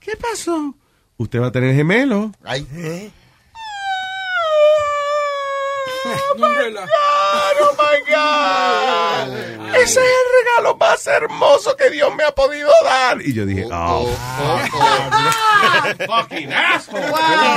[0.00, 0.74] ¿Qué pasó?
[1.16, 2.32] Usted va a tener gemelo.
[2.42, 2.66] Ay,
[6.38, 6.88] No relaja.
[7.62, 9.74] Oh my God.
[9.76, 13.20] Ese es el regalo más hermoso que Dios me ha podido dar.
[13.22, 14.08] Y yo dije, oh, oh,
[14.42, 15.49] oh, oh.
[16.06, 17.02] Fucking asshole.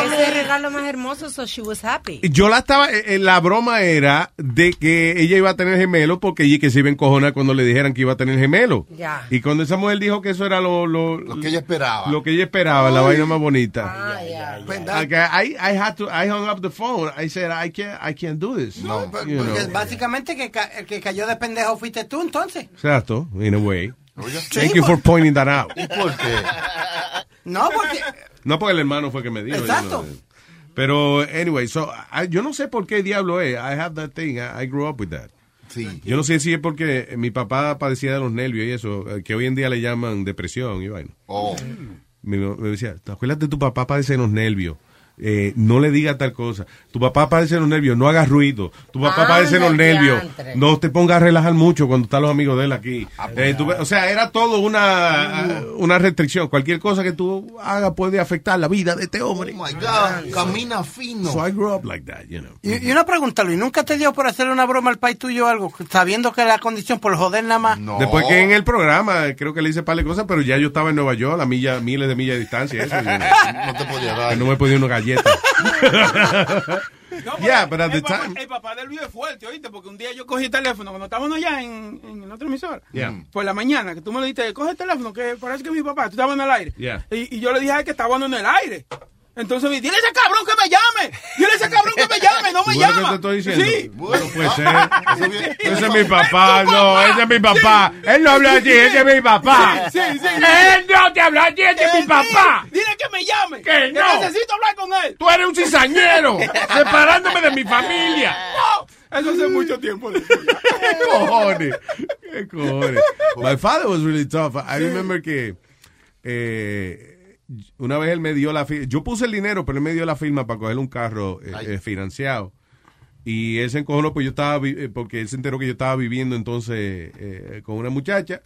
[0.06, 2.20] Ese regalo más hermoso, so she was happy.
[2.24, 6.20] Yo la estaba, eh, eh, la broma era de que ella iba a tener gemelo
[6.20, 8.86] porque ella que se iba a encojonar cuando le dijeran que iba a tener gemelo.
[8.98, 9.26] Ya.
[9.30, 12.10] Y cuando esa mujer dijo que eso era lo, lo, Lo que ella esperaba.
[12.12, 13.94] lo que ella esperaba, la vaina más bonita.
[13.96, 14.60] Ah, ya.
[14.66, 17.12] Like, I, I had to, I hung up the phone.
[17.18, 18.84] I said, I can't, I can't do this.
[18.84, 19.72] No, Pues, You porque know.
[19.72, 22.66] básicamente que el que cayó de pendejo fuiste tú entonces.
[22.66, 23.92] Exacto, in a way.
[24.18, 25.72] Oye, Thank you for pointing that out.
[25.78, 26.36] ¿Y por qué?
[27.46, 28.00] No, porque
[28.44, 29.58] No, porque el hermano fue que me dijo.
[29.58, 30.04] Exacto.
[30.04, 30.34] no-
[30.76, 33.54] pero, anyway, so, I- yo no sé por qué diablo es.
[33.54, 34.38] I have that thing.
[34.38, 35.30] I, I grew up with that.
[35.70, 36.02] Sí.
[36.04, 39.24] Yo no sé si es porque mi papá padecía de los nervios y eso, eh,
[39.24, 41.12] que hoy en día le llaman depresión y vaina.
[41.28, 41.56] Oh.
[42.22, 44.78] Mamá me decía, ¿te acuerdas de tu papá padece de los nervios?
[45.18, 46.66] Eh, no le diga tal cosa.
[46.92, 48.72] Tu papá padece los nervios, no hagas ruido.
[48.92, 50.56] Tu papá padece los nervios, diantre.
[50.56, 53.08] no te pongas a relajar mucho cuando están los amigos de él aquí.
[53.36, 56.48] Eh, tú ve- o sea, era todo una, una restricción.
[56.48, 59.54] Cualquier cosa que tú hagas puede afectar la vida de este hombre.
[59.58, 61.32] Oh my God, camina fino.
[61.32, 62.52] So I grew up like that, you know.
[62.62, 65.46] Y, y una pregunta, Luis, ¿nunca te dio por hacerle una broma al país tuyo
[65.46, 65.74] o algo?
[65.90, 67.80] Sabiendo que la condición por joder nada más.
[67.80, 68.00] No.
[68.00, 70.58] Después que en el programa, eh, creo que le hice par de cosas, pero ya
[70.58, 72.84] yo estaba en Nueva York, a milla, miles de millas de distancia.
[72.84, 74.30] Eso, y, No te podía dar.
[74.32, 75.30] que no me podía una galleta.
[77.26, 79.46] No, Yeah, pero but at the el, papá, time- el papá del Luis es fuerte,
[79.46, 79.70] ¿oíste?
[79.70, 83.14] Porque un día yo cogí el teléfono, cuando estábamos allá en, en otra emisora, Yeah.
[83.32, 85.76] por la mañana, que tú me lo dijiste, coge el teléfono, que parece que es
[85.76, 86.74] mi papá, tú estabas en el aire.
[86.76, 87.06] Yeah.
[87.12, 88.86] Y, y yo le dije a él que estaba en el aire.
[89.36, 91.18] Entonces me dile a ese cabrón que me llame.
[91.38, 93.10] Dile a ese cabrón que me llame, no me ¿Tú ves lo llama.
[93.10, 93.66] te estoy diciendo?
[93.66, 93.92] Sí.
[93.94, 94.68] Bueno, puede ser.
[95.18, 97.94] Eso bien- Ese es mi papá, no, ese es mi papá.
[98.04, 99.90] Él no habla así, ese es mi papá.
[99.92, 100.28] Sí, sí, sí.
[100.28, 102.68] Él no te habla así, ese es mi Sí, papá.
[102.72, 103.62] Dile que me llame.
[103.64, 104.20] Que no.
[104.22, 105.16] necesito hablar con él.
[105.18, 106.38] Tú eres un cizañero,
[106.78, 108.38] separándome de mi familia.
[108.56, 108.88] No.
[109.20, 110.12] Eso hace mucho tiempo.
[110.12, 111.76] ¿Qué cojones?
[112.32, 113.02] ¿Qué cojones?
[113.38, 114.56] My father was really tough.
[114.58, 115.56] I remember que
[116.24, 117.13] eh,
[117.78, 118.86] una vez él me dio la firma.
[118.88, 121.52] Yo puse el dinero, pero él me dio la firma para coger un carro eh,
[121.68, 122.54] eh, financiado.
[123.26, 125.96] Y él se encojonó pues yo estaba, eh, porque él se enteró que yo estaba
[125.96, 128.42] viviendo entonces eh, con una muchacha.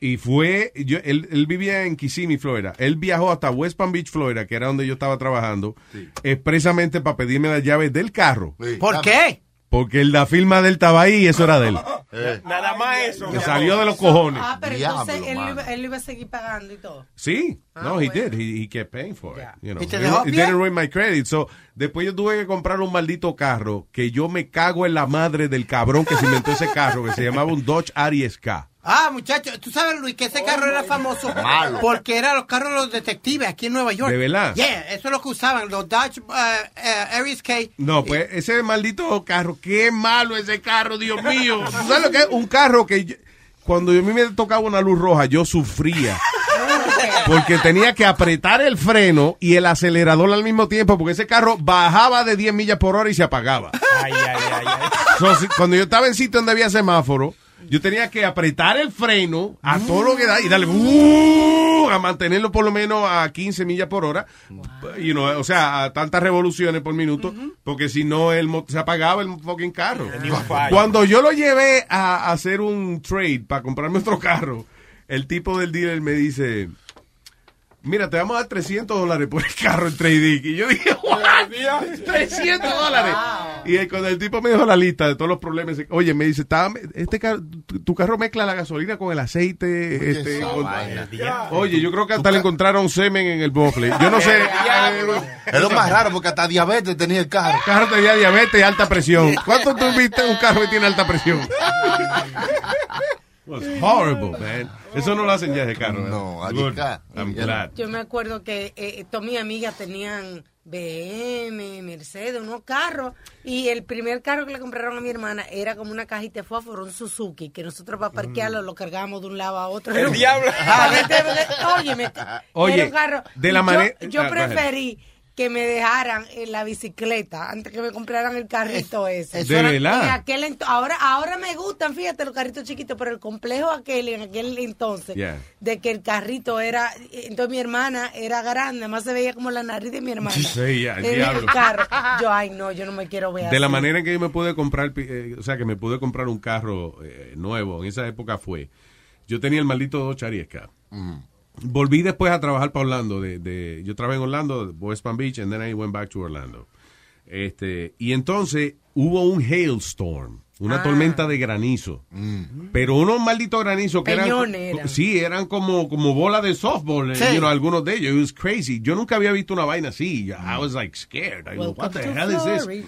[0.00, 2.72] Y fue, yo, él, él vivía en Kissimmee, Florida.
[2.78, 5.76] Él viajó hasta West Palm Beach, Florida, que era donde yo estaba trabajando,
[6.24, 8.56] expresamente para pedirme las llaves del carro.
[8.60, 9.04] Sí, ¿Por dame.
[9.04, 9.42] qué?
[9.72, 11.78] Porque la firma de él estaba ahí y eso era de él.
[12.12, 13.30] Eh, Nada más eso.
[13.30, 14.42] Que salió de los cojones.
[14.44, 15.50] Ah, pero Diablo, entonces él, mano.
[15.52, 17.06] iba- él iba a seguir pagando y todo.
[17.14, 18.12] Sí, Ah, no, he bueno.
[18.30, 18.38] did.
[18.38, 19.46] He, he kept paying for it.
[19.62, 19.82] You know.
[19.82, 20.32] ¿Y te It- dejó it pie?
[20.44, 21.24] didn't ruin my credit.
[21.24, 25.06] So, después yo tuve que comprar un maldito carro que yo me cago en la
[25.06, 28.68] madre del cabrón que se inventó ese carro, que se llamaba un Dodge Aries K.
[28.84, 31.78] Ah, muchacho, tú sabes, Luis, que ese carro era famoso Malo.
[31.80, 34.10] porque eran los carros de los detectives aquí en Nueva York.
[34.10, 34.54] ¿De verdad?
[34.56, 37.54] Yeah, eso es lo que usaban, los Dodge uh, uh, Aries K.
[37.76, 41.62] No, pues ese maldito carro, qué malo ese carro, Dios mío.
[41.64, 42.26] ¿Tú sabes lo que es?
[42.30, 43.14] Un carro que yo-
[43.64, 46.18] cuando a mí me tocaba una luz roja, yo sufría.
[47.26, 51.56] Porque tenía que apretar el freno y el acelerador al mismo tiempo, porque ese carro
[51.58, 53.70] bajaba de 10 millas por hora y se apagaba.
[54.02, 54.88] Ay, ay, ay, ay.
[55.18, 57.34] So, si- cuando yo estaba en sitio donde había semáforo,
[57.68, 61.98] yo tenía que apretar el freno a todo lo que da y darle uh, a
[61.98, 64.26] mantenerlo por lo menos a 15 millas por hora.
[64.98, 68.30] You know, o sea, a tantas revoluciones por minuto, porque si no
[68.68, 70.08] se apagaba el fucking carro.
[70.70, 74.66] Cuando yo lo llevé a, a hacer un trade para comprarme otro carro,
[75.08, 76.68] el tipo del dealer me dice,
[77.82, 80.40] mira, te vamos a dar 300 dólares por el carro en trading.
[80.44, 81.48] Y yo dije, "What?
[82.04, 83.14] 300 dólares.
[83.64, 86.24] Y el- cuando el tipo me dejó la lista de todos los problemas, oye, me
[86.24, 90.10] dice, "Estaba- este carro, tu, tu carro mezcla la gasolina con el aceite.
[90.10, 90.66] Este, con-
[91.50, 93.92] oye, yo creo que hasta le encontraron semen en el bofle.
[94.00, 94.38] Yo no sé.
[95.46, 97.56] Es lo más raro porque hasta diabetes tenía el carro.
[97.58, 99.34] El carro tenía diabetes y alta presión.
[99.44, 101.40] ¿Cuánto tú viste un carro que tiene alta presión?
[103.46, 104.70] was horrible, man.
[104.94, 106.06] Eso no lo hacen ya ese carro.
[106.06, 106.48] No, ¿verdad?
[106.50, 106.68] aquí Good.
[106.70, 107.02] está.
[107.16, 107.70] I'm glad.
[107.74, 113.14] Yo me acuerdo que eh, todas mis amigas tenían BM, Mercedes, unos carros.
[113.44, 116.44] Y el primer carro que le compraron a mi hermana era como una cajita de
[116.44, 119.94] fósforo, un Suzuki, que nosotros para parquearlo lo cargábamos de un lado a otro.
[119.96, 120.50] El diablo.
[122.52, 123.22] Oye, era un carro.
[123.34, 123.62] de la
[124.08, 124.98] Yo- Ah, preferí
[125.34, 129.44] que me dejaran en la bicicleta antes que me compraran el carrito ese.
[129.44, 130.10] De era- En verdad.
[130.10, 134.20] aquel ento- ahora, ahora me gustan, fíjate, los carritos chiquitos, pero el complejo aquel en
[134.22, 135.38] aquel entonces, Yeah.
[135.60, 139.62] de que el carrito era, entonces mi hermana era grande, además se veía como la
[139.62, 140.36] nariz de mi hermana.
[140.36, 141.84] Sí, ya, el carro.
[142.20, 144.28] Yo, ay no, yo no me quiero ver De la manera en que yo me
[144.28, 148.06] pude comprar, eh, o sea, que me pude comprar un carro eh, nuevo en esa
[148.06, 148.68] época fue,
[149.26, 150.68] yo tenía el maldito Dodge Ariesca.
[151.60, 153.20] Volví después a trabajar para Orlando.
[153.20, 156.20] De, de- yo trabajé en Orlando, West Palm Beach, and then I went back to
[156.20, 156.66] Orlando.
[157.26, 160.82] Este, y entonces hubo un hailstorm, una Ah.
[160.82, 162.04] tormenta de granizo.
[162.72, 164.88] Pero unos malditos granizos que eran, eran.
[164.88, 167.24] sí, eran como, como bola de softball, eh, Sí.
[167.34, 168.14] you know, algunos de ellos.
[168.14, 168.80] It was crazy.
[168.82, 170.28] Yo nunca había visto una vaina así.
[170.30, 171.46] I was like scared.
[171.46, 172.86] I Welcome what the hell is this?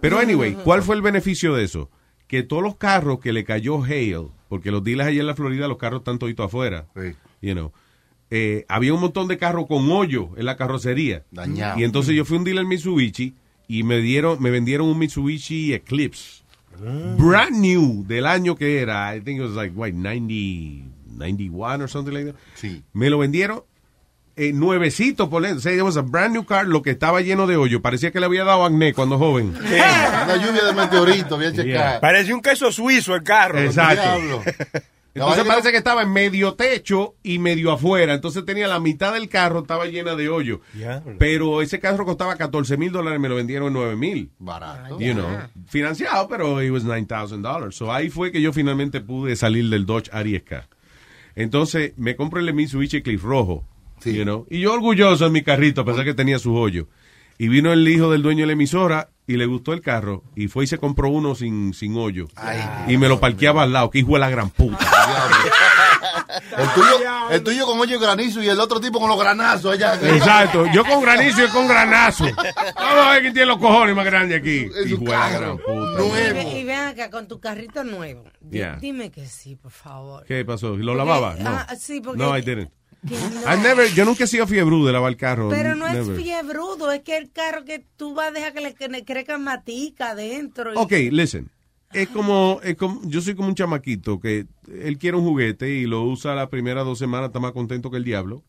[0.00, 1.90] Pero anyway, ¿cuál fue el beneficio de eso?
[2.26, 5.68] Que todos los carros que le cayó hail, porque los dealers allá en la Florida,
[5.68, 7.14] los carros están toditos afuera, Sí.
[7.40, 7.72] you know,
[8.30, 11.24] eh, había un montón de carros con hoyo en la carrocería.
[11.30, 11.78] Dañado.
[11.78, 13.34] Y entonces yo fui a un dealer Mitsubishi
[13.68, 16.42] y me dieron, me vendieron un Mitsubishi Eclipse.
[17.16, 19.14] Brand new del año que era.
[19.16, 20.84] I think it was like, what, 90,
[21.16, 22.36] 91 or something like that.
[22.54, 22.82] Sí.
[22.92, 23.64] Me lo vendieron
[24.36, 25.58] eh, nuevecito por dentro.
[25.58, 27.80] O sea, it was a brand new car, lo que estaba lleno de hoyo.
[27.80, 29.54] Parecía que le había dado acné cuando joven.
[29.56, 32.00] Una lluvia de meteoritos, voy a checar.
[32.00, 33.60] Parece un queso suizo el carro.
[33.60, 34.42] Exacto.
[35.20, 38.14] Entonces parece que- que estaba en medio techo y medio afuera.
[38.14, 40.60] Entonces tenía la mitad del carro, estaba llena de hoyo.
[41.18, 44.30] Pero ese carro costaba 14 mil dólares, me lo vendieron en 9 mil.
[44.38, 45.00] Barato.
[45.00, 45.26] You know,
[45.68, 47.72] financiado, pero it was $9,000.
[47.74, 50.68] So ahí fue que yo finalmente pude salir del Dodge Ariesca.
[51.34, 53.64] Entonces me compré el Mitsubishi Cliff rojo.
[53.98, 54.12] Sí.
[54.14, 56.86] you know, y yo orgulloso en mi carrito, a pesar que tenía su hoyo.
[57.38, 60.48] Y vino el hijo del dueño de la emisora y le gustó el carro y
[60.48, 62.26] fue y se compró uno sin, sin hoyo.
[62.88, 64.78] y me lo parqueaba al lado, que hijo de la gran puta.
[66.58, 69.72] El tuyo, el tuyo con hoyo y granizo y el otro tipo con los granazos
[69.74, 69.94] allá.
[69.94, 72.24] Exacto, yo con granizo y con granazo.
[72.76, 74.68] Vamos a ver quién tiene los cojones más grandes aquí.
[74.86, 75.70] Hijo de la gran puta.
[75.72, 76.12] Y Nuevo.
[76.12, 78.24] ve- Y ven acá con tu carrito nuevo.
[78.50, 78.76] Yeah.
[78.80, 80.24] Dime que sí, por favor.
[80.26, 80.76] ¿Qué pasó?
[80.76, 81.36] ¿Lo Porque- lavaba?
[81.36, 81.50] No.
[81.50, 82.70] ah, sí, porque- No, I didn't.
[83.08, 83.54] Que no.
[83.54, 85.48] I never, yo nunca he sido fiebre de lavar el carro.
[85.48, 86.16] Pero no never.
[86.16, 89.04] es fiebrudo, es que el carro que tú vas a dejar que le, que le
[89.04, 90.72] crezca matica adentro.
[90.72, 91.48] y- Ok, listen.
[91.92, 94.46] Es como, es como, yo soy como un chamaquito que
[94.82, 97.96] él quiere un juguete y lo usa las primeras dos semanas, está más contento que
[97.96, 98.42] el diablo.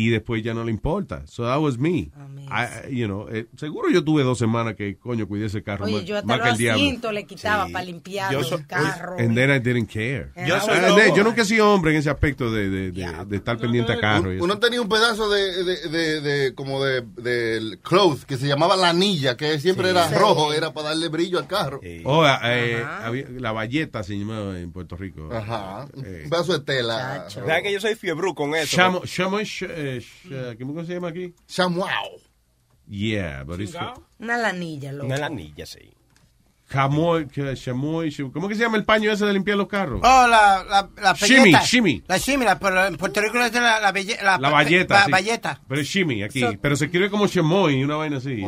[0.00, 1.26] Y después ya no le importa.
[1.26, 2.10] So that was me.
[2.50, 5.96] I- you know, eh, seguro yo tuve dos semanas que, coño, cuidé ese carro Oye,
[5.96, 7.12] más, yo hasta más los que el diablo.
[7.12, 7.72] le quitaba Sí.
[7.72, 9.16] para limpiar Yo el soy- carro.
[9.18, 10.30] And then I didn't care.
[10.46, 11.16] Yo soy loco.
[11.16, 14.00] yo nunca he sido hombre en ese aspecto de, de, de, de estar pendiente a
[14.00, 14.30] carro.
[14.40, 18.76] Uno tenía un pedazo de, de, de, de- como de, del cloth que se llamaba
[18.76, 20.14] la anilla, que siempre era Sí.
[20.14, 21.80] rojo, era para darle brillo al carro.
[21.82, 22.02] Sí.
[22.04, 25.28] Oh, eh, había- la valleta se llamaba en Puerto Rico.
[25.32, 25.86] Ajá.
[26.04, 26.22] Eh.
[26.24, 27.26] Un pedazo de tela.
[27.28, 28.76] ¿Sabes que yo soy fiebru con eso?
[28.76, 29.44] Chamo, chamo, eh,
[29.98, 31.34] sh- ¿cómo se llama aquí?
[31.46, 32.20] Chamuau.
[32.88, 33.74] Yeah, but it's
[34.18, 35.06] Una lanilla, loco.
[35.06, 35.92] Una lanilla, sí.
[36.70, 40.00] Chamoy, que- chamoy, ¿cómo que se llama el paño ese de limpiar los carros?
[40.04, 42.02] Oh, la, la, la Shimmy, shimmy.
[42.06, 44.94] La shimmy, la- pero en Puerto Rico dicen la, la, la, La valleta.
[45.00, 45.10] la sí.
[45.10, 45.60] valleta.
[45.68, 46.40] Pero es shimmy aquí.
[46.40, 48.44] So- pero se escribe como chamoy, una vaina así.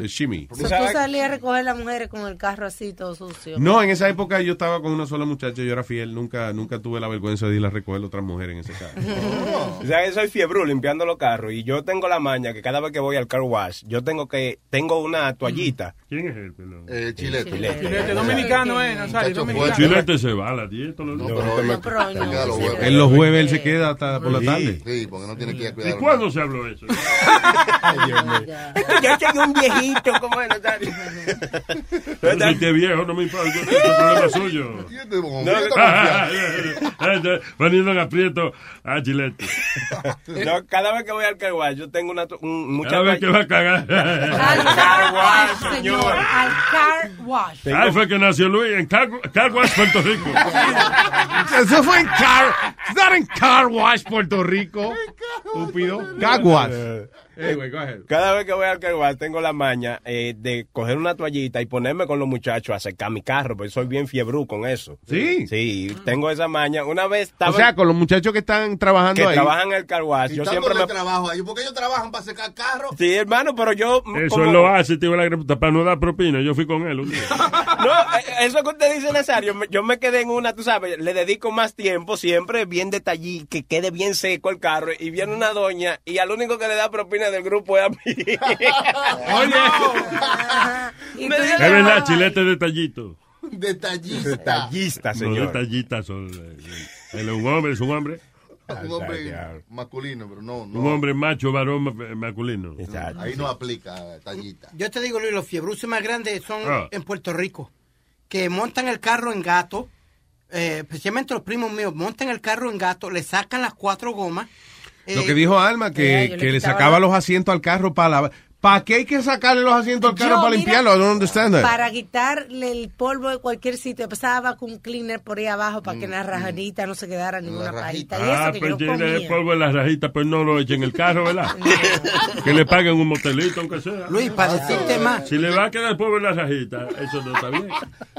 [0.00, 0.48] Es shimmy.
[0.54, 3.58] So, tú salías a recoger a las mujeres con el carro así todo sucio.
[3.58, 6.78] No, en esa época yo estaba con una sola muchacha, yo era fiel, nunca nunca
[6.78, 9.02] tuve la vergüenza de ir a recoger a otras mujeres en ese carro.
[9.82, 12.80] O sea, que soy fiebru limpiando los carros y yo tengo la maña que cada
[12.80, 15.94] vez que voy al car wash, yo tengo que, tengo una toallita.
[16.08, 16.86] ¿Quién es él, pelón?
[16.88, 17.50] Eh, chilete.
[17.50, 17.65] Chilete.
[17.80, 18.94] Chilete, dominicano, ¿eh?
[18.94, 19.46] Nazario.
[19.74, 21.38] Chilete se va a las 10 todos los No, días.
[21.54, 22.78] pero No, pero se no, queda los sí, huevos.
[22.82, 24.80] En los jueves él se queda hasta por la tarde.
[24.84, 25.98] Sí, porque no tiene que ir a ¿Y cuidar.
[25.98, 26.86] cuándo se habló eso?
[29.02, 30.90] yo soy un viejito, ¿cómo es, Nazario?
[32.22, 33.50] Yo soy que viejo, no me importa.
[33.54, 34.86] Yo tengo problema suyo.
[35.06, 36.88] Este como mira, Ah, está
[37.20, 37.40] confiado.
[37.56, 39.44] Poniendo en aprieto a Chilete.
[40.44, 43.20] No, cada vez que voy al car wash, yo tengo una, un, mucha Cada vez
[43.20, 43.86] que va a cagar.
[43.88, 46.12] Al car wash, señor.
[46.12, 47.55] Al car wash.
[47.64, 50.30] Ahí fue que nació Luis, en Car- Carwash, Puerto Rico.
[51.60, 52.54] Eso fue en Car,
[52.88, 54.92] it's not en Car Wash, Puerto Rico.
[55.44, 56.00] Estúpido.
[56.20, 56.72] Car Wash.
[57.36, 58.00] Anyway, go ahead.
[58.06, 61.60] Cada vez que voy al car wash tengo la maña eh, de coger una toallita
[61.60, 64.98] y ponerme con los muchachos a secar mi carro, porque soy bien fiebru con eso.
[65.08, 65.46] Sí.
[65.46, 66.84] Sí, tengo esa maña.
[66.84, 69.34] Una vez estaba O sea, con los muchachos que están trabajando que ahí.
[69.34, 70.86] trabajan en el car wash, yo siempre me...
[70.86, 72.92] trabajo a ellos, porque ellos trabajan para secar carros.
[72.98, 74.02] Sí, hermano, pero yo...
[74.16, 75.26] Eso como- él lo hace, tío, la
[75.56, 76.40] para no dar propina.
[76.40, 77.22] Yo fui con él un día.
[77.76, 81.12] No, eh, eso que usted dice, Nazario, yo me quedé en una, tú sabes, le
[81.12, 85.50] dedico más tiempo, siempre bien detallí, que quede bien seco el carro, y viene una
[85.52, 87.96] doña, y al único que le da propina del grupo es a mí.
[91.16, 93.16] Le Es verdad, Chilete detallito.
[93.42, 94.28] Detallista.
[94.30, 95.46] Detallista, señor.
[95.52, 96.28] detallistas son.
[96.28, 96.56] eh,
[97.12, 98.20] Él es un hombre, es un hombre.
[98.68, 100.80] Un hombre masculino, pero no, no.
[100.80, 102.74] Un hombre macho, varón ma- masculino.
[102.78, 103.20] Exacto.
[103.20, 104.68] Ahí no aplica tallita.
[104.74, 106.88] Yo te digo, Luis, los fiebruces más grandes son Ah.
[106.90, 107.70] en Puerto Rico.
[108.28, 109.88] Que montan el carro en gato,
[110.50, 114.48] eh, especialmente los primos míos, montan el carro en gato, le sacan las cuatro gomas.
[115.06, 118.08] Lo eh, que dijo Alma, que, que le sacaba la- los asientos al carro para
[118.08, 118.32] lavar.
[118.58, 120.96] ¿Para qué hay que sacarle los asientos al carro Yo, para mira, limpiarlo?
[120.96, 121.62] I don't understand that.
[121.62, 124.04] Para quitarle el polvo de cualquier sitio.
[124.04, 127.40] Empezaba con un cleaner por ahí abajo para que en la rajadita no se quedara
[127.40, 128.16] ninguna rajita.
[128.16, 128.18] pajita.
[128.18, 129.28] Y eso Ah, que pues comía.
[129.28, 131.48] polvo en las rajitas, pues no lo echen en el carro, ¿verdad?
[132.44, 134.06] que le paguen un motelito, aunque sea.
[134.08, 137.34] Luis, para decirte más, Si le va a quedar polvo en las rajitas, eso no
[137.36, 137.68] está bien.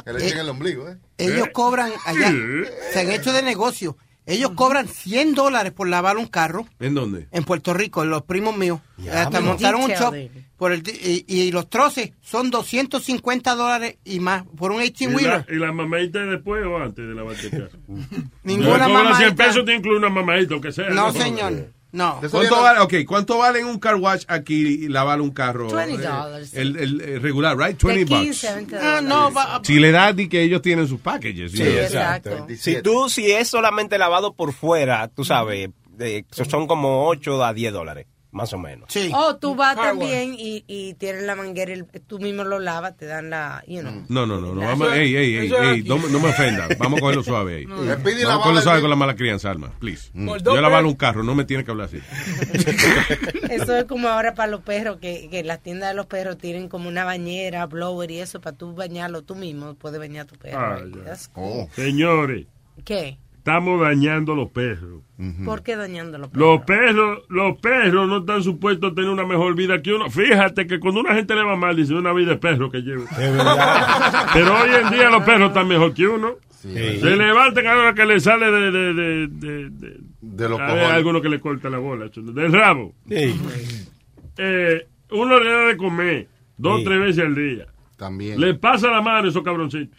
[0.05, 0.97] Que le echen el ombligo, ¿eh?
[1.17, 1.51] ellos ¿Eh?
[1.51, 2.31] cobran allá,
[2.93, 3.97] se han hecho de negocio.
[4.27, 7.27] Ellos cobran 100 dólares por lavar un carro ¿En dónde?
[7.31, 8.79] en Puerto Rico, los primos míos.
[9.11, 9.47] Hasta bueno.
[9.47, 10.13] montaron un shop.
[10.57, 15.07] Por el, y, y los troces son 250 dólares y más por un 18 ¿Y
[15.07, 15.45] la, wheeler.
[15.49, 17.79] y la mamadita después o antes de lavarte el carro?
[18.43, 19.45] Ninguna cobra 100 mamadita.
[19.45, 20.89] pesos, te incluye una mamadita, aunque sea.
[20.89, 21.71] No, señor.
[21.91, 22.19] No.
[22.29, 25.69] ¿Cuánto vale, okay, ¿Cuánto vale en un car wash aquí lavar un carro?
[25.69, 26.41] $20.
[26.41, 27.81] Eh, El, el, el regular, right?
[27.81, 28.25] De 20 bucks.
[28.25, 29.31] 15 a 20 Ah, no,
[29.63, 31.51] Si le das di que ellos tienen sus packages.
[31.53, 31.67] Sí, know.
[31.67, 32.29] exacto.
[32.31, 32.77] 27.
[32.77, 37.53] Si tú, si es solamente lavado por fuera, tú sabes, eh, son como 8 a
[37.53, 38.05] 10 dólares.
[38.37, 38.87] Más o menos.
[38.89, 39.11] Sí.
[39.13, 42.95] O tú vas Car también y, y tienes la manguera, y tú mismo lo lavas,
[42.95, 44.05] te dan la, you know.
[44.07, 44.61] No, no, no, no.
[44.61, 46.67] Vamos, ey, ey, ey, ey, no, no me ofenda.
[46.77, 47.65] Vamos a cogerlo suave ahí.
[47.65, 50.11] Vamos a cogerlo suave con la mala crianza, Alma, please.
[50.13, 50.83] Por Yo pesos.
[50.83, 51.97] un carro, no me tiene que hablar así.
[53.49, 56.69] Eso es como ahora para los perros, que, que las tiendas de los perros tienen
[56.69, 60.35] como una bañera, blower y eso, para tú bañarlo tú mismo, puedes bañar a tu
[60.35, 60.59] perro.
[60.59, 60.81] Ah.
[61.05, 61.65] That's cool.
[61.65, 61.69] Oh.
[61.73, 62.45] Señores,
[62.85, 63.17] ¿Qué?
[63.47, 65.01] Estamos dañando los perros.
[65.45, 66.65] ¿Por qué dañando los Los perros?
[66.65, 70.09] perros, los perros no están supuestos a tener una mejor vida que uno.
[70.09, 73.03] Fíjate que cuando una gente le va mal, dice una vida de perro que lleva.
[74.33, 76.35] Pero hoy en día los perros están mejor que uno.
[76.61, 80.59] Se levantan a la hora que le sale de, de, de, de, de- De los
[80.59, 80.91] a ver, cojones.
[80.91, 82.93] alguno que le corta la bola, chulo, del rabo.
[83.09, 86.27] Eh, uno le da de comer
[86.57, 87.67] dos o tres veces al día.
[87.95, 88.39] También.
[88.39, 89.97] Le pasa la mano a esos cabroncitos.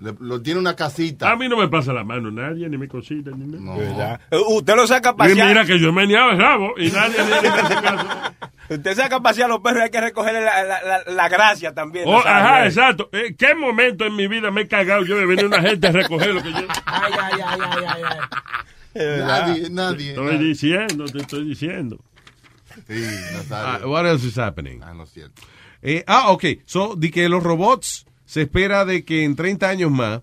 [0.00, 1.30] Le- lo tiene una casita.
[1.30, 4.20] A mí no me pasa la mano nadie, ni me cosita, ni nada.
[4.30, 4.38] No.
[4.38, 7.18] Eh, Usted lo saca a Y mira que yo me meneaba el rabo y nadie
[7.20, 8.06] hace caso.
[8.70, 11.28] Usted saca a pasear a los perros y hay que recogerle la, la, la, la
[11.28, 12.04] gracia también.
[12.06, 12.68] Oh, ajá, eh.
[12.68, 13.08] exacto.
[13.12, 15.92] ¿En qué momento en mi vida me he cagado yo de venir una gente a
[15.92, 19.20] recoger lo que yo Ay, ay, ay, ay, ay, ay.
[19.26, 20.08] Nadie, nadie.
[20.10, 20.38] estoy nadie.
[20.48, 21.04] diciendo?
[21.06, 21.98] Te estoy diciendo.
[22.86, 23.90] Sí, Ah, Nazario.
[23.90, 24.80] what else is happening?
[24.82, 25.42] Ah, no es cierto.
[25.82, 26.44] Eh, ah, ok.
[26.66, 30.20] So, de que los robots se espera de que en 30 años más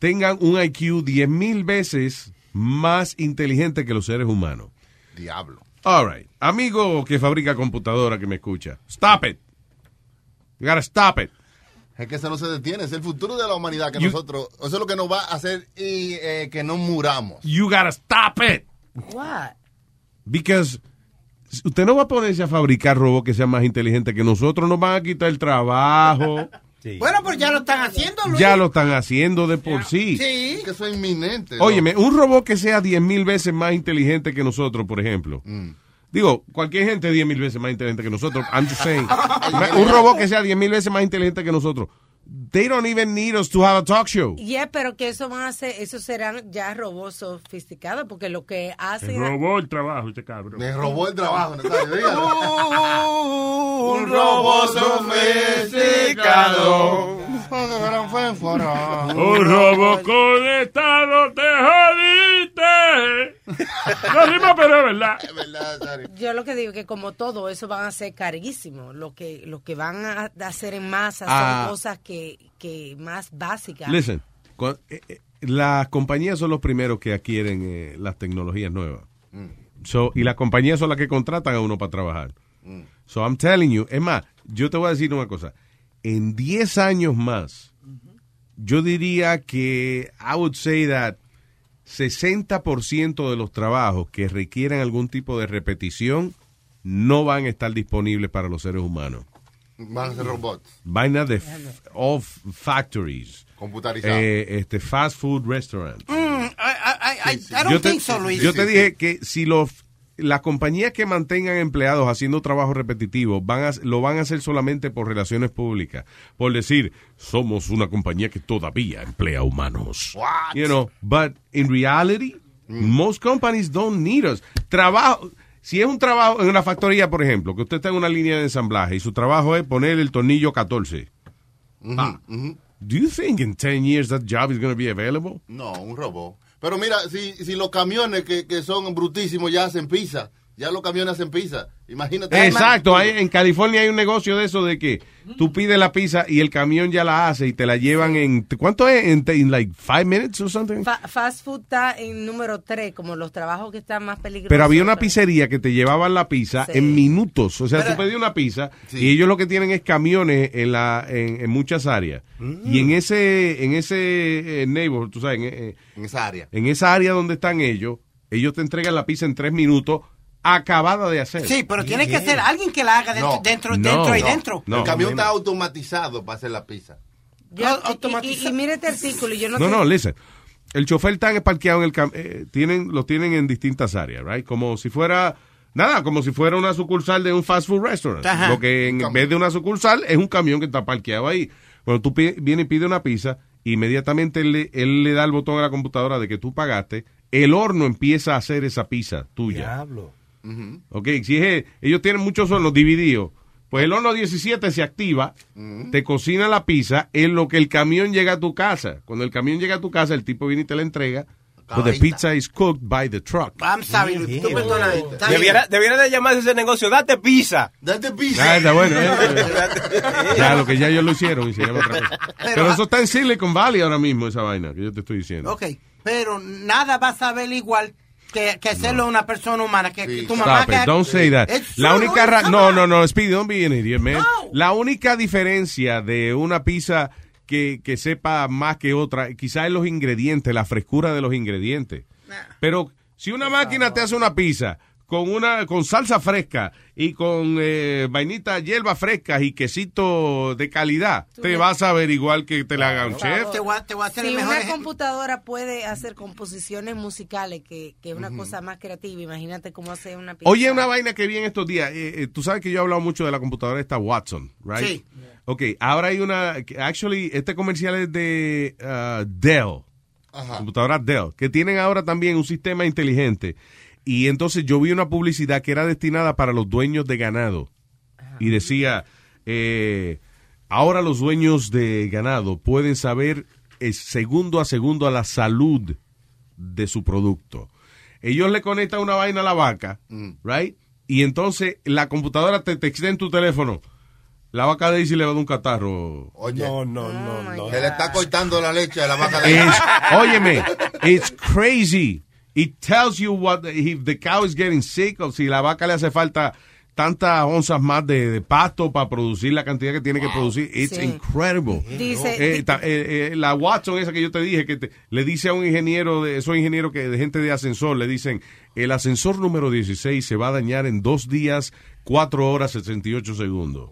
[0.00, 4.70] tengan un IQ 10 mil veces más inteligente que los seres humanos.
[5.16, 5.60] Diablo.
[5.84, 6.28] All right.
[6.40, 8.80] Amigo que fabrica computadora que me escucha.
[8.88, 9.38] Stop it.
[10.58, 11.30] You gotta stop it.
[11.96, 12.82] Es que eso no se detiene.
[12.84, 14.48] Es el futuro de la humanidad que You- nosotros.
[14.58, 17.38] Eso es lo que nos va a hacer y eh, que no muramos.
[17.44, 18.64] You gotta stop it.
[19.14, 19.52] What?
[20.24, 20.80] Because
[21.64, 24.68] usted no va a ponerse a fabricar robots que sean más inteligentes que nosotros.
[24.68, 26.48] Nos van a quitar el trabajo.
[26.98, 28.38] Bueno, pues ya lo están haciendo, Luis.
[28.38, 30.16] ya lo están haciendo de por sí.
[30.16, 30.56] Sí.
[30.58, 31.56] Es que eso es inminente.
[31.56, 31.64] ¿no?
[31.64, 35.42] Óyeme, un robot que sea 10 mil veces más inteligente que nosotros, por ejemplo.
[35.44, 35.70] Mm.
[36.10, 38.44] Digo, cualquier gente 10 mil veces más inteligente que nosotros.
[38.52, 39.06] I'm just saying.
[39.76, 41.88] un robot que sea 10 mil veces más inteligente que nosotros.
[42.30, 44.34] They don't even need us to have a talk show.
[44.36, 48.68] Yeah, pero que eso van a ser, esos serán ya robots sofisticados, porque lo que
[48.68, 49.18] Me hacen...
[49.18, 50.58] robó el trabajo este cabrón.
[50.58, 51.54] Me robó el trabajo.
[53.94, 57.16] Un robot sofisticado.
[59.16, 61.42] Un robo conectado te
[64.14, 65.18] No rima, pero es verdad.
[65.22, 66.08] Es verdad, Nazario.
[66.14, 68.94] Yo lo que digo es que como todo eso van a ser carísimos.
[68.94, 71.62] Lo que, lo que van a hacer en masa Ah.
[71.64, 73.88] son cosas que, que más básicas.
[73.90, 74.22] Listen,
[74.88, 79.02] eh, eh, las compañías son los primeros que adquieren eh, las tecnologías nuevas.
[79.84, 82.34] So, y las compañías son las que contratan a uno para trabajar.
[83.06, 85.54] So I'm telling you, es más, yo te voy a decir una cosa.
[86.02, 87.72] En 10 años más,
[88.56, 91.16] yo diría que I would say that
[91.88, 96.34] 60% de los trabajos que requieren algún tipo de repetición
[96.82, 99.24] no van a estar disponibles para los seres humanos.
[99.78, 100.68] Van a ser robots.
[100.84, 101.50] Vaina de f-
[101.94, 103.46] of factories.
[103.56, 104.16] Computarizados.
[104.20, 106.04] Eh, este fast food restaurants.
[106.08, 108.42] Mm, I, I, I, I don't yo te, think so, Luis.
[108.42, 109.70] yo te Sí, dije que si los
[110.18, 114.90] las compañías que mantengan empleados haciendo trabajo repetitivo van a, lo van a hacer solamente
[114.90, 116.04] por relaciones públicas,
[116.36, 120.12] por decir somos una compañía que todavía emplea humanos.
[120.14, 120.54] What?
[120.54, 122.36] You know, but in reality,
[122.68, 124.42] most companies don't need us.
[124.68, 125.30] Trabajo,
[125.62, 128.36] si es un trabajo en una factoría, por ejemplo, que usted está en una línea
[128.36, 131.08] de ensamblaje y su trabajo es poner el tornillo 14.
[131.96, 132.20] Ah,
[132.80, 135.40] Do you think in 10 years that job is going to be available?
[135.48, 136.36] No, un robot.
[136.60, 140.82] Pero mira, si, si los camiones que, que son brutísimos ya hacen pizza, ya los
[140.82, 142.46] camiones hacen pizza, imagínate.
[142.46, 145.00] Exacto, hay, en California hay un negocio de eso de que
[145.36, 148.42] tú pides la pizza y el camión ya la hace y te la llevan en
[148.56, 149.04] ¿cuánto es?
[149.04, 150.82] En, in like five minutes or something.
[150.84, 154.48] Fa- fast food está en número 3, como los trabajos que están más peligrosos.
[154.48, 156.72] Pero había una pizzería que te llevaban la pizza Sí.
[156.78, 157.60] en minutos.
[157.60, 158.98] O sea, Pero- tú pedías una pizza Sí.
[158.98, 162.22] y ellos lo que tienen es camiones en la en, en muchas áreas.
[162.64, 166.48] Y en ese en ese eh, neighborhood, tú sabes, en, eh, En esa área.
[166.52, 167.98] en esa área donde están ellos,
[168.30, 170.02] ellos te entregan la pizza en tres minutos
[170.42, 171.46] acabada de hacer.
[171.46, 173.40] Sí, pero tiene que ser alguien que la haga dentro, No.
[173.42, 174.26] dentro, No, dentro y no.
[174.28, 174.62] dentro.
[174.66, 176.98] No, el camión está automatizado para hacer la pizza.
[177.50, 177.80] Yo-
[178.22, 180.14] y- y, mire este artículo, yo no, No, no, listen.
[180.74, 184.44] El chofer está parqueado en el cam eh, tienen lo tienen en distintas áreas, right?
[184.44, 185.34] Como si fuera
[185.72, 188.26] nada, como si fuera una sucursal de un fast food restaurant.
[188.26, 188.48] Ajá.
[188.50, 189.12] Lo que en camión.
[189.14, 191.50] vez de una sucursal es un camión que está parqueado ahí.
[191.84, 195.58] Cuando tú vienes y pides una pizza, inmediatamente él le, él le da el botón
[195.58, 199.58] a la computadora de que tú pagaste, el horno empieza a hacer esa pizza tuya.
[199.60, 200.12] Diablo.
[200.90, 203.30] Ok, si es, ellos tienen muchos hornos divididos.
[203.70, 205.34] Pues el horno 17 se activa,
[205.92, 209.02] te cocina la pizza en lo que el camión llega a tu casa.
[209.04, 211.26] Cuando el camión llega a tu casa, el tipo viene y te la entrega
[211.76, 213.52] But the pizza is cooked by the truck.
[213.60, 214.48] I'm sorry, Luis, tú.
[215.28, 217.70] Debiera, debiera de llamarse ese negocio, date pizza.
[217.82, 218.56] Date Ah, pizza.
[218.56, 218.96] está bueno.
[218.98, 219.10] eh.
[220.38, 222.18] Ya, lo que ya ellos lo hicieron y se llama otra cosa.
[222.54, 225.52] Pero eso está en Silicon Valley ahora mismo, esa vaina que yo te estoy diciendo.
[225.52, 225.64] Ok,
[226.02, 227.92] pero nada va a saber igual
[228.32, 229.92] que, que hacerlo una persona humana.
[229.92, 231.48] Que, que tu mamá Stop it, don't say that.
[231.50, 234.22] It's La única ra- no, no, no, Speedy, don't be an idiot, man.
[234.52, 237.10] La única diferencia de una pizza
[237.46, 242.04] que, que sepa más que otra, quizás es los ingredientes, la frescura de los ingredientes.
[242.60, 247.56] Pero si una máquina te hace una pizza con una con salsa fresca y con
[247.58, 252.76] eh, vainita, hierbas frescas y quesito de calidad, te vas a ver igual que te
[252.76, 253.50] la haga un chef.
[253.50, 254.74] Te voy a, te voy a hacer Si el mejor una ejemplo.
[254.84, 260.18] computadora puede hacer composiciones musicales, que, que es una cosa más creativa, imagínate cómo hacer
[260.18, 260.50] una pizza.
[260.50, 261.90] Oye, una vaina que vi en estos días.
[261.90, 264.86] eh, eh, tú sabes que yo he hablado mucho de la computadora esta Watson, right?
[264.86, 265.06] Sí.
[265.46, 266.56] Ok, ahora hay una.
[266.78, 269.84] Actually, este comercial es de uh, Dell.
[270.30, 271.32] Computadora Dell.
[271.34, 273.56] Que tienen ahora también un sistema inteligente.
[274.10, 277.68] Y entonces yo vi una publicidad que era destinada para los dueños de ganado.
[278.40, 279.04] Y decía.
[279.44, 280.18] eh,
[280.70, 283.44] ahora los dueños de ganado pueden saber
[283.80, 285.94] eh, segundo a segundo a la salud
[286.56, 287.68] de su producto.
[288.22, 290.00] Ellos le conectan una vaina a la vaca,
[290.42, 290.76] right?
[291.06, 293.82] Y entonces la computadora te textea en tu teléfono.
[294.52, 296.30] La vaca de Daisy le va a dar un catarro.
[296.34, 297.68] Oye, No, no, no, no.
[297.70, 299.76] se le está cortando la leche a la vaca de It's,
[300.18, 300.64] óyeme,
[301.02, 302.24] it's crazy.
[302.58, 305.92] It tells you what if the cow is getting sick o si la vaca le
[305.94, 306.54] hace falta
[306.94, 310.68] tantas onzas más de, de pasto para producir la cantidad que tiene que producir.
[310.74, 311.02] It's Sí.
[311.04, 311.84] incredible.
[311.96, 315.24] Dice- Eh, ta- eh, eh, la Watson esa que yo te dije que te- le
[315.24, 318.42] dice a un ingeniero, de, esos ingenieros que de gente de ascensor, le dicen,
[318.74, 323.90] el ascensor número 16 se va a dañar en dos días, cuatro horas, 68 segundos.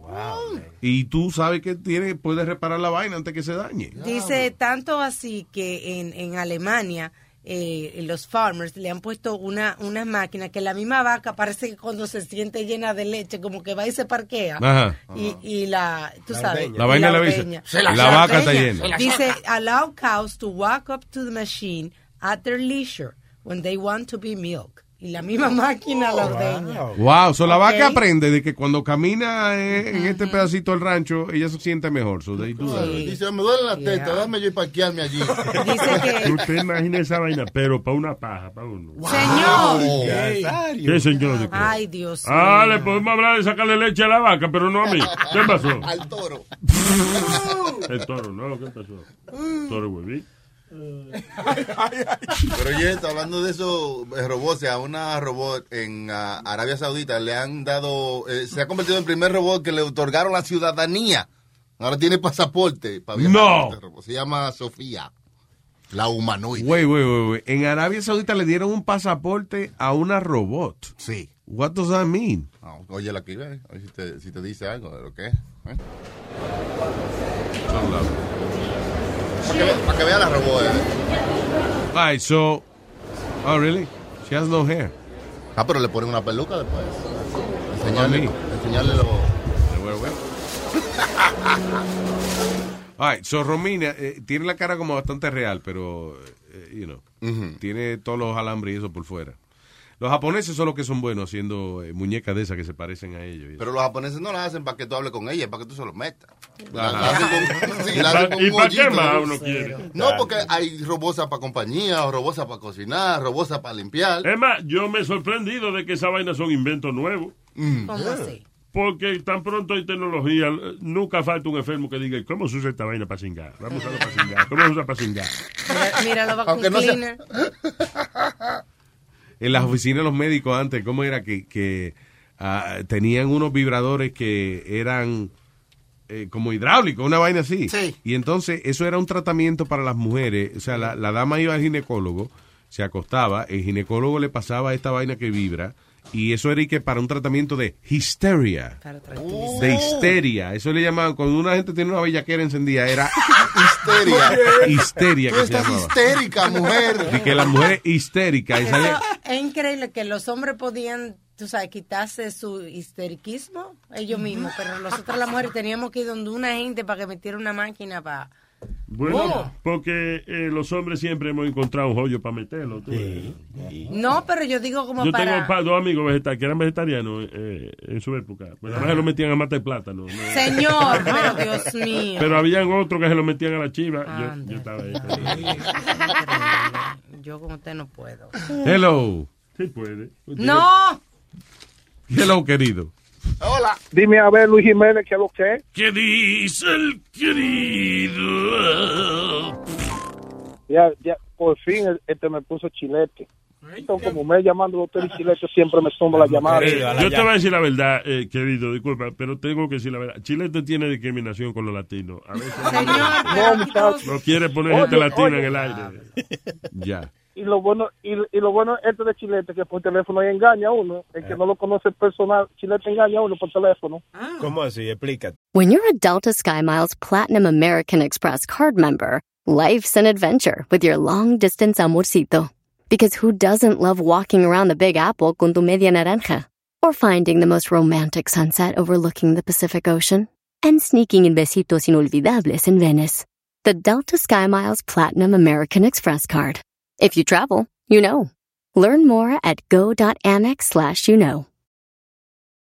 [0.80, 3.92] Y tú sabes que tiene, puedes reparar la vaina antes que se dañe.
[4.04, 7.12] Dice tanto así que en, en Alemania
[7.48, 11.76] eh, los farmers le han puesto una, una máquina que la misma vaca parece que
[11.76, 14.98] cuando se siente llena de leche como que va y se parquea Ajá.
[15.14, 17.62] y, y la tú sabes La vaina dice, ordeña.
[17.64, 18.16] "Se la La saca".
[18.16, 18.96] vaca está llena.
[18.98, 24.08] dice allow cows to walk up to the machine at their leisure when they want
[24.10, 28.42] to be milk y la misma máquina la ordeña Wow, so la vaca aprende de
[28.42, 32.22] que cuando camina eh, en este pedacito del rancho, ella se siente mejor.
[32.22, 32.86] So they do that.
[32.86, 35.20] Dice, me duele la teta, dame yo y parquearme allí.
[36.32, 38.92] Usted imagina esa vaina, pero para una paja, para uno.
[39.06, 39.82] Señor.
[40.84, 41.38] ¿Qué señor?
[41.40, 41.56] ¿De qué?
[41.56, 44.90] ay Dios Ah, le podemos hablar de sacarle leche a la vaca, pero no a
[44.92, 45.00] mí.
[45.32, 45.68] ¿Qué pasó?
[45.82, 46.44] Al toro.
[47.88, 48.94] El toro, no, ¿qué pasó?
[49.68, 50.24] Toro huevín.
[50.68, 57.20] Pero oye, está hablando de eso, eh, robots, a una robot en ah, Arabia Saudita
[57.20, 60.42] le han dado, eh, se ha convertido en el primer robot que le otorgaron la
[60.42, 61.28] ciudadanía.
[61.78, 63.34] Ahora tiene pasaporte para viajar.
[63.34, 63.68] No.
[63.68, 64.04] Este robot.
[64.04, 65.12] Se llama Sofía,
[65.92, 67.42] la humanoide.
[67.46, 70.94] En Arabia Saudita le dieron un pasaporte a una robot.
[70.96, 71.30] Sí.
[71.46, 72.48] What does that mean?
[72.60, 75.34] Ah, oye, la a ver si te, si te dice algo de lo que es.
[75.34, 75.76] ¿eh?
[79.46, 80.62] Para que, vea- para que vea la robot.
[80.62, 81.96] eh.
[81.98, 82.62] Alright, so.
[83.46, 83.86] Oh, really?
[84.28, 84.90] She has no hair.
[85.56, 86.84] Ah, pero le ponen una peluca después.
[87.78, 89.06] Enseñarle, enseñarle lo...
[92.98, 96.16] Alright, so Romina eh, tiene la cara como bastante real, pero,
[96.52, 97.02] eh, you know,
[97.58, 99.34] tiene todos los alambres y eso por fuera.
[99.98, 103.14] Los japoneses son los que son buenos haciendo eh, muñecas de esas que se parecen
[103.14, 103.54] a ellos.
[103.58, 105.74] Pero los japoneses no la hacen para que tú hables con ella, para que tú
[105.74, 106.28] se lo metas.
[106.74, 107.28] Hacen
[107.70, 109.76] con- sí, ¿Y la pa- hacen con y un pa' qué más uno quiere?
[109.94, 114.26] No, porque hay robosas para compañía, o robosas para cocinar, robosas para limpiar.
[114.26, 117.32] Es más, yo me he sorprendido de que esa vaina son inventos nuevos.
[117.54, 117.86] Mm.
[117.86, 118.44] ¿Cómo así?
[118.72, 122.68] Porque tan pronto hay tecnología, eh, nunca falta un enfermo que diga, ¿cómo se usa
[122.68, 123.54] esta vaina para cingar?
[123.60, 124.48] Vamos a usarlo para cingar.
[124.50, 125.26] ¿Cómo se usa para cingar?
[125.70, 127.18] Mira, mira lo va Aunque con no sea- cleaner.
[129.40, 131.94] en las oficinas de los médicos antes, ¿cómo era que, que
[132.38, 135.30] ah, tenían unos vibradores que eran
[136.08, 137.68] eh, como hidráulicos, una vaina así?
[137.68, 137.94] Sí.
[138.04, 141.54] Y entonces eso era un tratamiento para las mujeres, o sea, la, la dama iba
[141.54, 142.30] al ginecólogo,
[142.68, 145.74] se acostaba, el ginecólogo le pasaba esta vaina que vibra,
[146.12, 148.78] y eso era y que para un tratamiento de histeria.
[148.82, 149.60] Para tranquilizar.
[149.60, 153.10] De histeria, eso le llamaban, cuando una gente tiene una bellaquera encendida, era
[153.56, 154.38] Histeria.
[154.68, 157.10] histeria Tú que estás histérica, mujer.
[157.14, 161.48] Y que la mujer histérica, y Eso salía- es increíble que los hombres podían, tú
[161.48, 166.54] sabes, quitarse su histeriquismo ellos mismos, pero nosotros las mujeres teníamos que ir donde una
[166.54, 168.30] gente para que metiera una máquina para...
[168.88, 172.80] Bueno, porque eh, los hombres siempre hemos encontrado un joyo para meterlo.
[172.80, 172.92] tú.
[173.90, 175.24] No, pero yo digo como Yo para...
[175.24, 178.46] tengo pa- dos amigos vegetarianos que eran vegetarianos eh, en su época.
[178.60, 180.02] Pues nada más se lo metían a matar plátano.
[180.06, 180.08] ¿no?
[180.34, 182.16] Señor, pero Dios mío.
[182.20, 184.04] Pero habían otros que se lo metían a la chiva.
[184.36, 184.92] Yo, yo estaba ahí.
[187.22, 188.30] yo con usted no puedo.
[188.64, 189.26] Hello.
[189.56, 190.10] Sí puede.
[190.26, 191.00] ¡No!
[192.08, 192.92] Hello, querido.
[193.40, 193.76] Hola.
[193.92, 195.64] Dime a ver, Luis Jiménez, ¿qué es lo que es?
[195.72, 198.22] ¿Qué dice el querido?
[200.68, 203.28] Ya, ya, por fin este me puso chilete.
[203.76, 206.60] Entonces, como me llamando doctor y chilete, siempre me tomo la llamada.
[206.64, 209.98] Yo te voy a decir la verdad, eh, querido, disculpa, pero tengo que decir la
[209.98, 210.22] verdad.
[210.22, 212.20] Chile te tiene discriminación con los latinos.
[212.28, 212.54] A veces
[213.74, 215.38] No, no quiere poner gente Oye, latina oye.
[215.38, 216.00] en el aire.
[216.72, 217.12] Ya.
[217.36, 220.68] Y lo bueno y, y lo bueno este de Chilete que por teléfono ahí engaña
[220.68, 221.04] a uno.
[221.12, 221.36] El que ah.
[221.36, 224.02] no lo conoce personal, Chilete engaña a uno por teléfono.
[224.14, 224.38] Ah.
[224.40, 224.88] ¿Cómo así?
[224.88, 225.36] Explícate.
[225.52, 230.96] When you're a Delta SkyMiles Platinum American Express card member, life's an adventure with your
[230.96, 232.48] long distance amorcito.
[232.88, 236.46] Because who doesn't love walking around the Big Apple con tu media naranja?
[236.82, 240.28] Or finding the most romantic sunset overlooking the Pacific Ocean?
[240.62, 243.26] And sneaking in besitos inolvidables in Venice.
[243.64, 246.60] The Delta SkyMiles Platinum American Express card.
[246.98, 248.30] If you travel, you know.
[248.74, 251.46] Learn more at go.amex slash you know.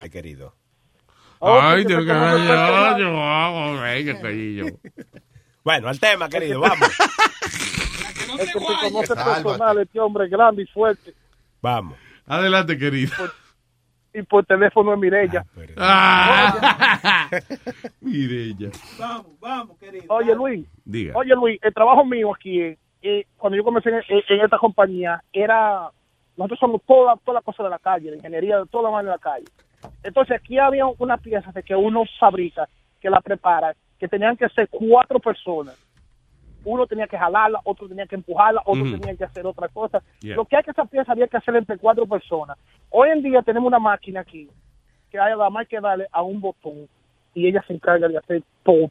[0.00, 0.54] Ay, querido.
[1.40, 4.64] Ay, Dios que ay, yo cariño.
[5.64, 6.88] Bueno, al tema, querido, vamos.
[8.38, 11.12] Es que te conoce personal, este hombre grande y fuerte.
[11.62, 11.96] Vamos.
[12.26, 13.12] Adelante, querido.
[14.12, 15.44] Y por teléfono es Mirella.
[15.76, 17.28] Ah.
[18.00, 18.70] Mirella.
[18.98, 20.04] Vamos, vamos, querido.
[20.08, 20.66] Oye, Luis.
[20.84, 21.14] Diga.
[21.16, 24.58] Oye, Luis, el trabajo mío aquí, eh, eh, cuando yo comencé en, en- en esta
[24.58, 25.90] compañía, era.
[26.36, 29.14] Nosotros somos toda, toda la cosa de la calle, la ingeniería, toda la mano de
[29.16, 29.46] la calle.
[30.02, 32.68] Entonces, aquí había una pieza de que uno fabrica,
[33.00, 35.76] que la prepara, que tenían que ser cuatro personas.
[36.64, 40.02] Uno tenía que jalarla, otro tenía que empujarla, otro tenía que hacer otra cosa.
[40.20, 40.34] Yeah.
[40.34, 42.58] Lo que hay que esa pieza había que hacer entre cuatro personas.
[42.90, 44.48] Hoy en día tenemos una máquina aquí
[45.10, 46.88] que hay nada más que darle a un botón
[47.36, 48.88] y ella se encarga de hacer todo.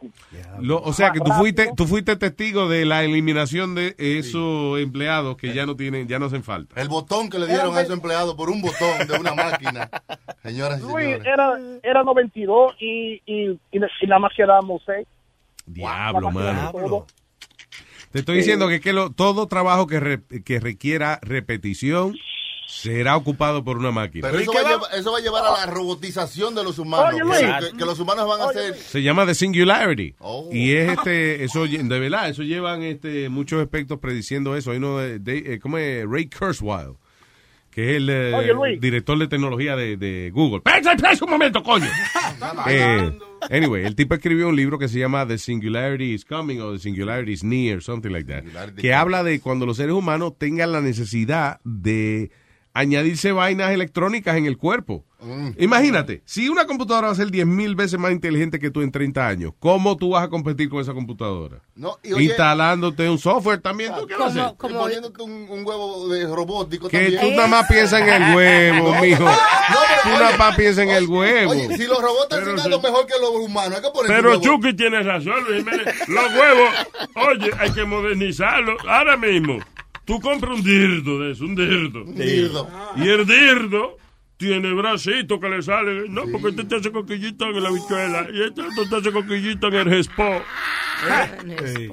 [0.62, 5.36] Lo- o sea que tú fuiste, tú fuiste testigo de la eliminación de esos empleados
[5.36, 6.80] que ya no tienen, ya no hacen falta.
[6.80, 9.90] El botón que le dieron a esos empleados por un botón de una máquina.
[10.44, 11.26] Señoras y Luis, señores.
[11.26, 15.08] era, era 92 y, y, y, y nada más quedamos seis.
[15.66, 17.06] Diablo, mano.
[18.12, 22.16] Te estoy diciendo que, que lo- todo trabajo que, re- que requiera repetición
[22.68, 24.28] será ocupado por una máquina.
[24.30, 27.14] Pero eso va, a llevar, eso va a llevar a la robotización de los humanos.
[27.24, 28.76] Oye, que, que- los humanos van a ser.
[28.76, 30.16] Se llama The Singularity.
[30.20, 30.50] Oh.
[30.52, 34.72] Y es este, eso, de verdad, eso llevan este, muchos expertos prediciendo eso.
[34.72, 36.06] Hay uno de, de- eh, ¿cómo es?
[36.10, 36.94] Ray Kurzweil,
[37.72, 38.82] que es el eh, Oye, Luis.
[38.82, 40.58] director de tecnología de, de Google.
[40.66, 41.88] ¡Espera, espera un momento, coño!
[42.68, 43.18] Eh,
[43.50, 46.80] anyway, el tipo escribió un libro que se llama The Singularity is Coming o The
[46.80, 48.74] Singularity is Near, something like that.
[48.76, 52.32] Que habla de cuando los seres humanos tengan la necesidad de
[52.76, 55.04] añadirse vainas electrónicas en el cuerpo.
[55.58, 58.92] Imagínate, si una computadora va a ser 10 mil veces más inteligente que tú en
[58.92, 61.62] 30 años, ¿cómo tú vas a competir con esa computadora?
[61.74, 64.70] No, y oye- Instalándote un software también, ¿tú qué vas a hacer?
[64.70, 67.22] Y poniéndote un, un huevo de robótico Que también.
[67.22, 69.26] tú nada más piensas en el huevo, No, mijo.
[69.26, 69.36] pero-
[70.04, 71.52] Tú nada más piensas en el huevo.
[71.52, 74.40] Oye, si los robots están cenando mejor que los humanos, hay que poner Pero.
[74.42, 76.08] Chucky tiene razón, Luis Jiménez.
[76.08, 76.70] Los huevos,
[77.16, 78.76] oye, hay que modernizarlos.
[78.88, 79.58] Ahora mismo,
[80.06, 82.04] tú compras un dirdo de eso, un dirdo.
[82.06, 82.70] dirdo.
[82.98, 83.98] Y el dirdo
[84.38, 86.14] tiene bracitos que le salen.
[86.14, 88.28] No, porque este te hace coquillito en la bichuela.
[88.34, 90.42] Y este otro te hace coquillito en el respo.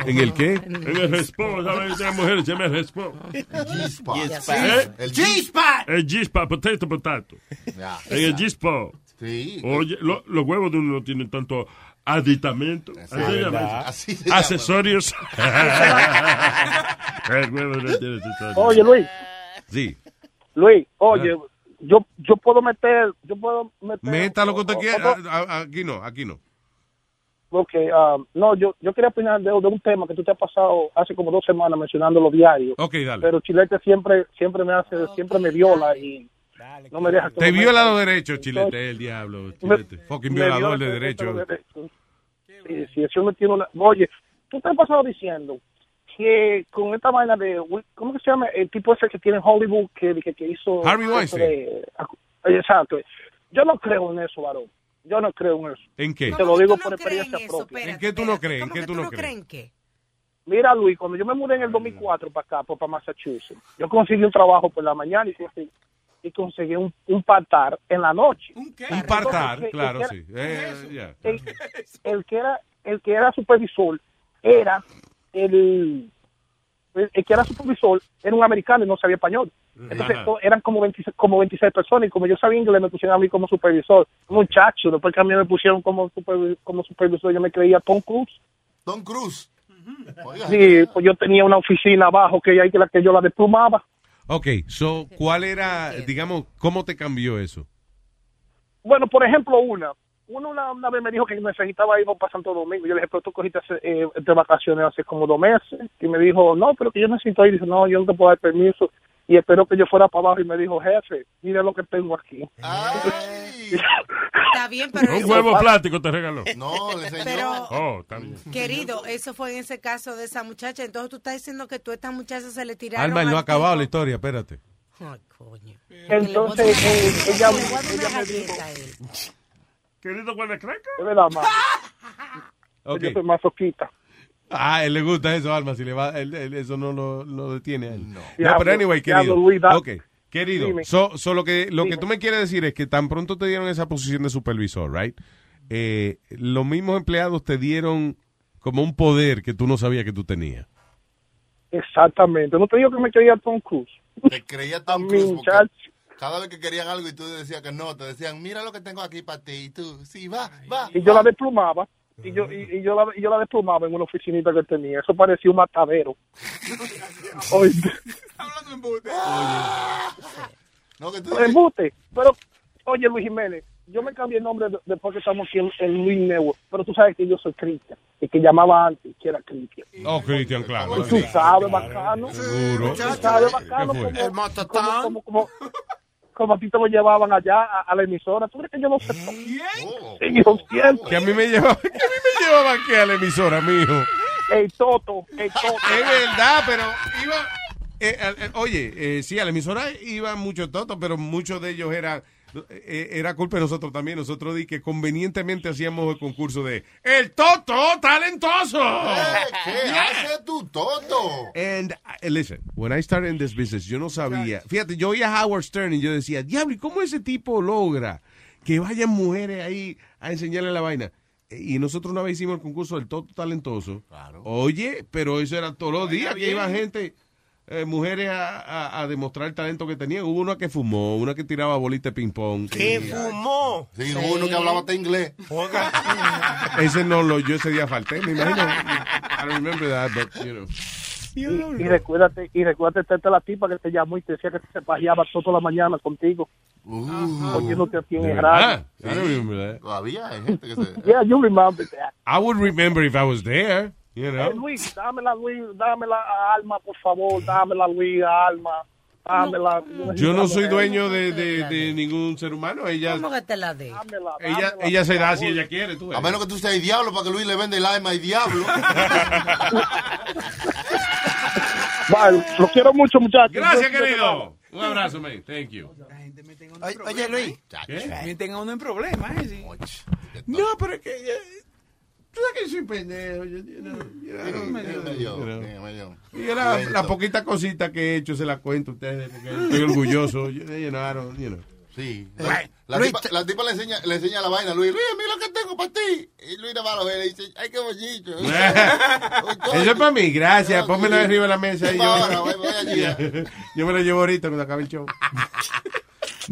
[0.07, 0.55] ¿En el qué?
[0.55, 1.93] En el respo, ¿sabes?
[1.95, 3.13] Esa mujer se llama el respo.
[3.33, 4.17] G-spot.
[4.17, 4.91] ¿Eh?
[4.99, 5.89] El G-spot.
[5.89, 7.37] El G-spot, potato, potato.
[7.77, 7.99] Ya.
[8.11, 8.95] En el G-spot.
[9.19, 9.61] Sí.
[9.65, 11.67] Oye, lo- los huevos de uno no tienen tanto
[12.05, 12.93] aditamento.
[13.01, 14.15] Así.
[14.15, 14.31] Así.
[14.31, 15.15] Accesorios.
[17.31, 18.57] el huevo no tiene accesorios.
[18.57, 19.07] Oye, Luis.
[19.69, 19.97] Sí.
[20.55, 21.37] Luis, oye,
[21.81, 24.11] yo yo puedo meter, yo puedo meter.
[24.11, 25.17] Meta lo que usted quiera.
[25.61, 26.39] Aquí no, aquí no.
[27.55, 30.39] Ok, um, no, yo, yo quería opinar de, de un tema que tú te has
[30.39, 32.75] pasado hace como dos semanas mencionando los diarios.
[32.79, 33.21] Ok, dale.
[33.21, 36.31] Pero Chilete siempre, siempre me hace, siempre me viola y
[36.91, 37.31] no me deja.
[37.31, 39.53] que Te viola los derechos, Chilete, el diablo.
[39.53, 39.99] Chilete.
[40.09, 41.35] Fucking me violador viola de derechos.
[41.35, 41.91] los derechos.
[42.67, 43.69] Sí, sí, eso me tiene una...
[43.79, 44.09] Oye,
[44.49, 45.59] tú te has pasado diciendo
[46.17, 47.61] que con esta vaina de...
[47.95, 48.47] ¿Cómo que se llama?
[48.49, 50.87] El tipo ese que tiene en Hollywood que, que, que hizo...
[50.87, 51.43] Harvey Weinstein.
[51.43, 51.85] de-
[52.45, 52.99] Exacto.
[53.51, 54.65] Yo no creo en eso, varón.
[55.05, 55.83] Yo no creo en eso.
[55.97, 56.31] ¿En qué?
[56.33, 57.91] Te lo digo por experiencia propia.
[57.91, 58.63] ¿En qué tú no crees?
[58.63, 59.35] ¿En ¿Cómo qué tú no crees?
[59.37, 59.71] en qué?
[60.47, 63.89] Mira, Luis, cuando yo me mudé en el 2004 para acá, pues, para Massachusetts, yo
[63.89, 65.71] conseguí un trabajo por la mañana y conseguí,
[66.23, 68.55] y conseguí un, un partar en la noche.
[68.57, 70.33] Un partar, Entonces, claro, el que sí.
[70.35, 71.41] Eh, el,
[72.05, 74.01] el que era el que era supervisor
[74.43, 74.85] era
[75.33, 76.11] el,
[76.95, 79.51] el, el que era supervisor era un americano y no sabía español.
[79.91, 80.31] Entonces Ajá.
[80.43, 83.29] eran como 26, como 26 personas y como yo sabía inglés me pusieron a mí
[83.29, 84.07] como supervisor.
[84.29, 88.01] Muchacho, después que a mí me pusieron como, supervi- como supervisor yo me creía Tom
[88.01, 88.41] Cruise.
[88.85, 89.49] Tom Cruise.
[90.51, 93.85] Sí, pues yo tenía una oficina abajo que ahí que la que yo la desplumaba.
[94.29, 97.67] Ok, so, ¿cuál era, digamos, cómo te cambió eso?
[98.85, 99.93] Bueno, por ejemplo, una.
[100.29, 102.87] Uno una, una vez me dijo que necesitaba ir para Santo Domingo.
[102.87, 105.91] Yo le dije, pero tú cogiste eh, de vacaciones hace como dos meses.
[106.01, 107.55] Y me dijo, no, pero que yo necesito ir.
[107.55, 108.91] Dice, no, yo no te puedo dar permiso.
[109.29, 112.17] Y esperó que yo fuera para abajo y me dijo, jefe, mire lo que tengo
[112.19, 112.43] aquí.
[112.59, 116.45] Está bien, pero Un huevo plástico te regaló.
[116.57, 117.25] No, le enseñó.
[117.25, 118.05] Pero- Oh.
[118.53, 120.85] Querido, eso fue en ese caso de esa muchacha.
[120.85, 123.05] Entonces tú estás diciendo que tú a esta muchacha se le tiraron.
[123.17, 124.59] Alma, no ha acabado la historia, espérate.
[125.01, 125.75] Ay, coño.
[125.91, 128.95] Entonces, eh, ella Le voy a dar una galleta a él.
[130.01, 130.91] Querido Guadalcreca.
[130.99, 131.47] Es verdad, mami.
[132.85, 133.01] Ok.
[133.01, 133.91] Yo soy masoquista.
[134.53, 137.25] Ah, a él le gusta eso, Alma, si le va, él- él- eso no lo,
[137.25, 138.13] lo detiene a él.
[138.13, 138.21] No,
[138.59, 139.35] pero anyway, querido.
[139.37, 139.89] Luis, da- ok,
[140.31, 140.67] querido.
[140.85, 143.47] So, so lo que, lo que tú me quieres decir es que tan pronto te
[143.47, 145.19] dieron esa posición de supervisor, right?
[145.71, 148.17] Eh, los mismos empleados te dieron
[148.59, 150.67] como un poder que tú no sabías que tú tenías.
[151.71, 152.59] Exactamente.
[152.59, 153.89] No te digo que me creía Tom Cruise.
[154.29, 155.41] Te creía Tom Cruise
[156.19, 158.81] cada vez que querían algo y tú decías que no, te decían, mira lo que
[158.81, 159.53] tengo aquí para ti.
[159.53, 160.89] Y tú, sí, va, va.
[160.95, 161.89] Y yo la desplumaba.
[162.23, 165.01] Y yo, y, y yo, la, y yo la desplumaba en una oficinita que tenía.
[165.01, 166.17] Eso parecía un matadero.
[167.53, 167.73] Oye,
[170.99, 171.93] No, que tú embuste.
[172.15, 172.37] Pero,
[172.85, 176.05] oye, Luis Jiménez, yo me cambié el nombre de- después que estamos aquí en, en
[176.05, 176.59] Luis Network.
[176.71, 177.99] Pero tú sabes que yo soy Cristian.
[178.21, 179.87] El que llamaba antes, que era Cristian.
[180.07, 181.03] Oh, Cristian, claro.
[181.09, 182.31] Tú sabes, bacano.
[182.33, 182.93] Seguro.
[182.95, 183.93] Tú sabes, bacano.
[185.03, 185.49] Como, como,
[186.35, 188.49] como, a ti te lo llevaban allá a, a la emisora.
[188.49, 189.13] ¿Tú crees que yo no sé?
[190.19, 190.35] ¿Quién?
[190.43, 191.05] yo siento.
[191.05, 194.03] Que a mí me llevaban, que a mí me llevaban que a la emisora, mijo.
[194.51, 195.77] El Toto, el Toto.
[195.95, 196.83] Es verdad, pero
[197.25, 197.35] iba.
[198.01, 201.71] eh, al- eh, oye, eh, sí, a la emisora iban muchos totos, pero muchos de
[201.71, 202.23] ellos eran.
[202.71, 204.19] Eh, era culpa de nosotros también.
[204.19, 208.79] Nosotros di que convenientemente hacíamos el concurso de El Toto Talentoso.
[209.65, 211.53] ¿Qué hace tu toto?
[211.55, 214.61] And uh, listen, when I started in this business, yo no sabía.
[214.69, 218.23] Fíjate, yo oía a Howard Stern y yo decía, diablo, ¿y cómo ese tipo logra
[218.65, 221.13] que vayan mujeres ahí a enseñarle la vaina?
[221.51, 224.03] Eh, Y nosotros una vez hicimos el concurso del Toto Talentoso.
[224.45, 227.15] Oye, pero eso era todos los días que iba gente,
[227.69, 230.25] eh, mujeres a, a- a demostrar el talento que tenían.
[230.25, 232.69] Hubo una que fumó, una que tiraba bolita de ping-pong.
[232.71, 233.89] ¿Qué fumó?
[233.93, 235.33] Sí, hubo uno que hablaba hasta inglés.
[236.79, 238.63] Ese no lo, yo ese día falté, me imagino.
[238.63, 240.67] I don't remember that, but, you know.
[241.35, 244.59] Y, y recuérdate, y recuérdate esta la tipa que te llamó y te decía que
[244.71, 246.49] se pajeaba toda la mañana contigo.
[246.85, 248.67] Oye, no te tienes ¿De radio.
[248.67, 248.87] verdad?
[249.01, 249.81] I don't remember that.
[249.81, 251.03] Todavía hay gente que se...
[251.07, 252.13] Yeah, you remember that.
[252.27, 254.51] I would remember if I was there, you Eh.
[254.55, 258.83] Luis, dámela, Luis, dámela a Alma, por favor, dámela, Luis, a Alma.
[259.25, 259.83] Dámela.
[260.17, 262.89] Yo no soy dueño de, de, de ningún ser humano.
[262.89, 263.93] Ella, ¿Cómo que te la de?
[264.41, 265.95] ella, ella se da si ella quiere.
[265.97, 266.13] Tú.
[266.13, 268.21] A menos que tú seas el diablo para que Luis le venda el alma al
[268.21, 268.65] diablo.
[272.09, 273.53] Vale, lo quiero mucho, muchachos.
[273.53, 274.57] Gracias, querido.
[274.73, 275.43] Un abrazo, man.
[275.47, 275.89] Thank you.
[276.81, 277.59] Oye, oye, Luis.
[278.25, 279.49] Me tenga uno en problemas, ¿eh?
[279.49, 279.65] Sí.
[280.47, 281.13] No, pero es que...
[282.33, 283.45] Tú sabes que yo soy pendejo.
[283.45, 286.17] yo- yo Medio.
[286.33, 289.83] Y yo la, poquita cosita que he hecho se la cuento a ustedes porque estoy
[289.83, 290.49] orgulloso.
[290.51, 291.61] Yo, you know, I don't- you know.
[291.95, 292.27] Sí.
[292.39, 294.93] Eh, La, Luis, tipa, la tipa le enseña, le enseña la vaina a Luis.
[294.93, 296.31] Luis, mira lo que tengo para ti.
[296.51, 298.39] Y Luis nada más lo y le dice, ay, qué bonito.
[299.75, 300.87] Eso es para mí, gracias.
[300.87, 303.03] Pónmelo arriba de la mesa y yo, Ahora, voy- voy allí.
[303.77, 305.05] yo me lo llevo ahorita cuando acabe el show.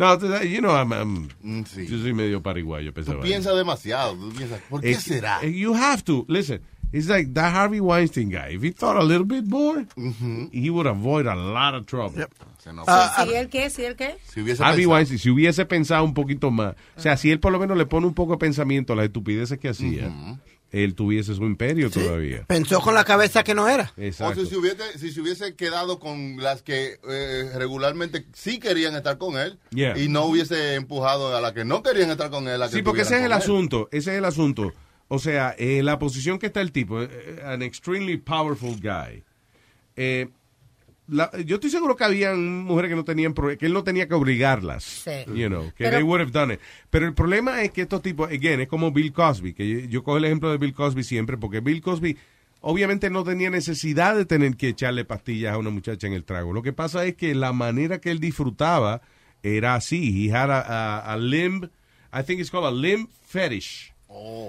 [0.01, 1.87] No, tú sabes, you know, I'm, I'm- Mm, sí.
[1.87, 2.93] yo soy medio pariguayo.
[2.93, 4.15] Tú piensas demasiado.
[4.15, 5.41] Tú piensas, ¿por qué será?
[5.43, 6.25] eh, You have to.
[6.29, 8.55] Listen, it's like that Harvey Weinstein guy.
[8.55, 9.87] If he thought a little bit more,
[10.53, 12.27] he would avoid a lot of trouble.
[12.63, 13.71] Se nos- Sí, sí, ¿el qué?
[13.71, 14.17] ¿Sí, el qué?
[14.27, 17.39] Si hubiese Harvey pensado- Weinstein, si hubiese pensado un poquito más, o sea, si él
[17.41, 20.11] por lo menos le pone un poco de pensamiento a las estupideces que hacía,
[20.71, 22.45] él tuviese su imperio todavía.
[22.47, 23.93] Pensó con la cabeza que no era.
[23.97, 24.45] O Exacto.
[24.45, 29.19] si se, hubiese, si se hubiese quedado con las que eh, regularmente sí querían estar
[29.19, 29.99] con él Yeah.
[29.99, 32.63] y no hubiese empujado a las que no querían estar con él.
[32.63, 33.33] a que Sí, porque ese es el él.
[33.33, 34.73] asunto, ese es el asunto.
[35.09, 39.25] O sea, en la posición que está el tipo, eh, an extremely powerful guy.
[39.97, 40.29] eh,
[41.11, 44.15] la- yo estoy seguro que había mujeres que no tenían, que él no tenía que
[44.15, 44.85] obligarlas.
[44.85, 45.11] Sí.
[45.35, 46.61] You know, que Pero- they would have done it.
[46.91, 50.03] Pero el problema es que estos tipos, again, es como Bill Cosby, que yo, yo
[50.05, 52.17] cojo el ejemplo de Bill Cosby siempre, porque Bill Cosby
[52.63, 56.53] obviamente no tenía necesidad de tener que echarle pastillas a una muchacha en el trago.
[56.53, 59.01] Lo que pasa es que la manera que él disfrutaba
[59.43, 60.29] era así.
[60.29, 61.71] He had a, a- a limb,
[62.13, 63.93] I think it's called a limb fetish.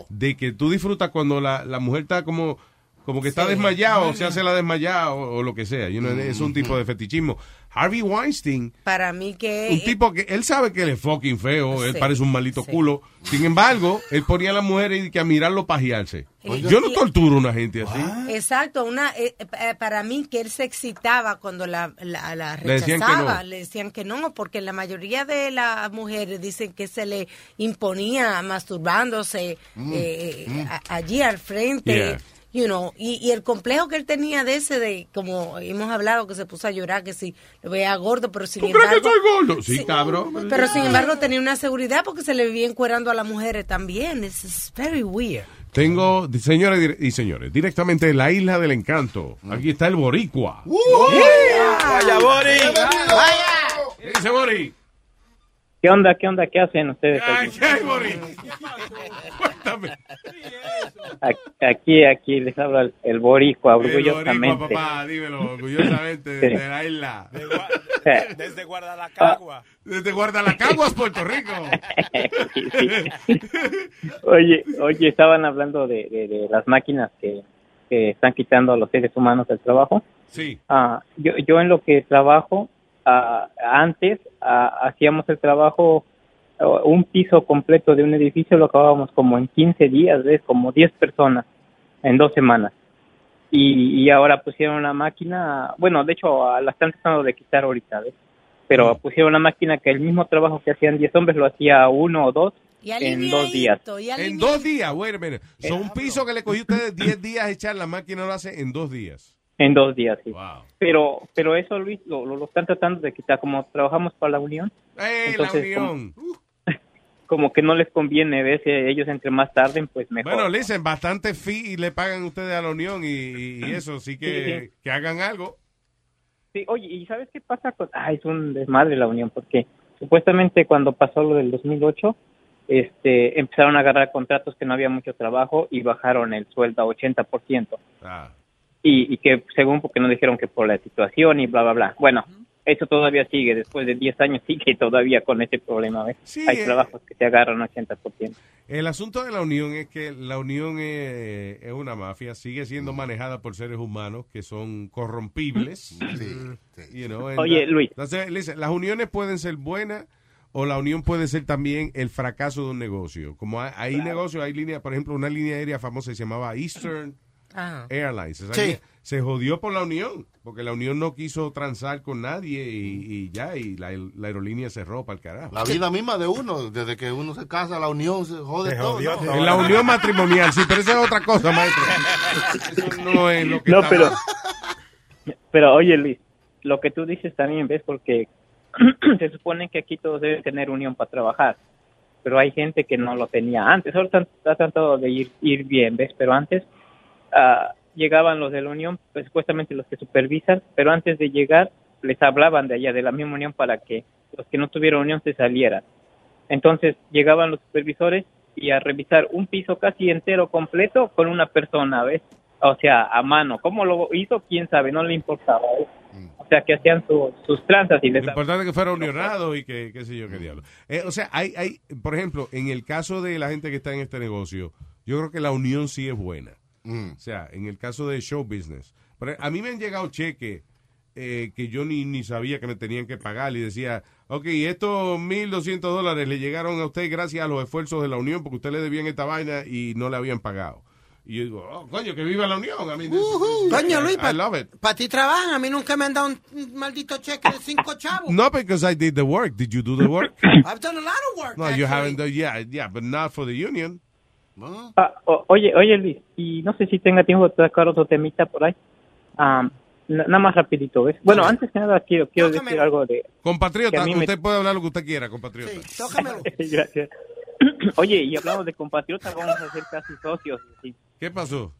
[0.09, 2.57] De que tú disfrutas cuando la, la mujer está como,
[3.05, 3.49] como que está Sí.
[3.49, 5.89] desmayada o se hace la desmayada o, o lo que sea.
[5.89, 7.37] You know, Es un tipo de fetichismo.
[7.73, 9.69] Harvey Weinstein Para mí que...
[9.71, 12.69] un tipo que él sabe que él es fucking feo, él parece un maldito sí.
[12.71, 13.01] culo.
[13.23, 16.27] Sin embargo, él ponía a las mujeres y que a mirarlo pajearse.
[16.43, 17.99] Yo no torturo a una gente así.
[18.35, 22.73] Exacto, una eh, eh, para mí que él se excitaba cuando la, la, la Le
[22.73, 23.43] decían que rechazaba, no.
[23.49, 28.41] le decían que no, porque la mayoría de las mujeres dicen que se le imponía
[28.41, 31.93] masturbándose Mm, eh, eh, a- allí al frente.
[31.95, 32.17] Yeah.
[32.53, 36.27] You know, y, y el complejo que él tenía de ese, de como hemos hablado,
[36.27, 37.33] que se puso a llorar, que si
[37.63, 39.09] lo veía gordo, pero sin ¿Tú crees que embargo.
[39.09, 39.61] soy gordo?
[39.63, 40.47] Sí, cabrón.
[40.49, 44.19] Pero sin embargo tenía una seguridad porque se le vivía encuerando a las mujeres también.
[44.21, 45.45] This is very weird.
[45.71, 49.37] Tengo, señoras y señores, directamente de la isla del encanto.
[49.49, 50.63] Aquí está el boricua.
[50.65, 52.59] Vaya, Bori.
[53.97, 54.73] ¿Qué dice Bori?
[55.81, 56.15] ¿Qué onda?
[56.19, 56.45] ¿Qué onda?
[56.47, 57.23] ¿Qué hacen ustedes?
[57.25, 57.49] Ay?
[57.49, 58.09] ¿qué hay, Bori?
[59.64, 59.97] Cuéntame.
[61.62, 64.76] Aquí, aquí, les habla el, el boricua, El boricua, orgullosamente.
[64.76, 67.30] papá, dímelo, orgullosamente, de, de la isla.
[68.38, 69.64] Desde Guardalacagua.
[69.86, 71.51] Desde Guardalacaguas, Puerto Rico.
[72.53, 72.89] Sí,
[73.28, 73.39] sí.
[74.24, 77.41] Oye, oye, estaban hablando de, de- de las máquinas que,
[77.89, 80.03] que están quitando a los seres humanos del trabajo.
[80.28, 80.59] Sí.
[80.70, 82.70] Ah, yo, yo en lo que trabajo,
[83.05, 86.11] ah, antes ah, hacíamos el trabajo, ah,
[86.84, 90.41] un piso completo de un edificio lo acabábamos como en 15 días, ¿ves?
[90.45, 91.45] Como 10 personas
[92.03, 92.74] en dos semanas.
[93.49, 98.01] Y, y ahora pusieron una máquina, bueno, de hecho la están tratando de quitar ahorita,
[98.01, 98.14] ¿ves?
[98.68, 102.26] Pero pusieron una máquina que el mismo trabajo que hacían 10 hombres lo hacía uno
[102.26, 102.53] o dos
[102.84, 103.82] en dos días.
[104.18, 105.41] En dos días, minute.
[105.59, 108.62] Son un piso que le cogió a ustedes 10 días echar, la máquina lo hace
[108.62, 109.36] en dos días.
[109.57, 110.34] En dos días, sí.
[110.80, 113.39] Pero, pero eso, Luis, lo, lo, lo están tratando de quitar.
[113.39, 116.14] Como trabajamos para la Unión, ¡Eh, Entonces, la unión!
[116.14, 116.40] como
[117.53, 118.61] que no les conviene, ¿ves?
[118.65, 120.34] Eh, Ellos entre más tarden, pues mejor.
[120.34, 124.17] Bueno, listen, bastante fee le pagan ustedes a la unión y, y- y eso, sí
[124.17, 124.25] que,
[124.61, 124.73] Sí, sí.
[124.84, 125.57] que hagan algo.
[126.53, 127.71] Sí, oye, ¿y sabes qué pasa?
[127.71, 127.89] Con...
[127.93, 129.65] Ah, es un desmadre la Unión, porque
[129.99, 132.15] supuestamente cuando pasó lo del 2008,
[132.67, 136.86] este, empezaron a agarrar contratos que no había mucho trabajo y bajaron el sueldo a
[136.93, 137.67] 80%.
[138.01, 138.29] Ah.
[138.84, 141.95] Y, y que según porque nos dijeron que por la situación y bla, bla, bla.
[141.99, 142.25] Bueno,
[142.66, 146.18] eso todavía sigue, después de 10 años sigue todavía con ese problema, ¿ves?
[146.24, 146.66] Sí, Hay eh.
[146.66, 148.36] trabajos que te agarran 80%.
[148.68, 152.93] El asunto de la unión es que la unión es, es una mafia, sigue siendo
[152.93, 155.99] manejada por seres humanos que son corrompibles.
[156.93, 157.89] You know, and, Oye, Luis.
[157.89, 160.07] Entonces, listen, las uniones pueden ser buenas
[160.51, 163.36] o la unión puede ser también el fracaso de un negocio.
[163.38, 167.16] Como hay, hay negocios, hay líneas, por ejemplo, una línea aérea famosa se llamaba Eastern
[167.53, 167.87] Ajá.
[167.89, 168.41] Airlines.
[168.41, 168.61] Esa Sí.
[168.61, 173.03] línea Se jodió por la unión, porque la unión no quiso transar con nadie y,
[173.25, 175.55] y ya, y la, la aerolínea cerró para el carajo.
[175.55, 178.75] La vida misma de uno, desde que uno se casa, la unión se jode Se
[178.75, 178.93] todo.
[178.93, 179.17] jodió ¿no?
[179.17, 179.33] todo.
[179.33, 181.83] En la unión matrimonial, sí, pero esa es otra cosa, maestro.
[182.77, 185.35] Eso no es lo que No, está pero, mal.
[185.51, 186.17] pero oye Luis,
[186.61, 187.81] lo que tú dices también, ¿ves?
[187.83, 188.27] Porque
[189.19, 191.57] se supone que aquí todos deben tener unión para trabajar,
[192.23, 193.95] pero hay gente que no lo tenía antes.
[193.95, 196.11] Ahora están está tratando de ir, ir bien, ¿ves?
[196.17, 196.63] Pero antes
[197.34, 201.71] ah, llegaban los de la unión, pues supuestamente los que supervisan, pero antes de llegar
[202.01, 204.03] les hablaban de allá, de la misma unión, para que
[204.38, 205.84] los que no tuvieron unión se salieran.
[206.49, 208.25] Entonces llegaban los supervisores
[208.55, 212.21] y a revisar un piso casi entero completo con una persona, ¿ves?
[212.59, 213.59] O sea, a mano.
[213.59, 214.41] ¿Cómo lo hizo?
[214.47, 214.91] ¿Quién sabe?
[214.91, 215.61] No le importaba.
[215.79, 215.88] ¿ves?
[216.38, 219.63] O sea, que hacían su- sus tranzas y les Lo importante que fuera unionado y
[219.63, 220.61] que, qué sé yo, qué diablo.
[220.89, 223.93] Eh, o sea, hay, hay, por ejemplo, en el caso de la gente que está
[223.93, 224.73] en este negocio,
[225.05, 226.51] yo creo que la unión sí es buena.
[226.86, 228.93] O sea, en el caso de show business.
[229.19, 230.63] Pero a mí me han llegado cheques
[231.15, 235.19] eh, que yo ni, ni sabía que me tenían que pagar y decía, ok, estos
[235.19, 238.71] 1.200 dólares le llegaron a usted gracias a los esfuerzos de la unión porque usted
[238.71, 240.84] le debían esta vaina y no le habían pagado.
[241.23, 242.79] Y yo digo, oh, coño, que viva la unión.
[242.89, 245.53] I mean, this- Coño, Luis, para ti trabajan.
[245.53, 248.32] A mí nunca me han dado un, un maldito cheque de cinco chavos.
[248.32, 249.55] No, because I did the work.
[249.55, 250.34] Did you do the work?
[250.43, 251.57] I've done a lot of work.
[251.59, 251.86] No, you actually.
[251.86, 254.01] haven't done, yeah, yeah, but not for the union.
[254.95, 258.45] Ah, o- oye, oye Luis, y no sé si tenga tiempo de sacar otro temita
[258.45, 258.76] por ahí.
[259.38, 259.70] Ah,
[260.07, 261.16] na- nada más rapidito, ¿ves?
[261.24, 263.24] Bueno, antes que nada quiero, quiero decir algo de...
[263.41, 265.72] Compatriota, me- usted puede hablar lo que usted quiera, compatriota.
[266.57, 267.09] Gracias.
[267.95, 270.59] Oye, y hablando de compatriotas, vamos a ser casi socios.
[270.82, 270.93] sí.
[271.20, 271.74] ¿Qué pasó?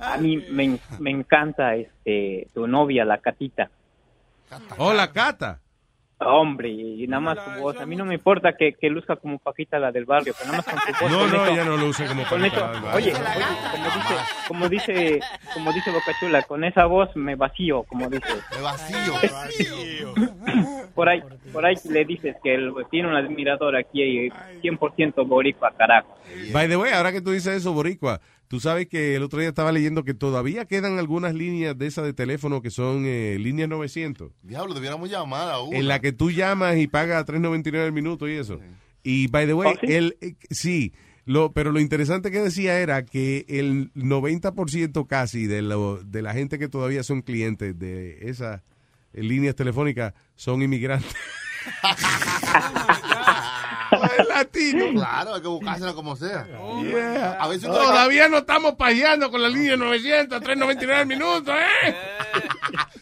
[0.00, 3.70] A mí me, en- me encanta este tu novia, la Catita.
[4.78, 5.60] Hola, Cata.
[6.18, 7.76] Hombre, y nada más tu voz.
[7.80, 10.64] A mí no me importa que, que luzca como Paquita la del barrio, pero nada
[10.66, 11.10] más con voz.
[11.10, 12.92] No, con no, eso- ella no lo usa como del barrio.
[12.94, 14.14] Oye, oye, como dice,
[14.48, 15.20] como dice,
[15.52, 18.28] como dice Bocachula, con esa voz me vacío, como dice.
[18.56, 19.14] Me vacío.
[20.94, 24.30] Por ahí, por ahí le dices que él tiene un admirador aquí,
[24.62, 26.16] 100% boricua, carajo.
[26.52, 29.48] By the way, ahora que tú dices eso, Boricua, tú sabes que el otro día
[29.48, 33.68] estaba leyendo que todavía quedan algunas líneas de esas de teléfono que son eh, líneas
[33.68, 35.78] 900, Diablo, debiéramos llamar a una.
[35.78, 38.60] en la que tú llamas y pagas 3.99 el minuto y eso.
[39.02, 39.92] Y, by the way, ¿Oh, sí?
[39.92, 40.92] él, eh, sí,
[41.26, 46.32] lo, pero lo interesante que decía era que el 90% casi de, lo, de la
[46.34, 48.62] gente que todavía son clientes de esas
[49.12, 51.14] eh, líneas telefónicas son inmigrantes.
[54.28, 54.92] latino.
[54.92, 56.46] Claro, hay que buscársela como sea.
[56.82, 57.32] Yeah.
[57.40, 61.96] A veces Todavía no estamos payando con la línea 900, 3.99 el minuto, ¿eh?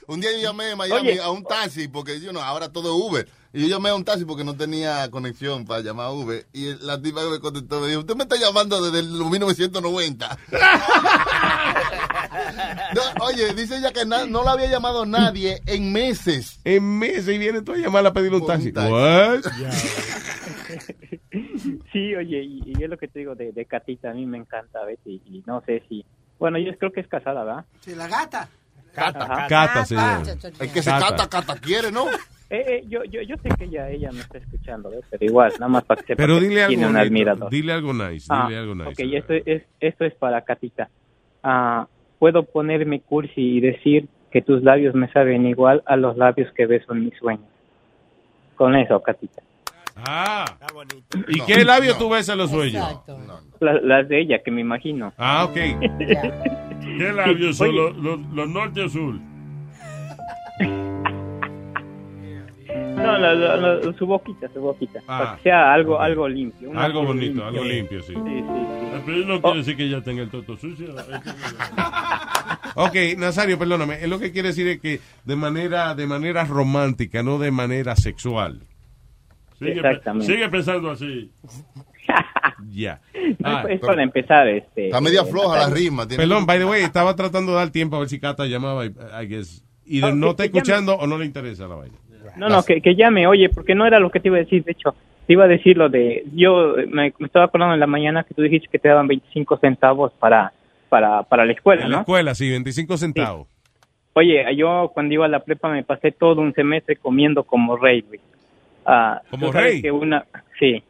[0.06, 1.20] Un día yo llamé en Miami Oye.
[1.22, 3.28] a un taxi, porque yo no, ahora todo es Uber.
[3.54, 6.46] Y yo llamé a un taxi porque no tenía conexión para llamar a Uber.
[6.52, 10.38] Y la tipa que me contestó me dijo, usted me está llamando desde el 1990.
[12.94, 16.60] No, oye, dice ella que na- no la había llamado nadie en meses.
[16.64, 18.70] En meses y viene tú a llamarla a pedirle un taxi.
[18.72, 19.40] What?
[21.92, 24.38] Sí, oye, y, y es lo que te digo de, de Catita, a mí me
[24.38, 24.98] encanta, ¿ves?
[25.04, 26.04] Y, y no sé si...
[26.38, 27.64] Bueno, yo creo que es casada, ¿verdad?
[27.80, 28.48] Sí, la gata.
[28.96, 29.46] Ajá.
[29.48, 30.22] Cata se llama.
[30.58, 31.06] El que se Cata.
[31.16, 32.08] cata, cata quiere, ¿no?
[32.10, 32.16] Eh,
[32.50, 35.00] eh, yo, yo, yo sé que ella, ella me está escuchando, ¿ves?
[35.10, 37.50] Pero igual, nada más para que sepa Pero que dile algo tiene un admirador.
[37.50, 38.26] Dile algo nice.
[38.28, 38.88] Ah, Dile algo nice.
[38.90, 40.90] ok, esto es, esto es para Catita.
[41.42, 41.86] Ah,
[42.22, 46.66] Puedo ponerme cursi y decir que tus labios me saben igual a los labios que
[46.66, 47.48] beso en mis sueños.
[48.54, 49.42] Con eso, Catita.
[49.96, 50.44] Ah.
[51.26, 51.98] ¿Y No, qué labio no.
[51.98, 52.74] tú ves en los sueños?
[52.80, 53.18] Exacto.
[53.58, 55.12] La- las de ella, que me imagino.
[55.18, 55.54] Ah, ok.
[56.96, 57.96] ¿Qué labios son los,
[58.32, 59.14] los norte o sur?
[62.96, 65.00] No, la- la- la- su boquita, su boquita.
[65.06, 66.70] Ah, para que sea algo, algo limpio.
[66.78, 68.12] Algo bonito, algo limpio, sí.
[68.14, 69.02] Sí, sí, sí.
[69.06, 70.94] Pero no quiere decir que ella tenga el toto sucio.
[72.74, 73.96] Ok, Nazario, perdóname.
[74.02, 77.96] Es lo que quiere decir es que de manera, de manera romántica, no de manera
[77.96, 78.60] sexual.
[79.58, 80.26] Sigue, Exactamente.
[80.32, 81.30] sigue pensando así.
[82.68, 83.00] Ya.
[83.38, 84.86] No, Ah, es para empezar, este.
[84.86, 86.06] Está media eh, floja la rima.
[86.08, 88.84] tiene- Perdón, by the way, estaba tratando de dar tiempo a ver si Cata llamaba,
[88.86, 89.64] I guess.
[89.84, 91.96] Y no que- está escuchando o no le interesa la vaina.
[92.36, 94.64] No, no, que, que llame, oye, porque no era lo que te iba a decir,
[94.64, 94.94] de hecho,
[95.26, 98.34] te iba a decir lo de, yo me, me estaba acordando en la mañana que
[98.34, 100.52] tú dijiste que te daban 25 centavos para,
[100.88, 102.00] para, para la escuela, En la ¿no?
[102.02, 103.48] escuela, sí, 25 centavos.
[104.14, 108.02] Oye, yo cuando iba a la prepa me pasé todo un semestre comiendo como rey,
[108.02, 108.20] güey.
[108.84, 109.80] Ah, ¿Como rey?
[109.80, 110.26] Que una,
[110.58, 110.82] sí,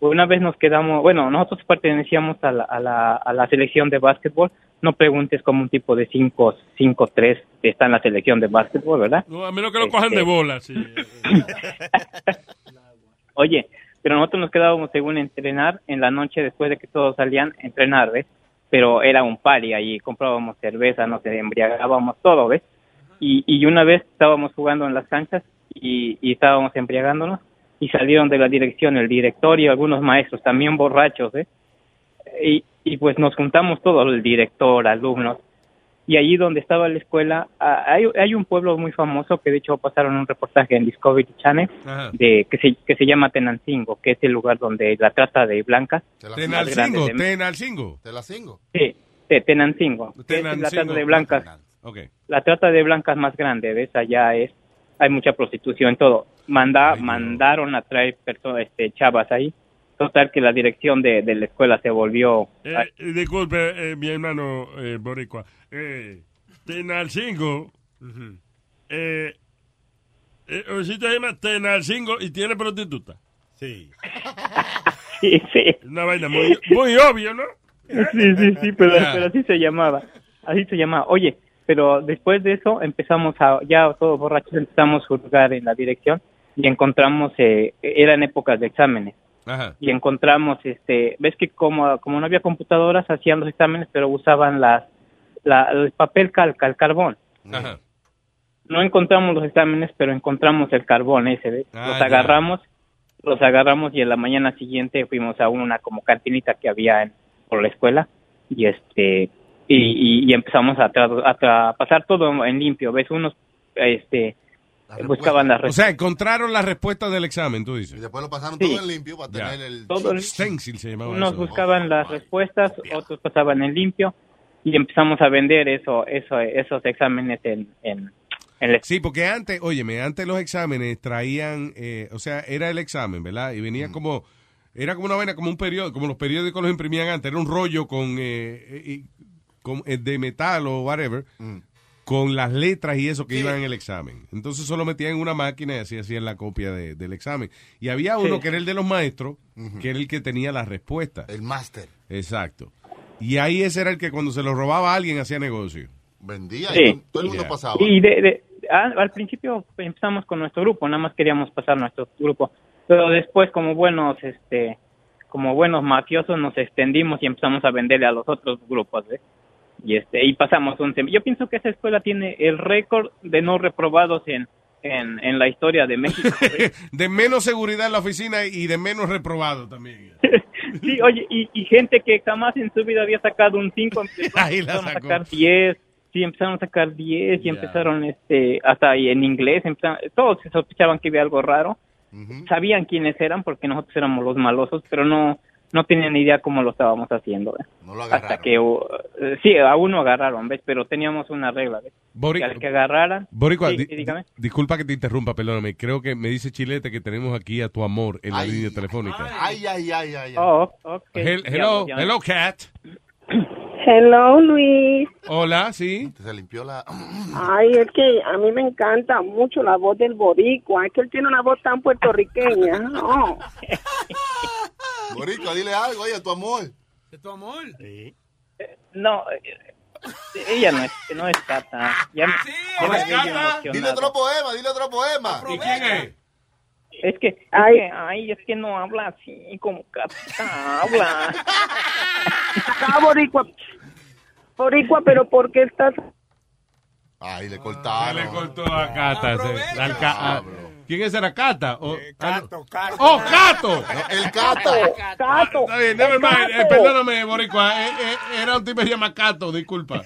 [0.00, 3.98] una vez nos quedamos, bueno, nosotros pertenecíamos a la, a la, a la selección de
[3.98, 4.50] básquetbol,
[4.82, 9.00] no preguntes como un tipo de 5, 5, 3 está en la selección de básquetbol,
[9.00, 9.24] ¿verdad?
[9.28, 10.30] No, a menos que lo cojan de Este.
[10.30, 10.60] bola.
[10.60, 10.74] Sí.
[13.34, 13.66] Oye,
[14.02, 17.66] pero nosotros nos quedábamos según entrenar en la noche después de que todos salían a
[17.66, 18.26] entrenar, ¿ves?
[18.70, 22.62] Pero era un party ahí, comprábamos cerveza, nos embriagábamos todo, ¿ves?
[23.18, 25.42] Y, y una vez estábamos jugando en las canchas
[25.74, 27.40] y, y estábamos embriagándonos
[27.78, 31.46] y salieron de la dirección el director y algunos maestros también borrachos, ¿eh?
[32.42, 35.38] Y, y pues nos juntamos todos, el director, alumnos,
[36.06, 39.76] y allí donde estaba la escuela, hay, hay un pueblo muy famoso que de hecho
[39.78, 42.10] pasaron un reportaje en Discovery Channel Ajá.
[42.12, 45.62] de que se, que se llama Tenancingo, que es el lugar donde la trata de
[45.62, 46.02] blancas.
[46.18, 47.98] Te la, Tenalcingo, grande de- Tenalcingo.
[48.02, 48.60] te la cingo.
[48.72, 48.96] Sí,
[49.28, 50.68] de Tenancingo, que es la Tenancingo.
[50.84, 51.60] trata de blancas,
[52.26, 53.94] la trata de blancas más grande, ¿ves?
[53.94, 54.50] Allá es,
[54.98, 56.26] hay mucha prostitución, todo.
[56.48, 59.52] Manda, Ay, mandaron a traer personas, este, chavas ahí.
[60.00, 62.48] Total que la dirección de, de la escuela se volvió...
[62.64, 65.44] Eh, eh, disculpe, eh, mi hermano eh, Boricua.
[65.70, 66.22] Eh,
[66.64, 67.70] Tenalcingo.
[68.88, 69.34] eh,
[70.48, 73.16] eh, un sitio se llama Tenalcingo y tiene prostituta.
[73.56, 73.90] Sí.
[75.20, 75.76] Sí, sí.
[75.84, 77.42] Una vaina muy, muy obvia, ¿no?
[77.86, 80.02] Sí, sí, sí, pero, pero así se llamaba.
[80.46, 81.04] Así se llamaba.
[81.08, 81.36] Oye,
[81.66, 86.22] pero después de eso empezamos a, ya todos borrachos empezamos a juzgar en la dirección
[86.56, 89.14] y encontramos, eh, eran épocas de exámenes.
[89.46, 89.74] Ajá.
[89.80, 94.60] Y encontramos, este, ves que como, como no había computadoras, hacían los exámenes, pero usaban
[94.60, 94.84] las,
[95.44, 97.16] la, el papel calca, el carbón.
[97.52, 97.78] Ajá.
[98.68, 101.66] No encontramos los exámenes, pero encontramos el carbón ese, ¿ves?
[101.74, 102.04] Ah, los ya.
[102.04, 102.60] agarramos,
[103.22, 107.12] los agarramos y en la mañana siguiente fuimos a una como cantinita que había en,
[107.48, 108.08] por la escuela
[108.48, 109.30] y este
[109.66, 113.10] y, y, y empezamos a, tra- a tra- pasar todo en limpio, ¿ves?
[113.10, 113.34] Unos
[113.74, 114.36] este
[115.06, 118.00] buscaban las O sea, encontraron la respuesta del examen, tú Y dices.
[118.00, 118.66] después lo pasaron Sí.
[118.68, 119.86] todo en limpio para tener el...
[119.86, 121.38] todo en- Stencil se llamaba unos eso.
[121.40, 124.14] buscaban las respuestas, otros pasaban en limpio
[124.64, 128.10] y empezamos a vender eso, eso esos exámenes en, en
[128.60, 133.22] el- Sí, porque antes, óyeme, antes los exámenes traían, eh, o sea, era el examen,
[133.22, 133.52] ¿verdad?
[133.52, 134.24] Y venía como,
[134.74, 137.46] era como una vaina, como un periódico, como los periódicos los imprimían antes, era un
[137.46, 139.04] rollo con, eh, eh, y-
[139.62, 141.24] con, eh, de metal o whatever,
[142.10, 144.26] con las letras y eso que iban en el examen.
[144.32, 147.50] Entonces solo metían en una máquina y así hacían la copia de- del examen.
[147.78, 148.40] Y había uno Sí.
[148.42, 149.36] que era el de los maestros,
[149.80, 151.28] que era el que tenía las respuestas.
[151.28, 151.84] El máster.
[152.08, 152.72] Exacto.
[153.20, 155.88] Y ahí ese era el que cuando se lo robaba a alguien hacía negocio.
[156.18, 156.82] Vendía Sí.
[156.82, 157.48] y todo el mundo Yeah.
[157.48, 157.76] pasaba.
[157.78, 162.08] Y de, de- al, al principio empezamos con nuestro grupo, nada más queríamos pasar nuestro
[162.18, 162.50] grupo,
[162.88, 164.78] pero después como buenos, este,
[165.28, 169.20] como buenos mafiosos nos extendimos y empezamos a venderle a los otros grupos, ¿ves?
[169.84, 173.40] Y este, y pasamos un sem- Yo pienso que esa escuela tiene el récord de
[173.42, 174.46] no reprobados en,
[174.82, 176.28] en, en la historia de México.
[176.92, 180.12] de menos seguridad en la oficina y de menos reprobado también.
[180.82, 184.02] Sí, oye, y, y gente que jamás en su vida había sacado un 5,
[184.36, 185.76] Ahí la empezaron a sacar 10,
[186.12, 190.50] sí, empezaron a sacar 10 y empezaron, este, hasta ahí en inglés, empezaron- todos se
[190.50, 191.76] sospechaban que había algo raro,
[192.48, 195.40] sabían quiénes eran porque nosotros éramos los malosos, pero no
[195.72, 197.54] no tenían ni idea cómo lo estábamos haciendo.
[197.58, 197.66] ¿ves?
[198.12, 198.80] Hasta que, uh,
[199.42, 200.60] sí, a uno agarraron, ¿ves?
[200.64, 201.92] Pero teníamos una regla, ¿ves?
[202.14, 203.28] Boric- que al que agarraran...
[203.30, 204.24] Boricua, Sí, di- sí, dígame.
[204.36, 205.76] disculpa que te interrumpa, perdóname.
[205.76, 209.28] Creo que me dice Chilete que tenemos aquí a tu amor en la línea telefónica.
[209.40, 210.14] Ay, ay, ay, ay.
[210.14, 210.34] ay.
[210.38, 211.02] Oh, ok.
[211.14, 211.96] Hel- Ya, hello, ya.
[211.96, 212.62] hello, Cat.
[213.86, 215.08] Hello, Luis.
[215.28, 216.12] Hola, sí.
[216.22, 216.84] Se limpió la...
[217.34, 220.86] Ay, es que a mí me encanta mucho la voz del boricua.
[220.86, 222.78] Es que él tiene una voz tan puertorriqueña.
[222.78, 223.38] No.
[225.14, 226.70] Boricua, dile algo, oye, tu amor.
[227.10, 227.64] ¿De tu amor?
[228.92, 229.78] No, eh,
[230.48, 231.92] ella no es, no es Cata.
[232.12, 233.62] Ya, me- ya yo emocionado.
[233.72, 235.42] Dile otro poema, dile otro poema.
[235.48, 236.14] ¿Y quién es?
[237.02, 237.74] Es que, es Ay.
[237.76, 240.14] que, ay, es que no habla así como Cata
[240.82, 241.34] habla.
[242.82, 243.46] Ah, boricua.
[244.56, 245.94] Boricua, pero ¿por qué estás...?
[247.20, 248.16] Ay, le cortaron.
[248.16, 249.32] Le cortó a Cata.
[249.78, 250.42] alca- ah,
[250.90, 251.78] ¿Quién es era Cata?
[251.80, 252.96] O- Cato, Cato.
[252.98, 253.84] ¡Oh, Cato!
[254.08, 254.70] El Cato.
[255.16, 255.60] Cato.
[255.62, 256.50] Está bien, never mind.
[256.50, 257.86] Eh, perdóname, Boricua.
[257.86, 260.02] Eh, eh, era un tipo que se llama Cato, disculpa.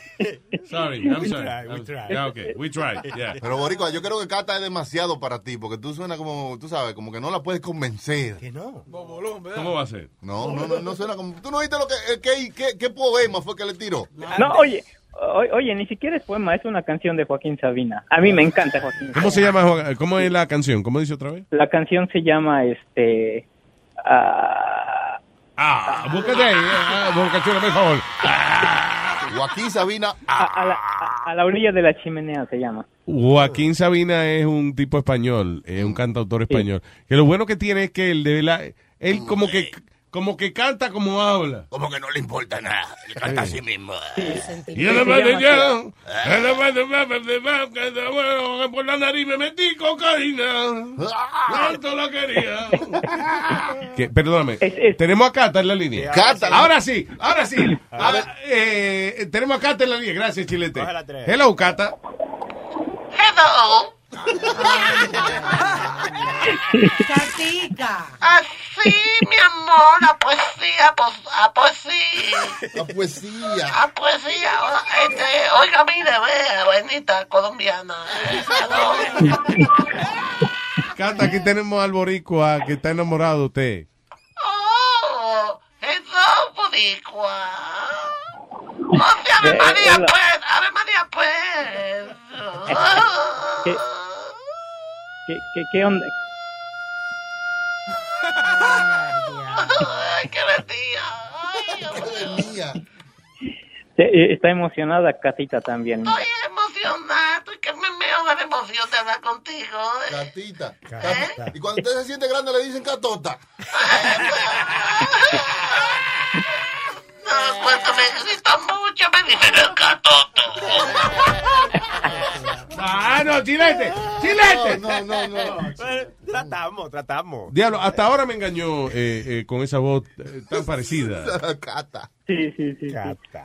[0.68, 1.47] Sorry, I'm We sorry.
[1.47, 2.09] try, we try.
[2.11, 3.32] Yeah, okay, we tried, yeah.
[3.41, 6.68] Pero Boricua, yo creo que Cata es demasiado para ti, porque tú suena como, tú
[6.68, 8.37] sabes, como que no la puedes convencer.
[8.37, 8.85] Que no.
[8.87, 9.57] Bobolón, ¿verdad?
[9.57, 10.11] ¿Cómo va a ser?
[10.20, 11.41] No, no, no, no suena como...
[11.41, 14.07] ¿Tú no viste lo que, eh, qué, qué, qué poema fue que le tiró?
[14.39, 14.85] No, oye,
[15.53, 18.05] oye, ni siquiera es poema, es una canción de Joaquín Sabina.
[18.11, 19.95] A mí me encanta Joaquín ¿Cómo se llama?
[19.99, 20.83] ¿Cómo es la canción?
[20.83, 21.45] ¿Cómo dice otra vez?
[21.51, 23.47] La canción se llama, este...
[24.05, 25.21] ah,
[25.57, 26.55] Ah, búscate ahí.
[26.57, 27.99] Ah, Bocachula, por favor.
[29.37, 30.09] Joaquín Sabina.
[30.27, 32.87] a, a la, a- a la orilla de la chimenea se llama.
[33.07, 36.83] Joaquín Sabina es un tipo español, es un cantautor español.
[37.09, 38.61] Que lo bueno que tiene es que él de la,
[38.99, 39.71] él como que
[40.15, 41.67] como que canta como habla.
[41.71, 42.97] Como que no le importa nada.
[43.09, 43.95] Le canta a sí mismo.
[44.69, 45.83] Y además de ya,
[46.25, 50.87] además de bueno, por la nariz me metí cocaína.
[51.51, 52.69] Tanto lo quería.
[53.97, 54.57] Que, perdóname,
[54.97, 56.11] tenemos a Cata en la línea.
[56.12, 56.49] Cata.
[56.49, 57.57] Ahora sí, ahora sí.
[57.91, 60.15] Ahora, eh, tenemos a Cata en la línea.
[60.15, 60.81] Gracias, Chilete.
[61.27, 61.97] Hello, Cata.
[63.11, 64.03] Hello.
[67.09, 68.07] Catica.
[68.21, 68.95] Así,
[69.29, 72.39] mi amor, la poesía, pues, a poesía.
[72.75, 73.83] La poesía.
[73.83, 74.53] A poesía.
[75.09, 77.95] Este, oiga, mire, vea, bonita colombiana.
[80.97, 83.87] Cata, aquí tenemos al boricua que está enamorado de usted.
[84.45, 87.51] Oh, eso, boricua.
[88.91, 91.35] Oh, sí, Ave Eh, María, pues, Ave María, pues.
[93.65, 93.77] ¿Qué,
[95.27, 96.07] qué, qué, qué onda?
[100.22, 101.05] Ay, qué bendía.
[103.97, 106.07] Eh, eh, Está emocionada Catita también.
[106.07, 109.79] Estoy emocionado y que me meo de emoción de hablar contigo.
[110.09, 110.11] ¿eh?
[110.11, 110.75] Catita.
[110.89, 111.53] Catita.
[111.55, 113.39] Y cuando usted se siente grande le dicen catota.
[117.25, 120.43] No, cuando me grito mucho me dicen el catoto.
[122.87, 124.79] Ah, no, chilete, chilete.
[124.81, 125.57] No, no, no.
[125.77, 127.55] Bueno, tratamos, tratamos.
[127.55, 131.25] Diablo, hasta ahora me engañó eh, eh, con esa voz eh, tan parecida.
[131.61, 132.11] Cata.
[132.27, 132.91] Sí, sí, sí.
[132.91, 132.97] sí.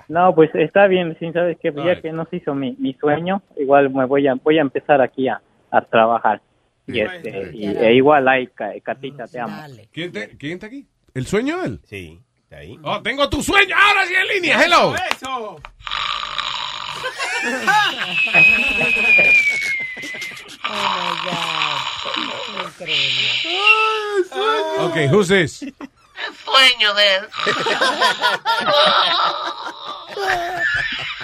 [0.10, 2.02] No, pues está bien, sí, sabes que ya Ay.
[2.02, 5.42] que nos hizo mi, mi sueño, igual me voy a voy a empezar aquí a,
[5.72, 6.42] a trabajar.
[6.88, 9.56] Y este y, e igual hay Ca- Catita, te amo.
[9.94, 10.88] ¿Quién, te- quién está aquí?
[11.14, 11.80] ¿El sueño de él?
[11.86, 12.20] Sí,
[12.50, 12.80] está ahí.
[12.84, 13.76] Oh, tengo tu sueño.
[13.76, 14.60] Ahora sí en línea.
[14.64, 14.95] Hello.
[14.95, 15.62] Eso.
[20.72, 21.80] Oh my God.
[22.68, 23.28] Increíble.
[24.91, 25.64] Okay, who's this?
[26.28, 27.28] El sueño de él.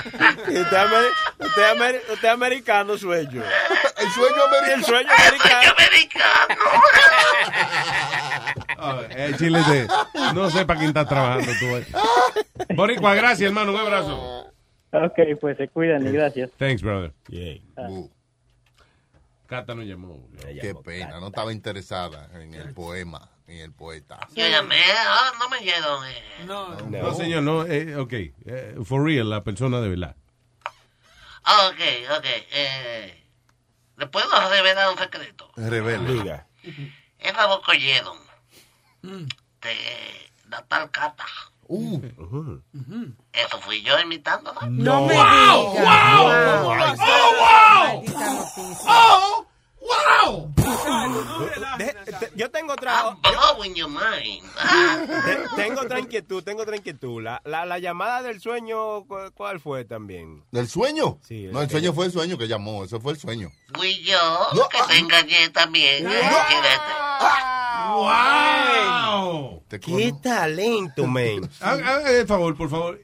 [0.05, 3.43] Usted, ameri- usted, ameri- usted americano sueño.
[3.97, 4.75] El sueño americano.
[4.75, 5.09] El sueño
[5.77, 6.55] americano.
[8.77, 9.87] Oh, eh, Chile de,
[10.33, 12.73] no sé para quién está trabajando tú.
[12.75, 13.71] Boricua, gracias, hermano.
[13.71, 14.51] Un abrazo.
[14.91, 16.51] Ok, pues se cuidan y gracias.
[16.57, 17.13] Thanks, brother.
[17.77, 18.09] Uh,
[19.47, 20.27] Cata nos llamó.
[20.61, 24.19] Qué pena, no estaba interesada en el poema, en el poeta.
[24.33, 26.05] Yo llamé, ah, no me oyeron.
[26.07, 26.23] eh.
[26.45, 27.65] No, No, señor, no.
[27.65, 28.13] Eh, ok.
[28.13, 30.15] Eh, for real, la persona de verdad.
[31.43, 31.79] Ok,
[32.17, 32.25] ok.
[32.51, 33.23] Eh,
[33.97, 35.51] ¿Le puedo revelar un secreto?
[35.55, 36.47] Revela.
[37.19, 38.17] Es la boca oyeron
[39.03, 39.25] Mm.
[39.61, 41.25] de la tal Cata.
[41.67, 42.01] Uh.
[43.33, 44.61] Eso fui yo imitándola.
[44.63, 45.71] No me ¡Wow!
[45.71, 45.85] digas.
[45.85, 46.23] ¡Wow!
[46.63, 48.05] Wow.
[48.87, 49.47] ¡Oh, wow!
[51.77, 53.15] De- te- yo tengo otra.
[53.21, 54.43] Blowing your mind.
[55.25, 57.21] te- tengo otra inquietud, tengo otra inquietud.
[57.21, 60.43] La, la, la llamada del sueño, ¿cu- ¿cuál fue también?
[60.51, 61.19] ¿Del sueño?
[61.27, 63.51] Sí, No, el sueño fue el sueño que llamó, eso fue el sueño.
[63.73, 66.05] Fui yo que te engañé también.
[66.07, 66.93] eh, chilete.
[67.87, 69.63] ¡Wow!
[69.69, 71.49] ¡Qué talento, man!
[71.59, 72.99] Haga el favor, por favor.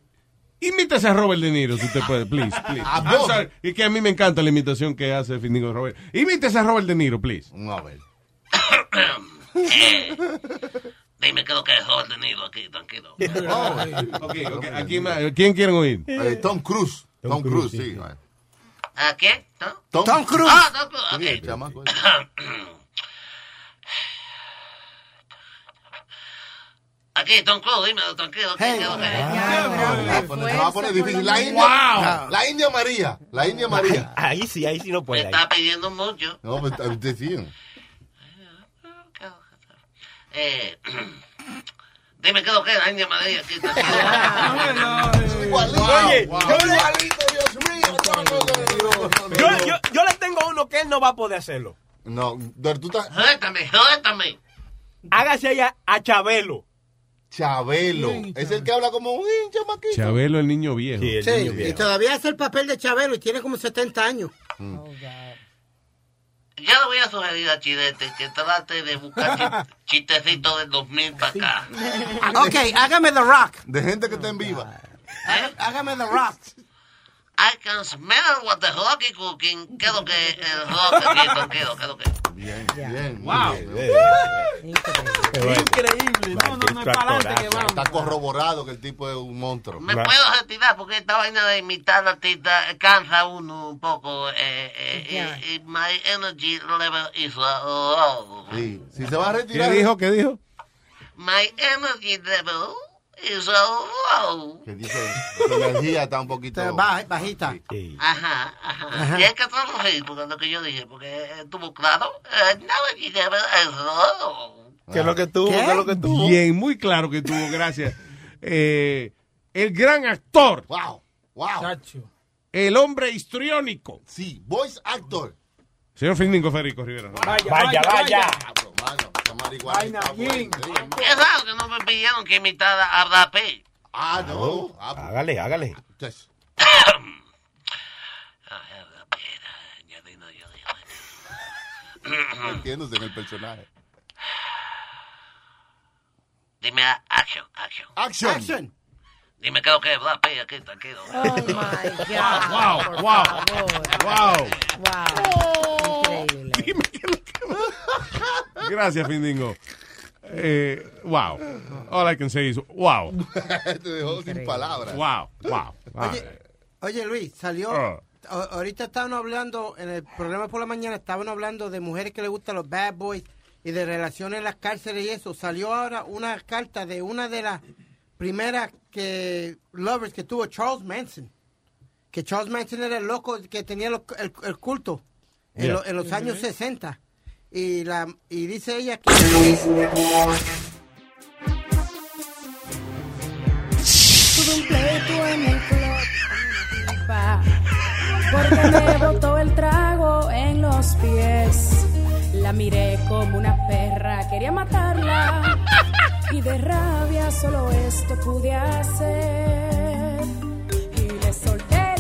[0.61, 2.83] Imítese a Robert De Niro, si usted puede, please, please.
[2.85, 5.97] ¿A I'm sorry, Y que a mí me encanta la imitación que hace Findingo Robert.
[6.13, 7.49] Imítese a Robert De Niro, please.
[7.69, 7.97] A ver.
[9.55, 10.15] Eh,
[11.19, 13.15] dime qué es lo que es Robert De Niro aquí, tranquilo.
[14.21, 14.65] ok, ok.
[14.73, 16.03] ¿A quién, más- quién quieren oír?
[16.07, 17.05] Eh, Tom Cruise.
[17.21, 17.97] Tom, Cruise, sí.
[18.95, 19.45] ¿A quién?
[19.59, 19.67] ¿No?
[19.89, 20.51] Tom, Tom Cruise.
[20.53, 21.47] Ah, Tom Cruise, ok.
[27.21, 28.55] Aquí, Tom Cruise, dímelo, tranquilo.
[28.59, 30.21] Ah,
[30.59, 31.25] va a poner difícil.
[31.25, 33.19] La India, la India María.
[33.31, 34.13] La India María.
[34.15, 35.21] Ahí sí, ahí sí no Me puede.
[35.23, 36.39] está pidiendo mucho.
[36.43, 37.35] No, pues usted sí.
[40.33, 40.77] Eh,
[42.19, 43.55] dime qué es lo que es la India María aquí.
[45.51, 46.39] Oye, Wow.
[46.41, 47.97] yo, le, Igualito, Dios mío.
[49.37, 51.75] Yo, yo, yo le tengo uno que él no va a poder hacerlo.
[52.05, 52.37] No,
[52.79, 53.13] tú estás.
[53.13, 54.39] Suéltame, suéltame.
[55.11, 56.65] Hágase allá a Chabelo.
[57.31, 58.11] Chabelo.
[58.35, 59.95] Es el que habla como un chamaquito.
[59.95, 61.01] Chabelo, el niño viejo.
[61.01, 61.77] Sí, el Sí, niño y viejo.
[61.77, 64.29] todavía hace el papel de Chabelo y tiene como 70 años.
[64.59, 64.83] Yo
[66.73, 71.31] le voy a sugerir a Chilete que trate de buscar chi- chistecitos del 2000 para
[71.31, 71.67] acá.
[72.45, 73.55] Ok, hágame The Rock.
[73.65, 74.79] De gente que está en viva.
[75.27, 75.53] ¿Eh?
[75.57, 76.35] Hágame The Rock.
[77.43, 79.77] I can smell what the rock is cooking.
[79.79, 81.75] ¿Qué es lo que el rock aquí, tranquilo?
[81.75, 82.11] ¿Qué es lo que?
[82.35, 83.23] Bien, bien.
[83.23, 83.55] Wow.
[85.43, 86.35] Increíble.
[86.35, 87.71] No, no, no es para adelante que vamos.
[87.71, 89.79] Está corroborado que el tipo es un monstruo.
[89.81, 94.29] Me puedo retirar porque esta vaina de imitar artista cansa a uno un poco.
[94.29, 98.45] Eh, eh, eh, eh, my energy level is low.
[98.53, 98.81] Sí.
[98.95, 99.71] Si se va a ¿Qué retirar.
[99.71, 99.97] dijo?
[99.97, 100.37] ¿Qué dijo?
[101.15, 102.75] My energy level
[103.23, 104.61] is low.
[104.63, 104.97] Que dice,
[105.47, 106.73] su energía está un poquito.
[106.75, 107.55] Baja- bajita.
[107.99, 108.87] Ajá, ajá.
[108.91, 109.19] Ajá.
[109.19, 112.05] Y hay que traducir porque lo que yo dije, porque estuvo claro.
[112.25, 112.59] Eh,
[112.99, 113.13] is
[113.75, 114.73] low.
[114.91, 115.49] ¿Qué es lo que tuvo?
[115.49, 116.27] ¿Qué, es lo que tuvo?
[116.27, 117.93] Bien, muy claro que tuvo, gracias.
[118.41, 119.13] Eh,
[119.53, 121.01] el gran actor, Wow,
[121.35, 121.61] wow.
[121.61, 121.99] Chacho.
[122.51, 124.01] el hombre histriónico.
[124.05, 125.35] Sí, voice actor.
[126.01, 127.09] Señor Findingo Federico Rivera.
[127.09, 127.13] ¿no?
[127.23, 128.27] Vaya, Vaya, vaya.
[129.63, 130.49] Vaina bien.
[130.99, 133.63] Es raro que no me pidieron que imitara a Pitt.
[133.93, 134.75] Ah, no.
[134.79, 135.75] Ah, pues, Hágale, hágale.
[142.55, 143.67] metiéndose en el personaje.
[146.61, 147.87] Dime a- action, action.
[147.95, 148.31] Action.
[148.31, 148.73] Action.
[149.41, 150.99] Dime qué es lo que es Brad Pitt aquí, tranquilo.
[151.13, 151.61] Oh my God.
[152.51, 153.81] Wow, wow, favor.
[154.05, 154.47] wow.
[154.85, 156.25] Wow.
[156.25, 156.51] Increíble.
[156.65, 159.55] Dime qué es lo que- Gracias, Findingo.
[160.33, 161.37] Eh, wow.
[161.89, 163.11] All I can say is wow.
[163.81, 164.95] Te dejó sin palabras.
[164.95, 165.73] Wow, wow.
[165.95, 166.23] Oye,
[166.81, 167.71] oye, Luis, salió.
[167.71, 167.99] Ah.
[168.29, 172.29] Ahorita estaban hablando, en el programa por la mañana, estaban hablando de mujeres que les
[172.29, 173.23] gustan los bad boys
[173.63, 175.33] y de relaciones en las cárceles y eso.
[175.33, 177.61] Salió ahora una carta de una de las
[178.25, 181.27] primeras que lovers que tuvo Charles Manson.
[182.11, 185.01] Que Charles Manson era el loco que tenía los- el, el culto
[185.55, 185.73] en, Yeah.
[185.73, 186.99] lo- en los años 60.
[187.49, 189.09] Y, la, y dice ella que...
[194.35, 197.41] Tuve un pleito en el club pa,
[198.31, 201.69] porque me botó el trago en los pies.
[202.33, 205.57] La miré como una perra, quería matarla
[206.31, 210.21] y de rabia solo esto pude hacer.
[210.95, 211.90] Y le solté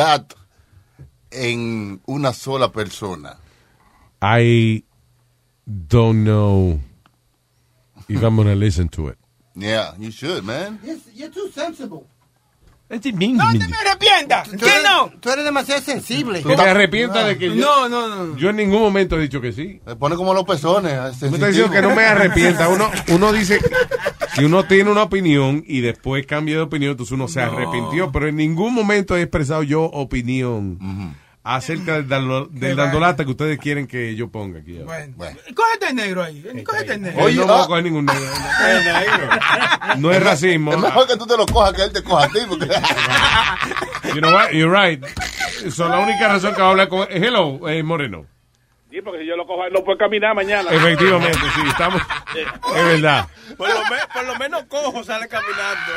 [0.00, 0.26] Crueldad
[1.30, 3.36] en una sola persona.
[4.22, 4.84] I
[5.66, 6.80] don't know
[8.08, 9.18] if I'm gonna listen to it.
[9.54, 10.78] Yeah, you should, man.
[10.84, 12.06] You're, you're too sensible.
[12.90, 14.48] No te me arrepientas.
[14.50, 15.12] Tú ¿Qué eres- no?
[15.20, 16.42] Tú eres demasiado sensible.
[16.42, 18.36] Que me arrepienta de que yo, No, no, no.
[18.36, 19.80] yo en ningún momento he dicho que sí.
[19.86, 20.92] Me pone como los pezones.
[21.22, 22.68] Me está diciendo que no me arrepienta.
[22.68, 23.60] Uno, uno dice
[24.40, 28.26] que uno tiene una opinión y después cambia de opinión, entonces uno se arrepintió, pero
[28.28, 33.86] en ningún momento he expresado yo opinión acerca del, dando- del dandolata que ustedes quieren
[33.86, 34.78] que yo ponga aquí.
[34.84, 35.14] Bueno.
[35.54, 36.44] Cógete el negro ahí.
[36.64, 37.24] Cógete el negro.
[37.24, 38.22] Oye, no voy a coger ningún negro.
[39.98, 40.72] No es racismo.
[40.72, 42.38] Es mejor que tú te lo cojas que él te coja a ti.
[42.48, 42.66] Porque...
[44.14, 44.50] You know what?
[44.52, 45.04] You're right.
[45.70, 47.06] So, la única razón que va a hablar con...
[47.10, 48.26] Hello, eh, Moreno.
[48.90, 50.70] Sí, porque si yo lo cojo, no puede caminar mañana.
[50.70, 52.02] Efectivamente, sí, estamos...
[52.34, 53.26] Es verdad.
[53.56, 55.92] Por lo, me- por lo menos cojo sale caminando.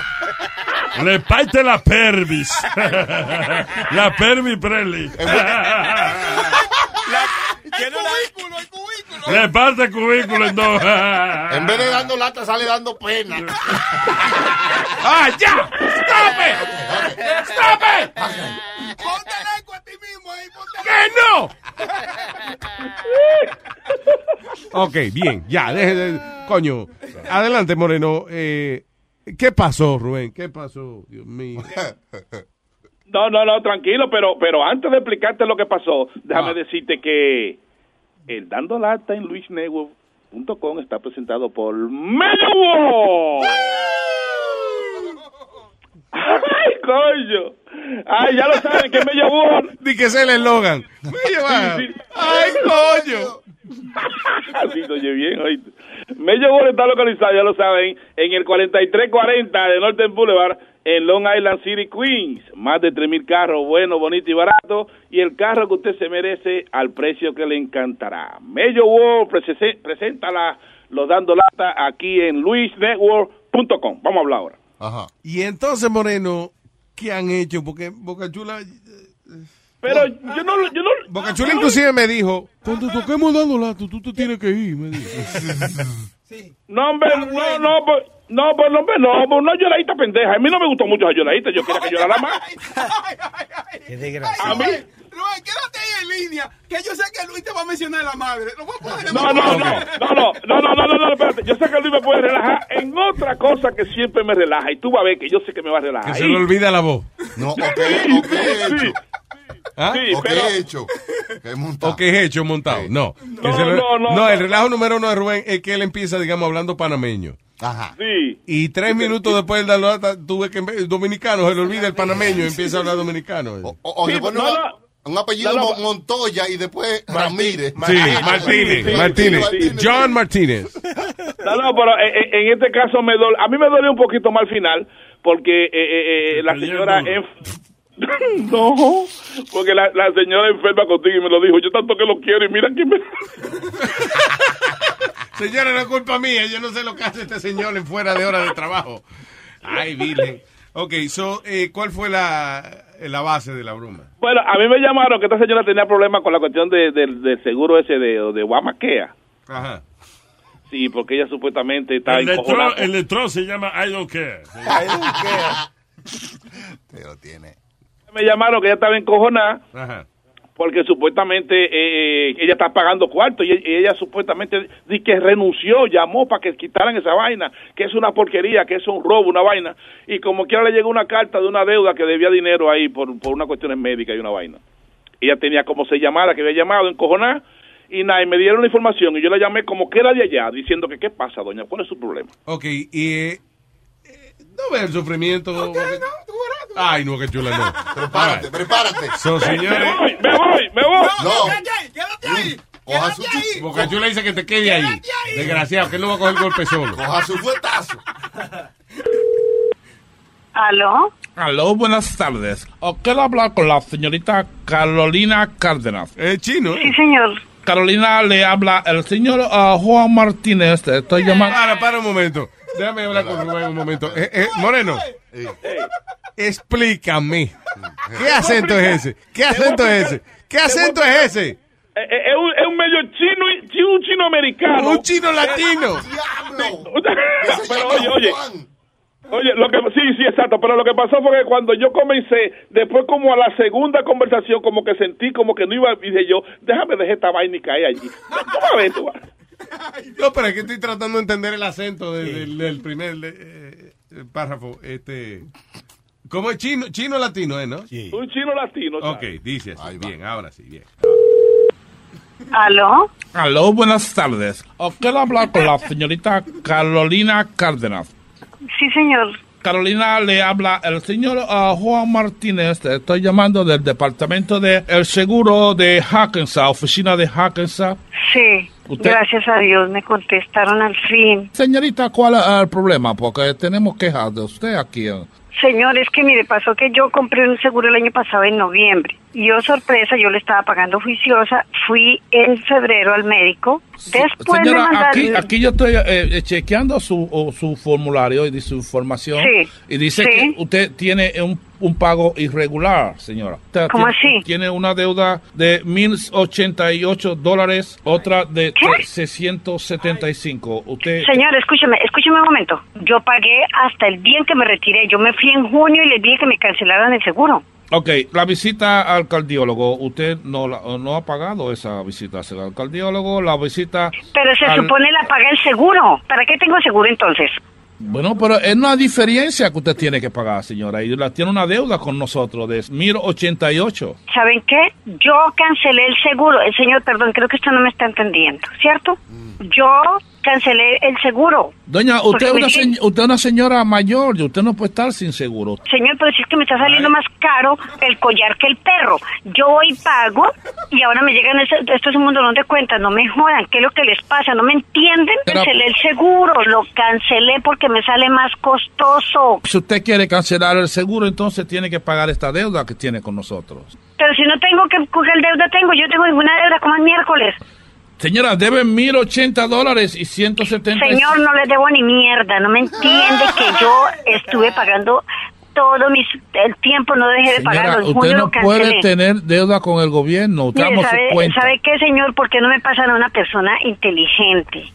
[1.04, 2.50] Le parte la pervis.
[3.92, 5.10] la pervis Preli.
[7.78, 9.32] Tiene una...
[9.32, 10.82] Le parte el cubículo en dos.
[11.52, 13.38] En vez de dando lata, sale dando pena.
[15.06, 15.70] ¡Ah, ya!
[15.80, 16.56] ¡Stop it!
[17.50, 18.12] ¡Stop it!
[20.84, 21.50] ¡Que no!
[24.74, 26.20] Ok, bien, ya, deje de...
[26.48, 26.88] Coño,
[27.30, 28.26] adelante, Moreno.
[28.30, 28.84] Eh,
[29.38, 30.34] ¿Qué pasó, Rubén?
[30.34, 31.04] ¿Qué pasó?
[31.08, 31.62] Dios mío.
[33.06, 36.54] No, no, no, tranquilo, pero, pero antes de explicarte lo que pasó, déjame Ah.
[36.56, 37.60] decirte que
[38.28, 43.40] el Dando Lata en luisnetwork.com está presentado por Melwo.
[46.14, 47.54] ¡Ay, coño!
[48.06, 49.62] ¡Ay, ya lo saben, que me llevó!
[49.80, 50.84] Di que es el eslogan.
[51.02, 51.88] Sí, sí.
[52.16, 53.20] ¡Ay, coño!
[54.54, 55.72] Así oye bien, oíste.
[56.18, 61.26] Mello Ball está localizado, ya lo saben, en el 4340 de Northern Boulevard, en Long
[61.38, 62.44] Island City, Queens.
[62.56, 64.88] Más de 3.000 carros, bueno, bonito y barato.
[65.10, 68.38] Y el carro que usted se merece al precio que le encantará.
[68.42, 70.28] Mello World prese- presenta
[70.90, 74.00] los dando lata aquí en luisnetwork.com.
[74.04, 74.56] Vamos a hablar ahora.
[74.84, 75.08] Ajá.
[75.24, 76.52] Y entonces, Moreno,
[76.96, 77.64] ¿qué han hecho?
[77.64, 78.60] Porque Boca Chula...
[79.80, 80.72] Pero yo no...
[80.74, 84.50] Yo no Boca Chula inclusive me dijo, cuando toquemos dando lata, tú te tienes que
[84.50, 85.10] ir, me dijo.
[86.68, 90.34] No, hombre, no, no, pues, no, pues, no, hombre, no, pues, una lloradita pendeja.
[90.34, 92.42] A mí no me gustó mucho esa lloradita, yo quería que llorara más.
[93.86, 94.50] Qué desgracia.
[94.50, 94.66] A mí,
[95.14, 98.14] Rubén, quédate ahí en línea, que yo sé que Luis te va a mencionar la
[98.14, 98.52] madre.
[98.58, 98.66] No,
[99.14, 101.44] no, no, no, no, no, no, no, espérate.
[101.44, 104.72] Yo sé que Luis me puede relajar en otra cosa que siempre me relaja.
[104.72, 106.12] Y tú vas a ver que yo sé que me va a relajar.
[106.12, 107.06] Que se le olvida la voz.
[107.38, 108.18] No, ok, ¿Ah?
[108.18, 108.94] ok, hecho.
[109.76, 109.94] ¿Ah?
[109.94, 110.36] Sí, ¿O pero...
[110.36, 110.88] qué he hecho?
[111.42, 111.94] ¿Qué he montado?
[111.94, 112.84] ¿O qué he hecho montado?
[112.90, 113.16] No.
[113.42, 114.16] No, no, no.
[114.16, 117.38] No, el relajo número uno de Rubén es que él empieza, digamos, hablando panameño.
[117.60, 117.96] Ajá.
[117.98, 118.42] Sí.
[118.46, 119.82] Y tres minutos después del
[120.28, 123.54] tuve que dominicano se le olvida el panameño y empieza a hablar dominicano.
[123.64, 125.66] O, o, o sí, no, un apellido No, no.
[125.72, 127.74] Mon- Montoya y después Ramírez.
[127.86, 127.94] Sí,
[128.24, 129.72] Martínez, sí, Martínez, sí, sí.
[129.84, 130.78] John Martínez.
[131.46, 134.44] No, no, pero en este caso me dol- a mí me dolió un poquito más
[134.44, 134.88] al final
[135.22, 137.02] porque eh, eh, eh, la señora
[138.52, 139.06] no,
[139.52, 142.44] porque la, la señora enferma contigo y me lo dijo, yo tanto que lo quiero
[142.46, 142.98] y mira que me
[145.38, 148.14] Señora, no es culpa mía, yo no sé lo que hace este señor en fuera
[148.14, 149.04] de hora de trabajo.
[149.64, 150.42] Ay, virgen.
[150.74, 154.04] Ok, so, eh, ¿cuál fue la, la base de la broma?
[154.20, 157.22] Bueno, a mí me llamaron que esta señora tenía problemas con la cuestión de, del-
[157.22, 159.14] del seguro ese de, de Guamaquea.
[159.48, 159.82] Ajá.
[160.70, 162.38] Sí, porque ella supuestamente está El de.
[162.38, 164.42] Tron, el de Tron se llama I don't care.
[166.92, 167.56] Pero tiene.
[168.14, 170.06] Me llamaron que ella estaba encojonada Ajá.
[170.64, 175.20] Porque supuestamente eh, eh, ella está pagando cuarto y ella, y ella supuestamente di que
[175.20, 179.28] renunció, llamó para que quitaran esa vaina, que es una porquería, que es un robo,
[179.28, 179.76] una vaina.
[180.08, 183.20] Y como quiera le llegó una carta de una deuda que debía dinero ahí por,
[183.20, 184.58] por una cuestión médica y una vaina.
[185.20, 187.44] Ella tenía como se llamara, que había llamado, encojonada,
[187.90, 190.24] y nada, y me dieron la información y yo la llamé como que era de
[190.24, 192.30] allá, diciendo que qué pasa, doña, ¿cuál es su problema?
[192.46, 193.12] Ok, y...
[193.16, 193.40] eh,
[194.06, 195.52] eh, no ve el sufrimiento.
[196.76, 197.74] Ay, no, que chula, no.
[197.96, 199.10] Prepárate, prepárate.
[199.20, 201.08] So, Me señores, voy, me voy, me voy.
[201.24, 201.46] No.
[201.46, 202.62] Quédate ahí, quédate ahí.
[202.86, 203.24] Coja su.
[203.62, 205.02] Boca Chula dice que te quede ahí.
[205.38, 206.96] Desgraciado, que él no va a coger golpe solo.
[206.98, 207.98] coja su fuetazo.
[210.54, 211.12] ¿Aló?
[211.36, 212.68] Aló, buenas tardes.
[212.80, 216.12] ¿O quiero hablar con la señorita Carolina Cárdenas?
[216.16, 216.94] Es chino, Sí, ¿eh?
[216.96, 217.42] señor.
[217.64, 220.82] Carolina le habla el señor ah, Juan Martínez.
[220.84, 221.56] Te estoy llamando.
[221.56, 222.50] Para, para un momento.
[222.78, 224.12] Déjame hablar con Rubén un momento.
[224.16, 224.98] Eh, eh, Moreno,
[225.34, 225.48] Sí.
[226.38, 227.52] Explícame.
[228.20, 229.16] ¿Qué acento es ese?
[229.34, 230.22] ¿Qué acento es ese?
[230.48, 231.50] ¿Qué acento es ese?
[231.96, 234.90] Eh, eh, es, un, es un medio chino, un chino americano.
[234.92, 236.00] Un chino latino.
[236.02, 236.92] ¡Diablo!
[237.70, 238.32] Pero oye, oye,
[239.30, 242.54] oye, lo que sí, sí, exacto, pero lo que pasó fue que cuando yo comencé,
[242.72, 246.42] después como a la segunda conversación, como que sentí como que no iba, dije yo,
[246.62, 248.10] déjame dejar esta vaina y caer allí.
[248.96, 249.08] Tú.
[250.20, 253.94] No, pero es que estoy tratando de entender el acento de- del, del primer eh,
[254.12, 254.80] eh, párrafo.
[254.84, 255.44] Este,
[256.34, 256.88] ¿Cómo es chino?
[256.90, 257.82] Chino latino, ¿eh, no?
[257.82, 258.98] Un chino latino.
[258.98, 259.44] Ok, ¿sabes?
[259.44, 260.00] dice así.
[260.00, 260.82] Bien, ahora sí, bien.
[262.52, 263.12] ¿Aló?
[263.36, 264.66] Aló, buenas tardes.
[264.78, 268.12] ¿O quiero hablar con la señorita Carolina Cárdenas?
[268.80, 269.38] Sí, señor.
[269.62, 272.80] Carolina le habla el señor ah, Juan Martínez.
[272.80, 277.96] Te estoy llamando del departamento de el seguro de Hackensack, oficina de Hackensack.
[278.34, 278.72] Sí.
[278.88, 279.12] ¿Usted?
[279.12, 281.48] Gracias a Dios me contestaron al fin.
[281.54, 283.14] Señorita, ¿cuál es el problema?
[283.14, 285.10] Porque tenemos quejas de usted aquí.
[285.62, 289.18] Señor, es que mire, pasó que yo compré un seguro el año pasado en noviembre.
[289.34, 291.66] Y yo, sorpresa, yo le estaba pagando juiciosa.
[291.88, 293.82] Fui en febrero al médico.
[293.94, 298.76] Después Señora, aquí, aquí yo estoy eh, eh, chequeando su, o su formulario y su
[298.76, 299.40] información.
[299.44, 300.30] Sí, Y dice sí.
[300.30, 303.58] que usted tiene un, un pago irregular, señora.
[303.66, 304.44] Usted ¿Cómo tiene, así?
[304.46, 309.04] Tiene una deuda de 1.088 dólares, otra de ¿Qué?
[309.04, 310.84] 675.
[310.86, 311.24] Usted...
[311.26, 312.82] Señor, escúcheme, escúcheme un momento.
[313.02, 315.08] Yo pagué hasta el día en que me retiré.
[315.08, 317.64] Yo me fui en junio y les dije que me cancelaran el seguro.
[317.96, 323.40] Ok, la visita al cardiólogo, usted no, la- no ha pagado esa visita al cardiólogo,
[323.42, 324.10] la visita...
[324.34, 326.20] Pero se al- supone la paga el seguro.
[326.28, 327.52] ¿Para qué tengo seguro entonces?
[328.00, 331.68] Bueno, pero es una diferencia que usted tiene que pagar, señora, y la tiene una
[331.68, 334.16] deuda con nosotros de 1.088.
[334.34, 334.94] ¿Saben qué?
[335.06, 336.60] Yo cancelé el seguro.
[336.62, 339.18] El señor, perdón, creo que usted no me está entendiendo, ¿cierto?
[339.78, 339.88] Yo
[340.44, 341.72] cancelé el seguro.
[341.86, 344.90] Doña, usted es, una me se- usted es una señora mayor y usted no puede
[344.90, 345.78] estar sin seguro.
[345.90, 349.18] Señor, pero si es que me está saliendo más caro el collar que el perro.
[349.46, 350.46] Yo voy pago
[350.92, 353.78] y ahora me llegan, ese- esto es un mundo donde cuentas, no me jodan, ¿qué
[353.80, 354.54] es lo que les pasa?
[354.54, 355.36] ¿No me entienden?
[355.46, 359.62] Pero- Cancelé el seguro, lo cancelé porque me sale más costoso.
[359.64, 363.36] Si usted quiere cancelar el seguro, entonces tiene que pagar esta deuda que tiene con
[363.36, 363.98] nosotros.
[364.18, 367.56] Pero si no tengo que coger deuda, tengo, yo tengo ninguna deuda como el miércoles.
[368.24, 371.06] Señora, deben 1080 dólares y 170.
[371.08, 372.58] Señor, no le debo ni mierda.
[372.62, 375.26] No me entiende que yo estuve pagando
[375.74, 379.02] todo mis, el tiempo, no dejé de pagar Señora, los usted junio no puede cancelé.
[379.02, 380.72] tener deuda con el gobierno.
[380.74, 381.62] Mire, ¿sabe, cuenta.
[381.62, 382.34] ¿sabe qué, señor?
[382.34, 384.86] ¿Por qué no me pasan a una persona inteligente?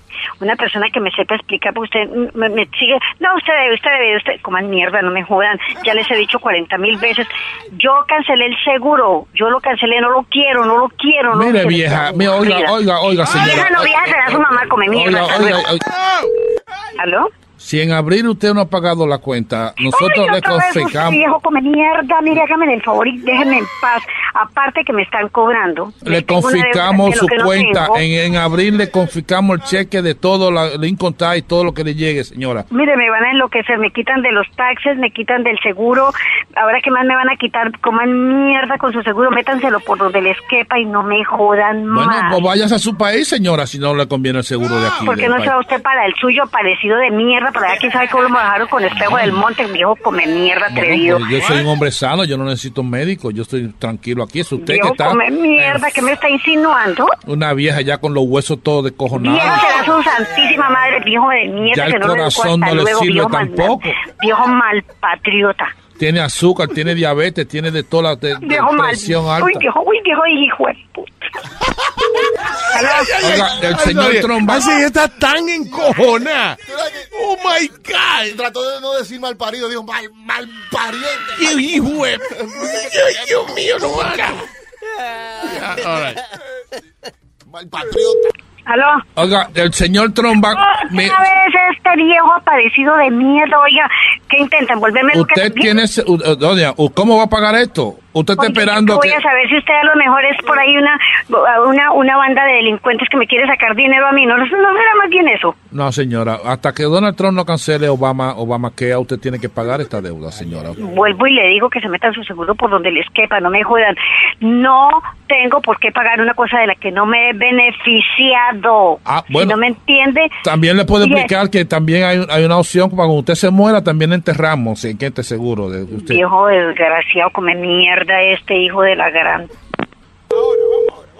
[0.40, 2.98] Una persona que me sepa explicar, porque usted me, me sigue.
[3.20, 4.40] No, usted debe, usted debe, usted.
[4.42, 5.58] Coman mierda, no me jodan.
[5.84, 7.26] Ya les he dicho 40 mil veces.
[7.78, 9.26] Yo cancelé el seguro.
[9.34, 11.34] Yo lo cancelé, no lo quiero, no lo quiero.
[11.36, 11.68] No Mire, lo quiero.
[11.68, 12.72] vieja, mire, oiga, Mira.
[12.72, 13.54] oiga, oiga, señora.
[13.54, 15.24] Vieja no, vieja será su mamá, come mierda.
[15.24, 15.86] Oiga, oiga, oiga.
[16.98, 17.28] ¿Aló?
[17.58, 21.10] Si en abril usted no ha pagado la cuenta, nosotros Ay, le confiscamos.
[21.10, 24.02] viejo come mierda, mire, hágame el favor y déjenme en paz.
[24.34, 25.92] Aparte que me están cobrando.
[26.04, 27.88] Le confiscamos su no cuenta.
[27.96, 31.64] En, en abril le confiscamos el cheque de todo, la, el income tax y todo
[31.64, 32.64] lo que le llegue, señora.
[32.70, 36.10] Mire, me van a enloquecer, me quitan de los taxes, me quitan del seguro.
[36.56, 40.20] Ahora que más me van a quitar, coman mierda con su seguro, métanselo por donde
[40.22, 42.32] les quepa y no me jodan Bueno, más.
[42.32, 45.06] pues váyase a su país, señora, si no le conviene el seguro de aquí.
[45.06, 47.47] ¿Por qué del no se va usted para el suyo parecido de mierda?
[47.52, 50.80] Para allá, quién sabe cómo lo bajaron con espejo del monte, viejo come mierda Bueno,
[50.82, 51.18] atrevido.
[51.18, 54.40] pues yo soy un hombre sano, yo no necesito un médico, yo estoy tranquilo aquí.
[54.40, 57.06] Es usted que Viejo está come mierda, ¿qué me está insinuando?
[57.26, 59.40] una vieja ya con los huesos todos descojonados.
[59.42, 62.66] Viejo será su santísima madre, viejo de mierda, Ya el que no le corazón hasta
[62.66, 63.88] no le luego, sirve viejo mal- tampoco.
[64.20, 65.66] viejo mal patriota.
[65.98, 68.88] Tiene azúcar, tiene diabetes, tiene de toda la de- de Viejo mal.
[68.90, 69.58] presión Uy, alta.
[69.58, 71.12] viejo, uy, viejo hijo de puta.
[73.24, 76.56] Oiga, el señor Trump va- Así está tan encojona.
[77.20, 78.36] Oh my God.
[78.36, 81.08] Trató de no decir mal parido, dijo mal, mal pariente.
[81.38, 82.18] ¡Qué hijo de-
[83.26, 84.32] Dios mío, no haga.
[85.84, 86.18] all right.
[87.46, 88.28] Mal patriota.
[88.66, 88.84] ¿Aló?
[89.14, 90.54] Oiga, el señor Trump va-
[90.90, 93.88] vez este viejo aparecido de mierda, oiga,
[94.28, 94.80] ¿qué intentan?
[94.80, 97.96] ¿Volverme loca usted tiene, uh, doña, ¿cómo va a pagar esto?
[98.12, 99.14] Usted está Oye, esperando voy que...
[99.14, 100.98] a saber si usted a lo mejor es por ahí una,
[101.66, 104.26] una, una banda de delincuentes que me quiere sacar dinero a mí.
[104.26, 105.54] No, no, era más bien eso.
[105.70, 109.80] No, señora, hasta que Donald Trump no cancele Obama, Obama que usted tiene que pagar
[109.80, 110.70] esta deuda, señora.
[110.76, 113.62] Vuelvo y le digo que se metan su seguro por donde les quepa, no me
[113.62, 113.94] jodan.
[114.40, 114.88] No
[115.28, 118.98] tengo por qué pagar una cosa de la que no me he beneficiado.
[119.04, 119.52] Ah, Si bueno.
[119.52, 120.28] no me entiende.
[120.42, 124.12] También le puedo explicar que también hay, hay una opción, cuando usted se muera, también
[124.18, 126.14] enterramos, en que esté seguro de usted.
[126.14, 129.48] Viejo desgraciado, come mierda este hijo de la gran.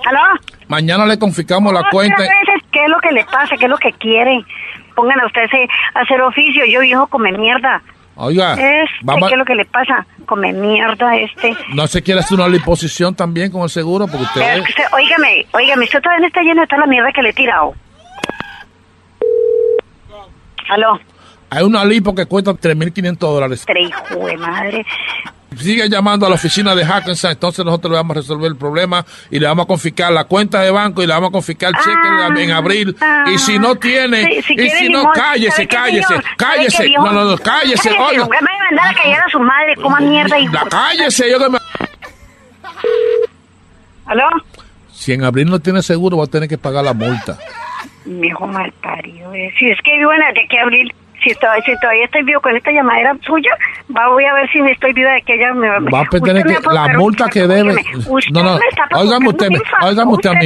[0.07, 0.21] ¿Aló?
[0.69, 2.17] Mañana le confiscamos la cuenta.
[2.19, 2.29] vez,
[2.71, 3.57] ¿Qué es lo que le pasa?
[3.57, 4.45] ¿Qué es lo que quiere?
[4.95, 5.43] Pongan a usted
[5.95, 6.65] a hacer oficio.
[6.67, 7.81] Yo, viejo, come mierda.
[8.21, 10.05] Oiga, Es, vamos, ¿Qué es lo que le pasa?
[10.27, 11.57] Come mierda este.
[11.73, 14.41] no se quiere hacer una liposición también con el seguro, porque usted...
[14.41, 17.33] Pero usted- óigame, usted todavía no está lleno de toda la mierda que le he
[17.33, 17.75] tirado.
[20.69, 20.99] Aló,
[21.51, 23.65] Hay una lipo que cuesta 3.500 dólares.
[23.67, 24.85] tres hijo de madre.
[25.57, 29.05] Sigue llamando a la oficina de Hackensack, entonces nosotros le vamos a resolver el problema
[29.31, 31.77] y le vamos a confiscar la cuenta de banco y le vamos a confiscar el
[31.77, 32.95] cheque en abril.
[33.33, 36.83] y si no tiene, Sí, si y si no, limón, cállese, ¿sabe qué, cállese, cállese.
[36.85, 37.07] viejo?
[37.07, 38.29] No, no, no, cállese, oiga.
[38.29, 38.41] Me a
[38.71, 40.49] mandar a callar a su madre, coma mierda y...
[40.49, 41.59] La cállese, yo que me...
[44.07, 44.29] ¿Aló?
[44.93, 47.39] Si en abril no tiene seguro, va a tener que pagar la multa.
[48.05, 49.33] Viejo mal parido.
[49.35, 49.53] eh.
[49.59, 50.93] Si es que vivo en de que abril,
[51.23, 53.51] si, todavía, si todavía estoy vivo con esta llamadera suya,
[53.95, 56.59] va, voy a ver si estoy viva de que ella me va a tener que,
[56.73, 57.75] la multa que debe.
[58.07, 59.57] Usted No, no, me está óigame usted, a mí.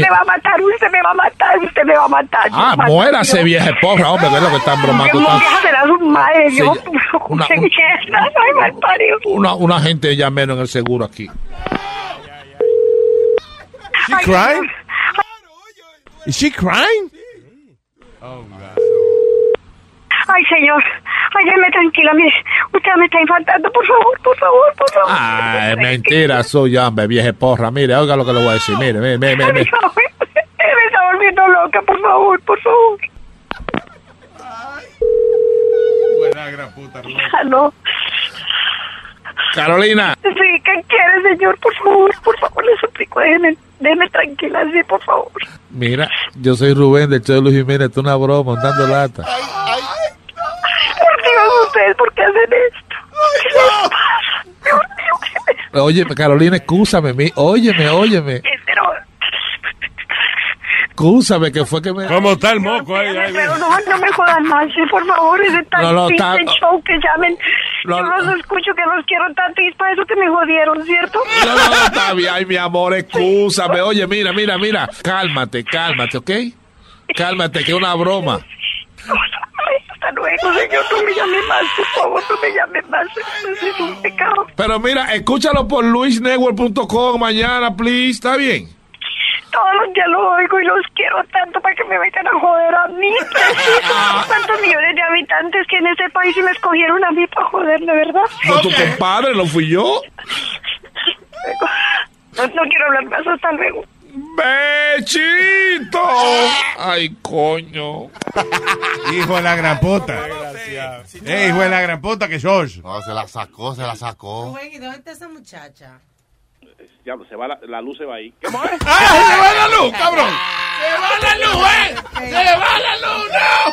[0.00, 2.48] Me va a matar, usted me va a matar, usted me va a matar.
[2.52, 5.18] Ah, muérase, vieja porra, hombre, ve lo que están bromando.
[5.18, 5.38] Viejo, tanto.
[5.40, 6.72] vieja será su madre, Sí, viejo.
[7.28, 7.70] una- un-.
[9.24, 11.28] Una, una gente ya menos en el seguro aquí.
[14.08, 14.68] She crying?
[16.26, 17.10] Is she crying?
[20.35, 20.83] Ay, señor,
[21.37, 22.33] ay, déjeme tranquila, mire,
[22.72, 25.11] usted me está infartando, por favor, por favor, por favor.
[25.11, 27.70] Ah, es mentira, soy hombre, vieja porra.
[27.70, 28.76] Mire, oiga lo que le voy a decir.
[28.78, 29.53] Mire, mire, mire, mire.
[29.53, 29.64] Ay,
[30.59, 32.99] me está volviendo loca, por favor, por favor.
[36.18, 37.03] Buena gran puta.
[37.41, 37.72] ¿Aló?
[39.54, 40.30] Carolina, Sí,
[40.64, 41.59] ¿qué quiere, señor?
[41.59, 45.30] Por favor, por favor, le suplico, déjeme, déjeme tranquila, sí, por favor.
[45.71, 49.25] mira, yo soy Rubén del show de Luis Jiménez, esto es una broma, dando lata.
[51.72, 52.96] Ustedes, ¿por qué hacen esto?
[53.42, 54.44] ¿Qué les pasa?
[54.64, 55.14] Dios mío,
[55.46, 58.82] ¿qué les Oye, Carolina, excúsame, mi, óyeme, óyeme, Pero,
[60.90, 62.07] excúsame, que fue que me...
[62.07, 63.16] ¿Cómo está el moco ahí?
[63.16, 63.32] ahí?
[63.32, 66.82] pero no, no me jodan más, sí, por favor, ese tan No, no, está- show
[66.84, 67.36] que llamen.
[67.84, 70.84] No, Yo los escucho que los quiero tanto y es para eso que me jodieron,
[70.84, 71.20] ¿cierto?
[71.44, 73.80] No, no, no, está bien, ay, mi amor, excúsame.
[73.80, 76.30] Oye, mira, mira, mira, cálmate, cálmate, ¿ok?
[77.16, 78.40] Cálmate, que es una broma.
[80.42, 83.06] Luego, señor, no me llame más, por favor, no me llame más.
[83.62, 84.46] Es un pecado.
[84.56, 88.68] Pero mira, escúchalo por luisnetwork.com mañana, please, ¿está bien?
[89.52, 92.74] todos los días los oigo y los quiero tanto para que me vayan a joder
[92.74, 93.12] a mí.
[94.26, 97.94] ¿Cuántos millones de habitantes que en ese país y me escogieron a mí para joderme,
[97.94, 98.22] verdad?
[98.48, 100.00] No, tu compadre, no fui yo.
[102.34, 103.84] No, no quiero hablar más, hasta luego.
[104.37, 106.00] ¡Bechito!
[106.79, 108.11] Ay, coño.
[109.13, 110.26] Hijo de la gran puta.
[111.25, 112.79] Eh, hijo de la gran puta que sos.
[112.79, 114.59] No, se la sacó, se la sacó.
[114.63, 116.00] ¿y dónde está esa muchacha?
[117.04, 118.33] Diablo, se va la, la luz se va ahí.
[118.45, 120.30] ¡Ah, se va la luz, cabrón!
[120.80, 121.95] ¡Se va la luz, eh!
[122.30, 123.72] ¡Se va la luz, no!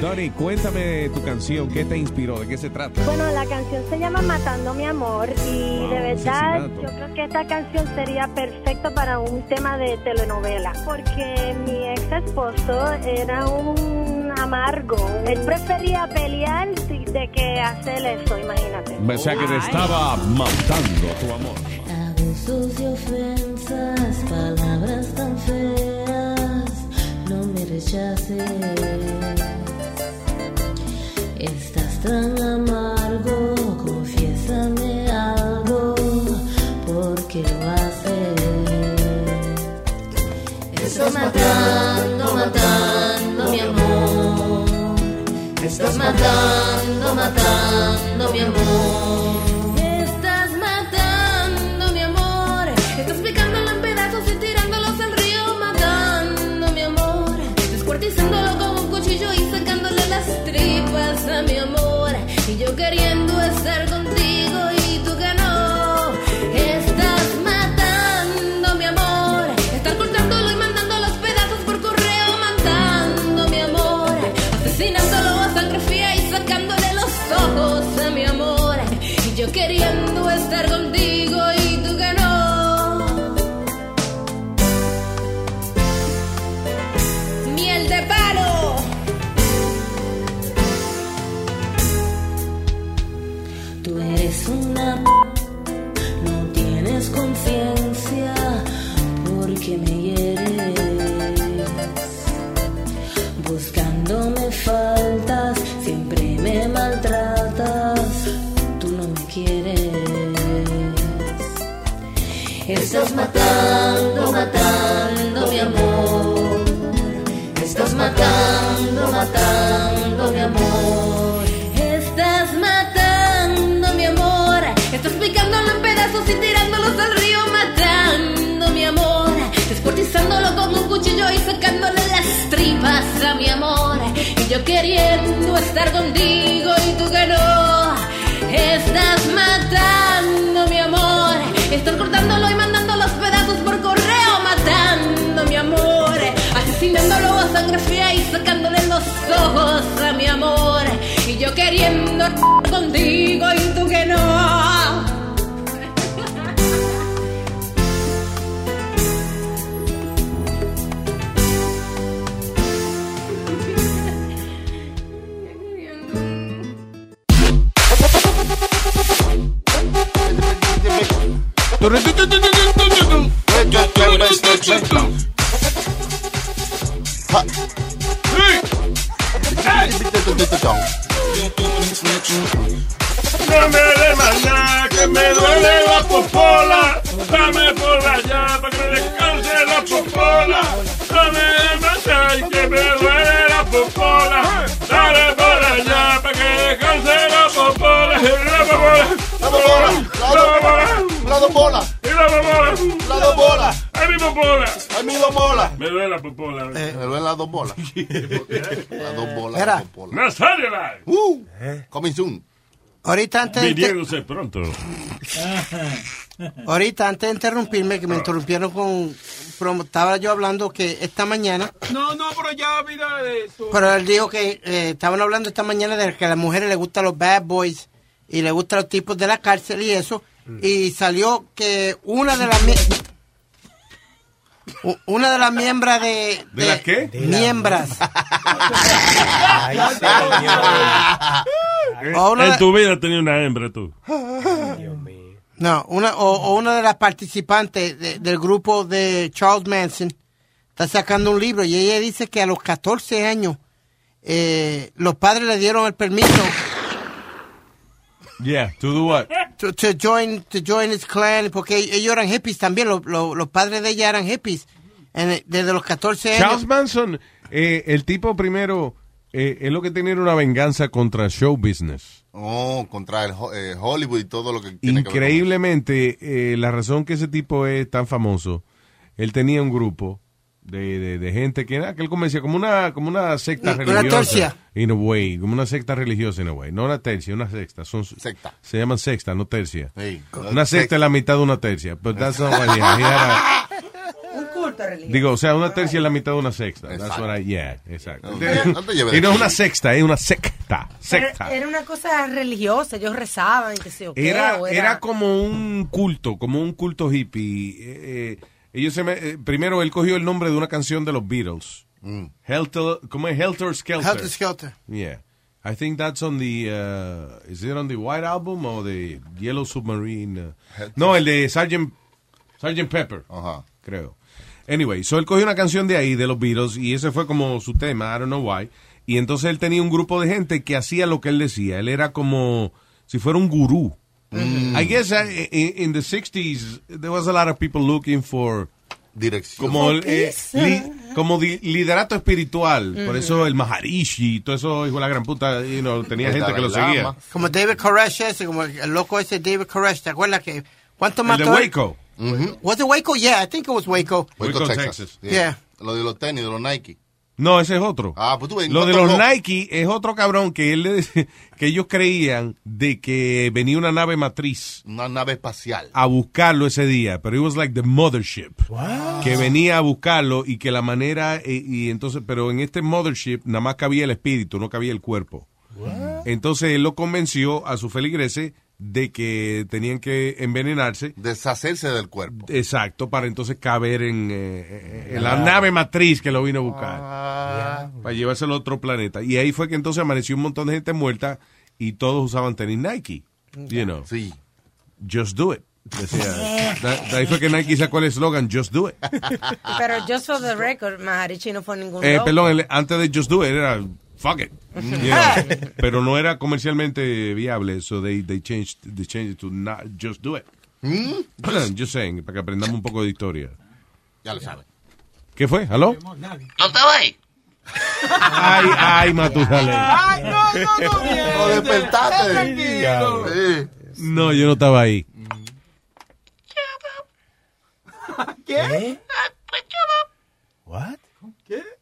[0.00, 1.68] Donny, cuéntame tu canción.
[1.68, 2.38] ¿Qué te inspiró?
[2.40, 3.02] ¿De qué se trata?
[3.04, 6.82] Bueno, la canción se llama Matando mi amor y Wow, de verdad asesinato.
[6.82, 12.02] yo creo que esta canción sería perfecta para un tema de telenovela porque mi ex
[12.24, 14.96] esposo era un amargo.
[15.26, 18.96] Él prefería pelear de que hacer eso, imagínate.
[18.96, 21.56] O sea que te estaba matando tu amor.
[22.08, 26.72] Abusos y ofensas, palabras tan feas,
[27.28, 29.17] no me rechaces.
[32.02, 33.54] Tan amargo,
[33.84, 35.96] confiésame algo,
[36.86, 38.38] porque lo haces.
[40.80, 44.96] Estás matando, matando mi amor.
[45.60, 48.67] Estás matando, matando mi amor.
[62.78, 63.87] Queriendo estar
[117.68, 121.44] Estás matando, matando mi amor.
[121.76, 124.64] Estás matando mi amor.
[124.90, 127.38] Estás picándolo en pedazos y tirándolos al río.
[127.52, 129.30] Matando mi amor.
[129.68, 133.98] Descuartizándolo con un cuchillo y sacándole las tripas a mi amor.
[134.16, 137.94] Y yo queriendo estar contigo y tú que no.
[138.50, 141.36] Estás matando mi amor.
[141.70, 142.77] Estás cortándolo y mandando
[147.58, 149.02] sangre fría y sacándole los
[149.36, 150.84] ojos a mi amor.
[151.26, 152.24] Y yo queriendo
[152.70, 154.68] contigo y tú que no.
[177.28, 177.36] No
[184.16, 187.02] más nada, que me la popola.
[187.30, 190.60] Dame por allá que descanse la popola.
[191.10, 191.30] No
[192.50, 192.84] que me
[193.48, 194.66] la popola.
[194.88, 198.16] Dale por allá que descanse la popola.
[198.18, 199.06] La popola,
[199.40, 199.84] la popola,
[200.30, 200.90] la popola,
[201.28, 201.80] La dobola.
[202.02, 202.70] y la popola.
[203.08, 203.87] La dobola.
[205.08, 205.72] Mi mi dobola.
[205.78, 206.64] Me duele la popola.
[206.66, 207.76] Me duelen las dos bolas.
[207.78, 207.94] Las
[209.16, 209.82] dos bolas.
[209.82, 210.14] Dos bolas.
[210.14, 211.02] Nazario Live.
[211.06, 211.44] Uh,
[211.90, 212.44] coming soon.
[213.04, 214.60] Ahorita antes Viniéndose pronto.
[216.66, 219.14] ahorita antes de interrumpirme, que me interrumpieron con...
[219.58, 221.72] promo- Estaba yo hablando que esta mañana...
[221.92, 223.68] No, no, pero ya vida de eso.
[223.72, 226.76] Pero él dijo que eh, estaban hablando esta mañana de que a las mujeres les
[226.76, 227.88] gustan los bad boys
[228.28, 230.22] y les gustan los tipos de la cárcel y eso.
[230.62, 232.60] Y salió que una de las...
[235.06, 236.44] Una de las miembros de...
[236.52, 237.10] ¿De las qué?
[237.14, 237.90] Miembras.
[242.14, 243.92] O una en de- tu vida tenido una hembra tú.
[245.56, 250.12] No, una, o, o una de las participantes de- del grupo de Charles Manson
[250.70, 253.56] está sacando un libro y ella dice que a los 14 años
[254.22, 256.28] eh, los padres le dieron el permiso
[258.40, 259.26] Yeah, to do what?
[259.58, 263.48] To, to join to join his clan porque ellos eran hippies también, los, los, los
[263.48, 264.66] padres de ella eran hippies
[265.14, 266.40] en el- desde los 14 años.
[266.40, 267.20] Charles Manson,
[267.50, 268.94] eh, el tipo primero,
[269.32, 272.24] eh, es lo que tenía era una venganza contra show business.
[272.32, 276.56] Oh, contra el eh, Hollywood y todo lo que tiene que ver con Increíblemente, eh,
[276.56, 278.64] la razón que ese tipo es tan famoso,
[279.16, 280.20] él tenía un grupo
[280.70, 283.84] de, de, de gente que era, que él convencía como una, como una secta Una
[283.84, 284.16] religiosa.
[284.16, 284.56] tercia.
[284.74, 286.70] In a way, como una secta religiosa in a way.
[286.72, 287.84] No una tercia, una sexta.
[287.84, 288.54] Son, Secta.
[288.60, 289.90] Se llaman sexta, no tercia.
[289.96, 290.22] Sí.
[290.50, 291.94] Una sexta es la mitad de una tercia.
[291.96, 292.98] But that's not what he had.
[292.98, 293.68] He had a-
[294.34, 295.12] Un culto religioso.
[295.12, 296.88] Digo, o sea, una tercia es la mitad de una sexta.
[296.96, 298.30] That's what I, yeah, exacto.
[298.30, 298.36] No
[299.16, 300.88] y no es una sexta, es una secta.
[301.00, 301.46] Secta.
[301.48, 305.86] Era, era una cosa religiosa, ellos rezaban, que sé yo qué, Era, era como un
[305.90, 307.70] culto, como un culto hippie.
[307.70, 308.38] Eh, eh,
[308.72, 311.86] ellos se me- eh, primero él cogió el nombre de una canción de los Beatles.
[312.46, 313.38] Helter, ¿cómo es?
[313.38, 314.08] Helter Skelter.
[314.12, 314.72] Helter Skelter.
[314.86, 315.22] Yeah.
[315.64, 319.64] I think that's on the, uh, is it on the White Album o the Yellow
[319.64, 320.38] Submarine?
[320.38, 320.52] uh?
[320.96, 321.90] no, el de Sgt.
[322.60, 322.88] Sgt.
[322.88, 323.24] Pepper.
[323.82, 324.16] Creo.
[324.68, 327.60] Anyway, so él cogió una canción de ahí, de los Beatles, y ese fue como
[327.60, 328.70] su tema, I don't know why.
[329.06, 331.78] Y entonces él tenía un grupo de gente que hacía lo que él decía.
[331.78, 332.72] Él era como
[333.06, 333.96] si fuera un gurú.
[334.32, 338.68] I guess uh, in, in the 60s, there was a lot of people looking for
[339.14, 339.66] Dirección.
[339.66, 340.82] como, el, eh, li-
[341.14, 342.92] como di- liderato espiritual.
[342.94, 343.16] Por Ujú.
[343.16, 346.54] eso el Maharishi y todo eso, hijo de la gran puta, you know, tenía gente
[346.54, 347.02] que lo seguía.
[347.02, 347.16] Lama.
[347.32, 350.62] Como David Koresh ese, como el loco ese David Koresh, ¿te acuerdas que
[350.96, 351.44] cuánto El mató?
[351.44, 351.96] de Waco.
[352.62, 353.14] Was it Waco?
[353.16, 354.28] Yeah, I think it was Waco.
[354.38, 354.96] Waco, Waco, Texas.
[354.96, 355.18] Texas.
[355.22, 355.58] Yeah.
[355.80, 356.96] Lo de los tenis, de los Nike.
[357.38, 358.12] No, ese es otro.
[358.16, 358.68] Ah, pues tú ves.
[358.68, 359.28] Lo de ¿cuántos los?
[359.28, 363.92] Nike es otro cabrón que él le dice- que ellos creían de que venía una
[363.92, 365.88] nave matriz Una nave espacial.
[365.92, 368.52] a buscarlo ese día, pero it was like the mothership
[369.24, 373.40] que venía a buscarlo y que la manera eh, y entonces, pero en este mothership
[373.44, 375.46] nada más cabía el espíritu, no cabía el cuerpo.
[376.24, 381.12] Entonces él lo convenció a su feligreses de que tenían que envenenarse.
[381.16, 382.46] Deshacerse del cuerpo.
[382.48, 385.38] Exacto, para entonces caber en, eh, en la Ah.
[385.44, 387.90] nave matriz que lo vino a buscar.
[388.02, 389.22] Para llevárselo a otro planeta.
[389.22, 391.40] Y ahí fue que entonces amaneció un montón de gente muerta
[391.76, 393.24] y todos usaban tenis Nike.
[393.56, 394.04] You know.
[394.06, 394.32] Sí.
[395.10, 395.60] Just do it.
[395.84, 396.24] Decía.
[397.10, 398.94] De ahí fue que Nike sacó el eslogan Just do it.
[399.78, 403.30] Pero just for the record, Maharishi no fue ningún Eh, perdón, el- antes de Just
[403.30, 403.80] do it era
[404.18, 404.52] fuck it.
[404.82, 405.10] You
[405.60, 405.70] know.
[405.76, 410.22] Pero no era comercialmente viable, so they, they changed they changed it to not just
[410.22, 410.44] do it.
[411.74, 413.50] Just saying, para que aprendamos un poco de historia.
[414.24, 414.64] Ya lo sabes.
[415.34, 415.66] ¿Qué fue?
[415.70, 415.96] ¿Aló?
[416.02, 417.16] ¿No estaba ahí?
[418.10, 419.74] Ay, ay, Matusalén.
[419.76, 421.26] Ay, no, no, no, bien.
[421.38, 422.56] Lo despertaste.
[423.94, 424.02] Sí.
[424.02, 425.06] No, yo no estaba ahí.
[428.46, 428.98] ¿Qué?
[430.64, 430.98] What?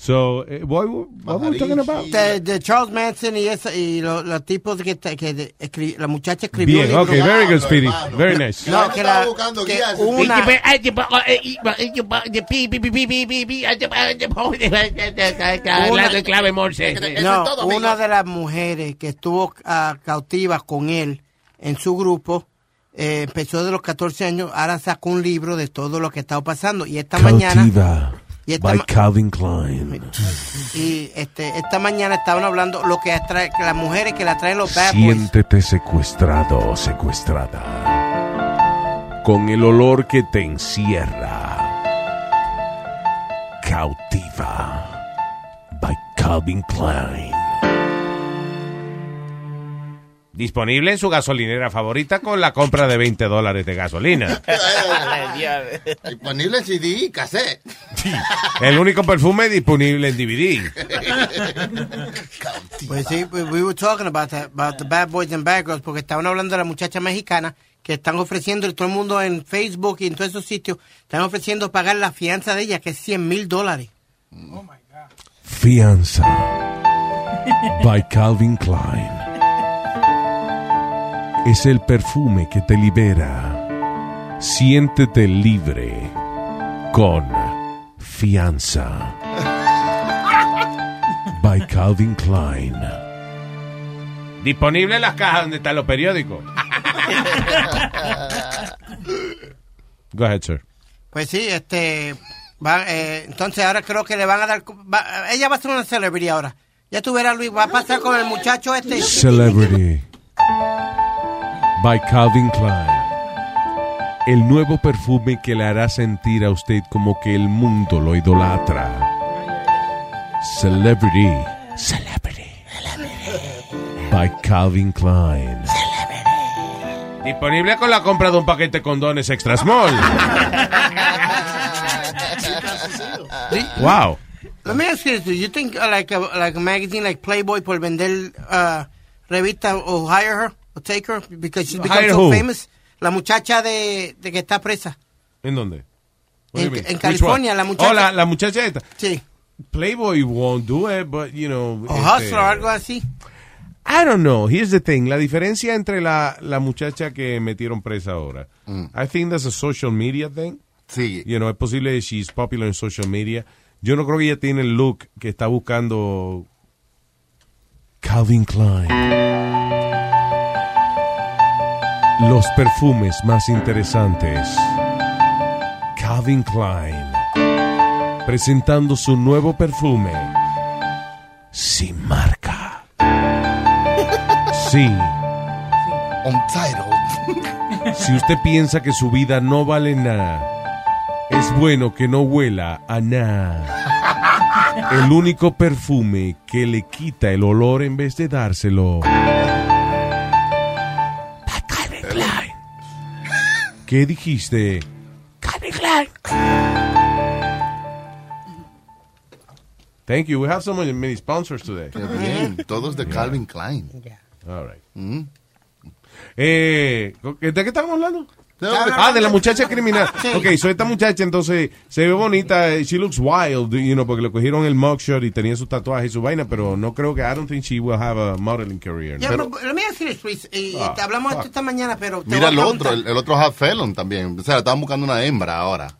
[0.00, 2.06] So, eh, what, what were we talking about?
[2.06, 6.06] De, de Charles Manson y, esa, y lo- los tipos que, que de- escri- la
[6.06, 7.02] muchacha escribió Bien, libro.
[7.02, 7.88] okay, very good, Speedy.
[8.16, 8.70] Very nice.
[8.70, 9.26] No, que la,
[9.66, 10.36] que una,
[15.84, 16.94] Hablando en clave morse.
[17.20, 21.22] no, una de las mujeres que estuvo ah, cautiva con él
[21.58, 22.46] en su grupo
[22.98, 26.42] eh, empezó de los 14 años, ahora sacó un libro de todo lo que estaba
[26.42, 27.64] pasando y esta mañana
[28.44, 30.00] Y esta, By Calvin Klein.
[30.74, 34.58] y este, esta mañana estaban hablando lo que atrae, que las mujeres que la traen
[34.58, 35.04] los bad boys.
[35.04, 37.62] Siéntete secuestrado o secuestrada.
[39.24, 41.54] Con el olor que te encierra.
[43.62, 44.84] Cautiva.
[45.80, 47.37] By Calvin Klein.
[50.38, 54.40] Disponible en su gasolinera favorita con la compra de 20 dólares de gasolina.
[56.08, 57.60] Disponible en CD y cassette.
[58.60, 60.62] El único perfume disponible en DVD.
[62.86, 65.80] Pues sí, we, we were talking about, that, about the bad boys and bad girls,
[65.80, 69.96] porque estaban hablando de la muchacha mexicana que están ofreciendo, todo el mundo en Facebook
[69.98, 73.26] y en todos esos sitios, están ofreciendo pagar la fianza de ella, que es 100
[73.26, 73.88] mil dólares.
[75.42, 76.24] Fianza.
[77.82, 79.17] By Calvin Klein.
[81.50, 84.36] Es el perfume que te libera.
[84.40, 86.10] Siéntete libre
[86.92, 87.24] con
[87.98, 89.14] Fianza.
[91.42, 92.74] By Calvin Klein.
[94.44, 96.44] Disponible en las cajas donde están los periódicos.
[100.12, 100.64] Go ahead, sir.
[101.10, 102.14] Pues sí, este,
[102.64, 105.70] va, eh, entonces ahora creo que le van a dar, va- ella va a ser
[105.70, 106.56] una celebridad ahora.
[106.90, 109.00] Ya tú verás, Luis, va a pasar con el muchacho este.
[109.02, 110.02] Celebrity.
[111.80, 112.90] By Calvin Klein.
[114.26, 118.98] El nuevo perfume que le hará sentir a usted como que el mundo lo idolatra.
[120.60, 121.30] Celebrity.
[121.76, 122.50] Celebrity.
[124.10, 125.62] By Calvin Klein.
[127.24, 129.92] Disponible con la compra de un paquete de condones extra small.
[133.80, 134.18] wow.
[134.64, 137.22] Let me ask you this, do you think uh, like a, like a magazine like
[137.22, 138.84] Playboy por vender uh,
[139.30, 142.30] revista o hire her or take her because she's become so who?
[142.32, 142.68] famous?
[143.00, 144.96] La muchacha de, de que está presa.
[145.42, 145.84] ¿En dónde?
[146.54, 148.80] En- California, la muchacha- Oh, la, la muchacha esta.
[148.96, 149.20] Sí.
[149.70, 151.84] Playboy won't do it, but you know.
[151.88, 153.02] O este, hustler algo así.
[153.84, 154.48] I don't know.
[154.48, 155.08] Here's the thing.
[155.08, 158.48] La diferencia entre la, la muchacha que metieron presa ahora.
[158.66, 160.58] I think that's a social media thing.
[160.88, 161.22] Sí.
[161.26, 163.44] You know, es posible que she's popular en social media.
[163.80, 166.46] Yo no creo que ella tiene el look que está buscando
[168.00, 168.88] Calvin Klein.
[172.20, 174.48] Los perfumes más interesantes.
[175.96, 177.12] Calvin Klein.
[178.26, 180.10] Presentando su nuevo perfume.
[181.52, 182.82] Sin marca.
[184.70, 184.90] Sí.
[186.24, 187.94] Untitled.
[187.94, 190.42] Si usted piensa que su vida no vale nada,
[191.30, 193.64] es bueno que no huela a nada.
[195.04, 199.00] El único perfume que le quita el olor en vez de dárselo.
[203.88, 204.80] ¿Qué dijiste?
[205.40, 206.08] Calvin Klein.
[210.04, 210.40] Thank you.
[210.40, 211.88] We have so many, many sponsors today.
[211.90, 212.56] Qué bien.
[212.66, 213.88] Todos de Calvin Klein.
[214.46, 214.82] All right.
[214.94, 215.22] Mm.
[216.36, 218.26] Eh, ¿De qué estamos hablando?
[218.60, 220.08] De- Ah, de la muchacha criminal.
[220.22, 220.28] Sí.
[220.34, 224.20] Ok, so esta muchacha entonces se ve bonita, eh, she looks wild, you know, porque
[224.22, 227.20] le cogieron el mugshot y tenía su tatuaje y su vaina, pero no creo que,
[227.22, 229.18] I don't think she will have a modeling career.
[229.20, 230.48] Ya, Pero- let me ask you this, Luis.
[230.52, 232.22] Y, Ah, te hablamos esto esta mañana, pero.
[232.22, 234.36] te Mira el otro, el, el otro half felon también.
[234.38, 235.96] O sea, estaban buscando una hembra ahora.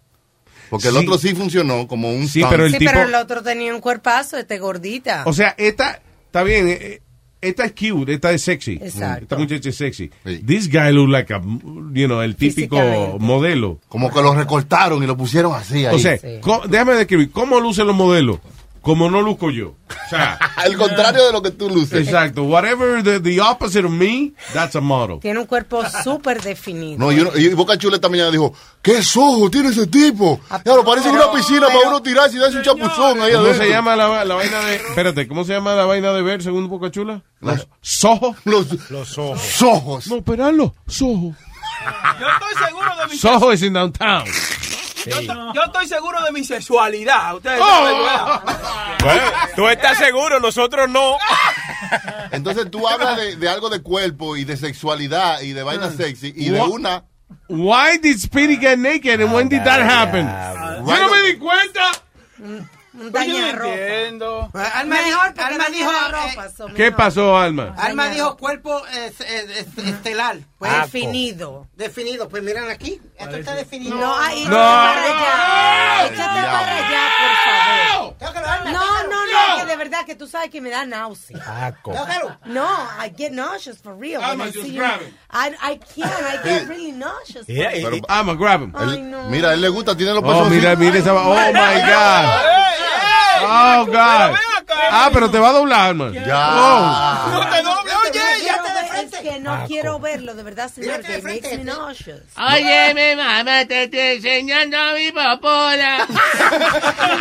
[0.69, 1.01] Porque el Sí.
[1.01, 2.51] otro sí funcionó como un Sí, stunt.
[2.51, 5.23] pero el Sí, tipo- pero el otro tenía un cuerpazo, este gordita.
[5.27, 7.03] O sea, esta, está bien, eh, eh,
[7.41, 8.73] esta es cute, esta es sexy.
[8.83, 9.23] Exacto.
[9.23, 10.11] Esta muchacha es sexy.
[10.47, 12.77] This guy look like a, you know, el típico
[13.19, 13.81] modelo.
[13.89, 15.95] Como que lo recortaron y lo pusieron así ahí.
[15.95, 16.19] O sea,
[16.69, 18.39] déjame describir, ¿cómo lucen los modelos?
[18.89, 19.69] Como no luzco yo.
[19.69, 22.07] O sea, al contrario de lo que tú luces.
[22.07, 22.45] Exacto.
[22.45, 25.19] Whatever the, the opposite of me, that's a model.
[25.21, 26.99] Tiene un cuerpo súper definido.
[26.99, 30.41] No, y, uno- y Boca Chula esta mañana dijo, ¿qué ojos tiene ese tipo?
[30.65, 33.65] Ya lo parece una piscina para uno tirarse y darse un chapuzón ahí ¿Cómo adentro.
[33.65, 34.77] se llama la, la vaina de...
[34.77, 37.21] Espérate, ¿cómo se llama la vaina de ver según Boca Chula?
[37.41, 38.37] Los sojos.
[38.45, 39.39] Los, los ojos.
[39.43, 40.07] Sojos.
[40.07, 40.75] No, esperarlo.
[40.87, 41.37] Sojos.
[42.19, 44.25] Yo estoy seguro de mi Soho is in downtown.
[45.07, 47.37] Yo, yo estoy seguro de mi sexualidad.
[47.37, 47.67] Ustedes Oh.
[47.67, 48.97] saben, ¿verdad?
[49.05, 49.23] Bueno,
[49.57, 51.17] tú estás seguro, nosotros no.
[52.31, 56.33] Entonces tú hablas de, de algo de cuerpo y de sexualidad y de vaina sexy
[56.37, 57.05] y de una...
[57.49, 60.27] Why did Speedy get naked and when did that happen?
[60.27, 61.91] Yo no me di cuenta.
[62.99, 64.51] Entiendo.
[64.55, 65.35] Alma Mejor
[65.73, 67.75] dijo, Alma eh, ropa, so ¿Qué pasó, Alma?
[67.77, 70.39] Alma dijo cuerpo eh, eh, estelar.
[70.59, 71.67] Pues, Ah, Definido.
[71.77, 72.29] Definido.
[72.29, 73.01] Pues miran aquí.
[73.19, 73.97] Esto está definido.
[73.97, 74.51] No, ahí, No.
[74.57, 76.07] para allá.
[76.07, 78.15] Échate para allá, por favor.
[78.73, 81.75] No, no, no, que de verdad que tú sabes que me da náusea.
[82.47, 82.67] No,
[82.99, 84.23] I get nauseous for real.
[84.23, 85.15] Alma, when I just grab him.
[85.31, 86.11] I, I can't.
[86.11, 87.47] I get really nauseous.
[87.47, 88.73] Pero- I'm grab him.
[89.31, 90.51] Mira, a él le gusta, tiene los Oh, pezones.
[90.53, 91.13] mira, mira esa.
[91.15, 92.45] Oh my God.
[93.43, 94.35] Oh God.
[94.91, 96.13] Ah, pero te va a doblar, man.
[96.13, 97.25] Ya.
[97.33, 101.01] No te doble, oye, ya quiero ver- Es que no quiero verlo, de verdad, señor,
[101.03, 102.23] que makes me nauseous.
[102.37, 106.07] Oye, mi mamá, te estoy enseñando mi popola.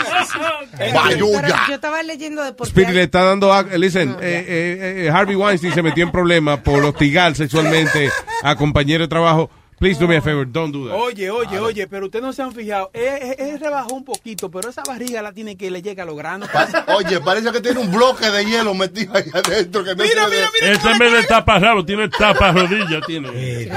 [1.67, 3.53] Yo estaba leyendo de por Speedy le está dando.
[3.53, 8.09] a- Listen, eh, eh, eh, Harvey Weinstein se metió en problemas por hostigar sexualmente
[8.43, 9.49] a compañeros de trabajo.
[9.79, 10.95] Please do me a favor, don't do that.
[10.97, 12.89] Oye, oye, oye, pero ustedes no se han fijado.
[12.93, 16.05] Él, él- él rebajó un poquito, pero esa barriga la tiene que le llega a
[16.07, 16.49] los granos.
[16.97, 19.83] Oye, parece que tiene un bloque de hielo metido ahí adentro.
[19.83, 23.01] Que no Mira, se le- mira, Este en vez de tapa rabo, tiene tapa rodilla.
[23.05, 23.29] Tiene.
[23.35, 23.69] Eh,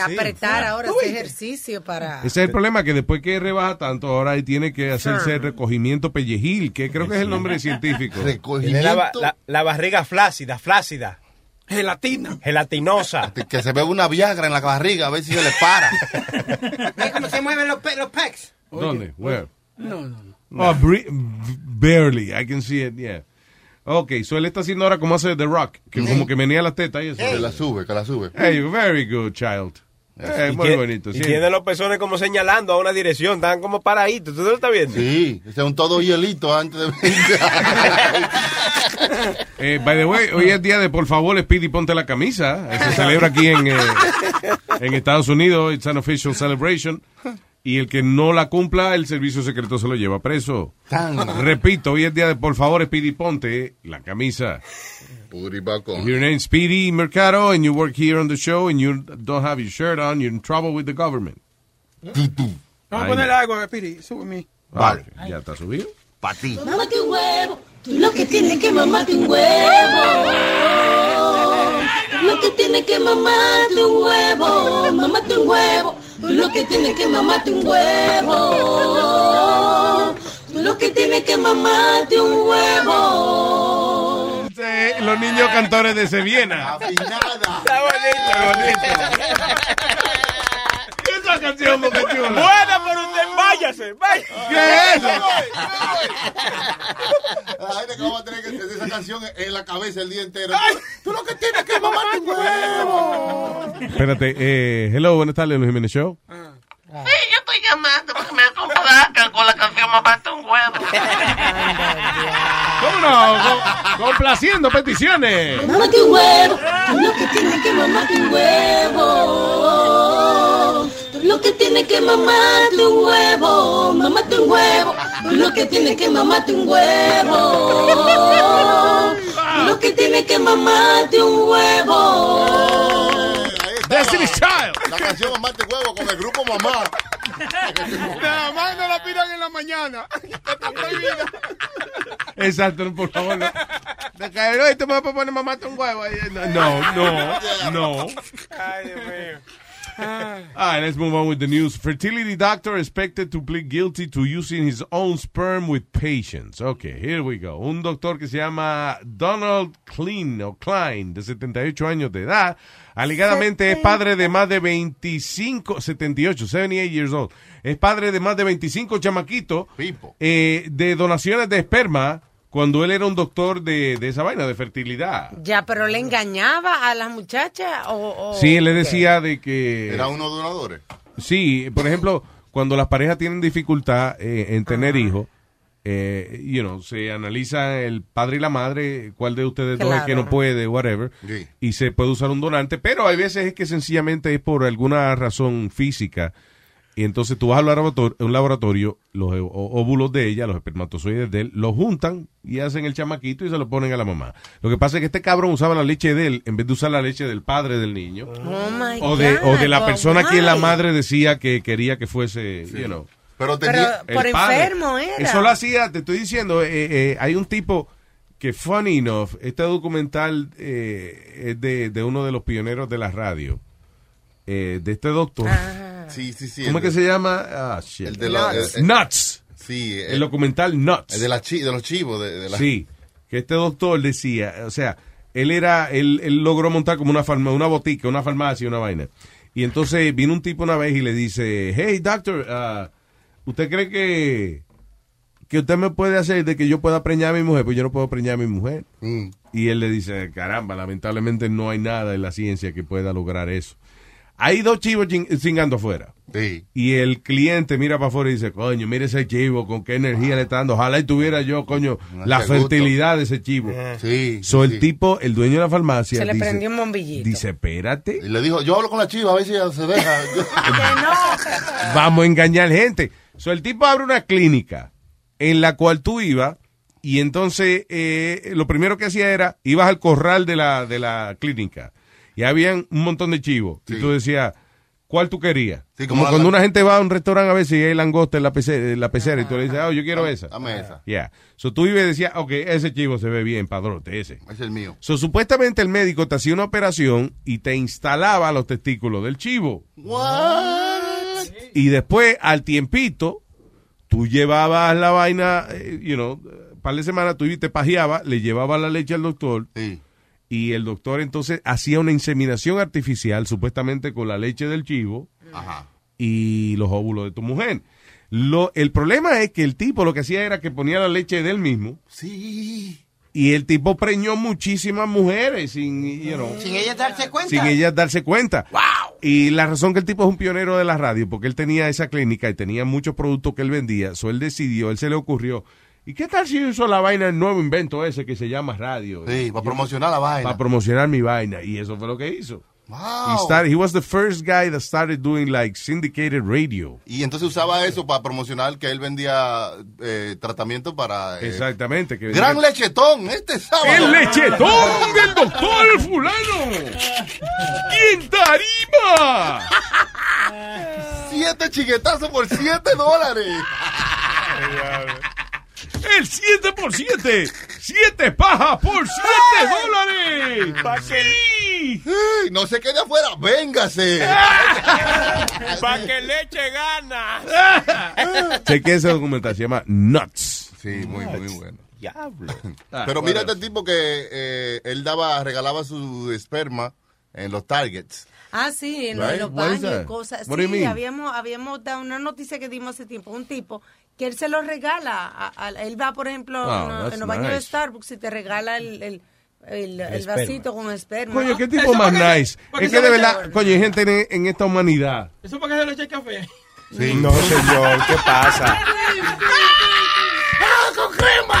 [0.00, 2.18] apretar ahora ese ejercicio para...
[2.24, 6.12] Ese es el problema, que después que rebaja tanto, ahora ahí tiene que hacerse recogimiento
[6.12, 8.18] pellejil, que creo que es el nombre científico.
[8.60, 11.20] Tiene la, ba- la- la barriga flácida, flácida.
[11.66, 12.38] Gelatina.
[12.42, 13.32] Gelatinosa.
[13.48, 15.90] Que se ve una Viagra en la barriga, a ver si se le para.
[16.96, 18.54] ¿Ves cómo se mueven los, pe- los pecs?
[18.70, 19.14] ¿Dónde?
[19.18, 19.48] Where?
[19.76, 20.34] No, no, no.
[20.70, 22.32] Oh, bre- barely.
[22.32, 23.22] I can see it, yeah.
[23.84, 26.74] Ok, so él está haciendo ahora como hace The Rock, que como que menea las
[26.74, 27.18] tetas y eso.
[27.18, 28.30] Que la sube, que la sube.
[28.34, 29.74] Hey, very good, child.
[30.16, 31.20] Eh, Y muy bonito, Y sí.
[31.20, 34.34] tiene los pezones como señalando a una dirección, están como paraditos.
[34.36, 34.94] ¿Tú lo estás viendo?
[34.94, 36.86] Sí, es un todo hielito antes de
[39.58, 42.68] Eh, by the way, hoy es día de por favor, Speedy, ponte la camisa.
[42.70, 43.76] Eh, Se celebra aquí en, eh,
[44.80, 45.74] en Estados Unidos.
[45.74, 47.02] It's an official celebration.
[47.62, 50.74] Y el que no la cumpla, el servicio secreto se lo lleva preso.
[51.40, 54.60] Repito, hoy es día de por favor, Speedy, ponte la camisa.
[55.36, 59.42] If your name's Speedy Mercado and you work here on the show and you don't
[59.42, 61.42] have your shirt on, you're in trouble with the government.
[62.04, 62.28] Vamos
[62.92, 64.46] a Ay, ponerle algo, Piri, súbeme.
[64.70, 65.88] Vale, ya está subido.
[66.20, 66.56] Para ti.
[66.64, 70.02] Mámate un huevo, tú lo que tienes que mamarte un huevo.
[72.22, 75.96] Lo que tienes que mamarte un huevo, mamate un huevo.
[76.20, 78.36] Tú lo que tienes que mamarte un huevo.
[80.52, 83.83] Tú lo que tienes que mamarte un huevo.
[84.66, 86.78] Eh, Los niños cantores de Seviena.
[86.80, 88.80] Está bonito.
[91.24, 92.28] Esa canción, Chula.
[92.28, 94.32] Buena, pero usted váyase, váyase.
[94.48, 95.08] ¿Qué es eso?
[97.58, 100.22] La gente que vamos a tener que tener esa canción en la cabeza el día
[100.22, 100.54] entero.
[101.02, 103.74] Tú lo que tienes que mamarte un huevo.
[103.80, 106.18] Espérate, eh, hello, buenas tardes, Luis Jiménez Show.
[106.28, 110.74] Sí, yo estoy llamando porque me complacan con la canción Mamate un huevo.
[110.76, 110.92] ¿Cómo no?
[112.80, 113.00] Co-
[113.98, 115.66] complaciendo peticiones.
[115.66, 119.04] Mamate un huevo, tú lo que tienes que mamarte un huevo.
[121.12, 124.94] Tú lo que tienes que mamarte un huevo, mamate un huevo.
[125.22, 127.86] Tú lo que tienes que mamarte un huevo.
[129.56, 132.74] Tú lo que tienes que mamarte un huevo.
[133.88, 134.74] Destiny's Child.
[134.90, 136.84] La canción Mamarte huevo con el grupo Mamá.
[138.22, 140.06] Nada más no la pidan en la mañana.
[140.22, 141.24] Está prohibida.
[142.36, 143.38] Exacto, por favor.
[143.38, 143.46] No.
[144.18, 146.02] De caer, "Oye, te me vas a poner mamate un huevo.
[146.02, 146.16] ahí".
[146.52, 148.06] No, no, no.
[148.50, 149.40] Ay, Dios mío.
[149.96, 151.76] All right, let's move on with the news.
[151.76, 156.60] Fertility doctor expected to plead guilty to using his own sperm with patients.
[156.60, 157.58] Okay, here we go.
[157.58, 162.56] Un doctor que se llama Donald Klein, o Klein, de 78 años de edad,
[162.94, 167.30] alegadamente es padre de más de 25, 78, 78 years old.
[167.62, 169.66] Es padre de más de 25 chamaquitos
[170.20, 174.54] eh, de donaciones de esperma cuando él era un doctor de, de esa vaina, de
[174.54, 175.30] fertilidad.
[175.42, 178.14] Ya, pero le engañaba a las muchachas o...
[178.30, 178.76] o- Sí, él le ¿qué?
[178.78, 179.92] decía de que...
[179.92, 180.80] Era uno de los donadores.
[181.18, 182.22] Sí, por ejemplo,
[182.52, 185.26] cuando las parejas tienen dificultad eh, en tener hijos,
[185.84, 190.02] eh, you know, se analiza el padre y la madre, cuál de ustedes dos es
[190.02, 191.46] que no puede, whatever, Sí.
[191.60, 195.14] y se puede usar un donante, pero hay veces es que sencillamente es por alguna
[195.14, 196.32] razón física.
[196.96, 201.40] Y entonces tú vas al laboratorio, un laboratorio, los óvulos de ella, los espermatozoides de
[201.40, 204.32] él, los juntan y hacen el chamaquito y se lo ponen a la mamá.
[204.62, 206.72] Lo que pasa es que este cabrón usaba la leche de él en vez de
[206.72, 208.28] usar la leche del padre del niño.
[208.28, 211.98] Oh my O de, o de la persona a quien la madre decía que quería
[211.98, 213.06] que fuese, you know.
[213.38, 215.16] Pero tenía- Pero por enfermo era.
[215.28, 216.68] Eso lo hacía, te estoy diciendo, eh,
[217.12, 217.88] eh, hay un tipo
[218.38, 223.10] que, funny enough, este documental eh, es de, de uno de los pioneros de la
[223.10, 223.58] radio,
[224.46, 225.48] eh, de este doctor.
[226.08, 226.64] Sí, sí, sí.
[226.64, 227.44] ¿Cómo es que de- se llama?
[227.48, 228.08] Ah, shit.
[228.08, 228.54] El de Nuts.
[228.76, 229.42] eh, eh, Nuts.
[229.56, 229.98] Sí.
[230.00, 231.14] El documental Nuts.
[231.14, 232.20] El de, la chi- de los chivos.
[232.20, 232.86] De, de la- Sí,
[233.28, 234.96] que este doctor decía, o sea,
[235.32, 239.08] él era, él, él logró montar como una farma, una botica, una farmacia, una vaina.
[239.54, 242.90] Y entonces vino un tipo una vez y le dice, hey doctor, ah,
[243.44, 244.62] ¿usted cree que
[245.48, 247.82] que usted me puede hacer de que yo pueda preñar a mi mujer, pues yo
[247.82, 248.84] no puedo preñar a mi mujer.
[249.00, 249.28] Mm.
[249.52, 253.48] Y él le dice, caramba, lamentablemente no hay nada en la ciencia que pueda lograr
[253.50, 253.76] eso.
[254.36, 256.12] Hay dos chivos chin- cingando afuera.
[256.32, 256.64] Sí.
[256.74, 260.34] Y el cliente mira para afuera y dice, coño, mire ese chivo, con qué energía
[260.34, 260.74] le está dando.
[260.74, 262.54] Ojalá y tuviera yo, coño, la gusto.
[262.54, 263.70] fertilidad de ese chivo.
[264.00, 264.40] Sí.
[264.42, 264.72] So, sí.
[264.72, 267.28] el tipo, el dueño de la farmacia, Se le dice, prendió un bombillito.
[267.28, 269.86] dice, espérate, Y le dijo, yo hablo con la chiva a ver si ella se
[269.86, 270.10] deja.
[270.34, 271.94] Que no.
[271.94, 273.12] vamos a engañar gente.
[273.36, 274.92] So, el tipo abre una clínica
[275.38, 276.56] en la cual tú ibas
[277.02, 281.36] y entonces eh, lo primero que hacía era, ibas al corral de la, de la
[281.38, 281.92] clínica
[282.36, 283.80] y habían un montón de chivos.
[283.86, 284.54] Y tú decías,
[285.06, 285.84] ¿cuál tú querías?
[285.98, 287.94] Sí, como como la- cuando una gente va a un restaurante a veces y hay
[287.94, 290.48] langosta en la pecera, en la pecera y tú le dices, oh, yo quiero esa.
[290.48, 291.02] Dame esa.
[291.06, 291.30] Ya.
[291.56, 294.38] So, tú ibas y decías, ok, ese chivo se ve bien, padrote, ese.
[294.50, 294.96] Es el mío.
[295.00, 299.84] So, supuestamente el médico te hacía una operación y te instalaba los testículos del chivo.
[299.96, 301.03] What?
[301.74, 303.42] Y después, al tiempito,
[304.08, 306.40] tú llevabas la vaina, eh, you know,
[306.72, 309.68] un par de semanas tú te pajeabas, le llevabas la leche al doctor.
[310.48, 315.88] Y el doctor entonces hacía una inseminación artificial, supuestamente con la leche del chivo Ajá.
[316.18, 317.82] y los óvulos de tu mujer.
[318.30, 321.42] Lo, el problema es que el tipo lo que hacía era que ponía la leche
[321.42, 321.98] de él mismo.
[322.08, 323.04] Sí.
[323.32, 327.50] Y el tipo preñó muchísimas mujeres sin, you know, Sin ella darse cuenta.
[327.50, 328.66] sin ellas darse cuenta.
[329.24, 331.88] Y la razón que el tipo es un pionero de la radio, porque él tenía
[331.88, 335.14] esa clínica y tenía muchos productos que él vendía, so él decidió, él se le
[335.14, 335.64] ocurrió,
[336.04, 339.24] ¿y qué tal si uso la vaina, el nuevo invento ese que se llama radio?
[339.26, 340.42] Sí, para promocionar la vaina.
[340.42, 341.62] Para promocionar mi vaina.
[341.62, 342.62] Y eso fue lo que hizo.
[342.86, 343.38] He, Wow.
[343.46, 347.00] started, he was the first guy that started doing like syndicated radio.
[347.06, 349.70] Y entonces usaba eso para promocionar que él vendía
[350.02, 351.40] eh, tratamiento para...
[351.40, 352.18] eh, Exactamente.
[352.18, 353.86] Que Gran lechetón, este sábado.
[353.90, 356.72] ¡El lechetón del doctor fulano!
[357.90, 359.60] ¡Y en tarima!
[361.30, 363.46] Siete chiquetazos por siete dólares.
[366.18, 367.50] El 7 por 7.
[367.80, 370.74] 7 pajas por 7 dólares.
[371.08, 372.02] ¡Sí!
[372.04, 374.18] Ey, no se quede afuera, véngase.
[375.80, 377.42] Para que leche gana.
[378.64, 380.70] Cheque ese documental, se llama Nuts.
[380.80, 381.78] Sí, muy, muy bueno.
[381.98, 382.54] Diablo.
[383.06, 386.94] Pero mira este tipo que eh, él daba, regalaba su esperma
[387.32, 388.26] en los targets.
[388.56, 389.40] Ah, sí, en, Right?
[389.40, 390.46] los baños cosas.
[390.46, 390.86] What Sí, mean?
[390.86, 393.32] habíamos, habíamos dado una noticia que dimos hace tiempo.
[393.32, 393.82] Un tipo
[394.16, 395.26] que él se lo regala.
[395.26, 397.60] a- a- él va, por ejemplo, Oh, en, los- that's en los baños de.
[397.60, 399.22] Starbucks y te regala el, el,
[399.66, 401.34] el- el vasito con esperma.
[401.34, 402.58] Coño, qué tipo más que- nice.
[402.80, 405.30] Es que de verdad, coño, hay gente en, en esta humanidad.
[405.42, 406.48] Eso para que se le eche café.
[406.92, 408.78] No, señor, ¿qué pasa?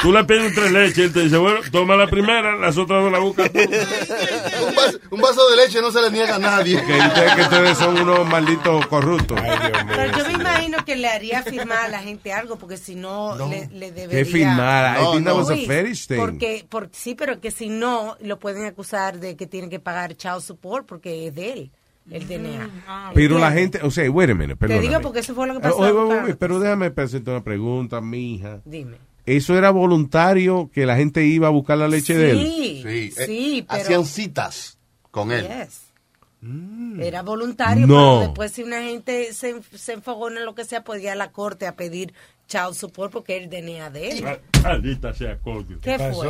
[0.02, 3.02] Tú le pides tres leches y él te dice, bueno, toma la primera, las otras
[3.02, 3.58] dos la buscas tú.
[3.58, 6.76] Un vaso, un vaso de leche no se le niega a nadie.
[6.84, 9.40] Que ustedes, que ustedes son unos malditos corruptos.
[9.40, 13.36] Pero yo me imagino que le haría firmar a la gente algo, porque si no,
[13.48, 14.24] le, le debería...
[14.24, 15.00] ¿Qué firmar?
[15.00, 16.16] I think that was a Uy, fetish thing.
[16.18, 20.14] Porque, porque, sí, pero que si no, lo pueden acusar de que tienen que pagar
[20.16, 21.70] child support porque es de él,
[22.10, 23.10] el DNA.
[23.14, 25.58] Pero la gente, o sea, wait a minute, Te digo porque eso fue lo que
[25.60, 25.78] Eh, pasó.
[25.78, 26.36] oye, oye, oye, Carlos.
[26.38, 28.60] pero déjame hacerte una pregunta, mi hija.
[28.64, 28.98] Dime.
[29.26, 32.38] ¿Eso era voluntario que la gente iba a buscar la leche de él?
[32.46, 33.82] Sí, Sí, sí, eh, pero...
[33.82, 34.78] Hacían citas
[35.10, 35.46] con él.
[35.48, 35.80] Yes.
[37.00, 37.94] Era voluntario, No.
[38.18, 41.14] pero después si una gente se, se enfogona en lo que sea, podía ir a
[41.14, 42.12] la corte a pedir
[42.48, 44.24] child support porque el DNA de él.
[44.62, 45.78] Maldita sea, coño.
[45.80, 46.28] ¿Qué fue?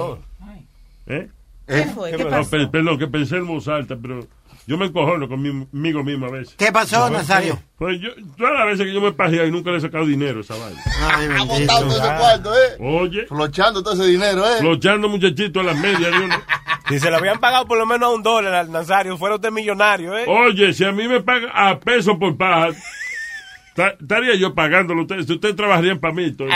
[1.07, 1.29] ¿Eh?
[1.67, 2.13] ¿Qué fue?
[2.13, 2.51] ¿Qué No, pasó?
[2.51, 4.25] pe- perdón, que pensé en voz alta, pero
[4.67, 6.55] yo me encojono conmigo mismo a veces.
[6.57, 7.61] ¿Qué pasó, No, Nazario?
[7.77, 10.39] Pues yo, todas las veces que yo me pajeo y nunca le he sacado dinero
[10.39, 10.81] a esa vaina.
[11.13, 12.77] Ay, Ha botado todo ese cuarto, ¿eh?
[12.81, 14.59] Oye, Flochando todo ese dinero, ¿eh?
[14.61, 16.37] flochando muchachitos a las medias de uno.
[16.87, 19.51] Si se le habían pagado por lo menos a un dólar al Nazario, fuera usted
[19.51, 20.27] millonario, ¿eh?
[20.29, 22.77] Oye, si a mí me pagan a peso por paja,
[23.75, 25.25] ta- estaría yo pagándolo a ustedes.
[25.25, 26.51] Si ustedes trabajarían para mí, estoy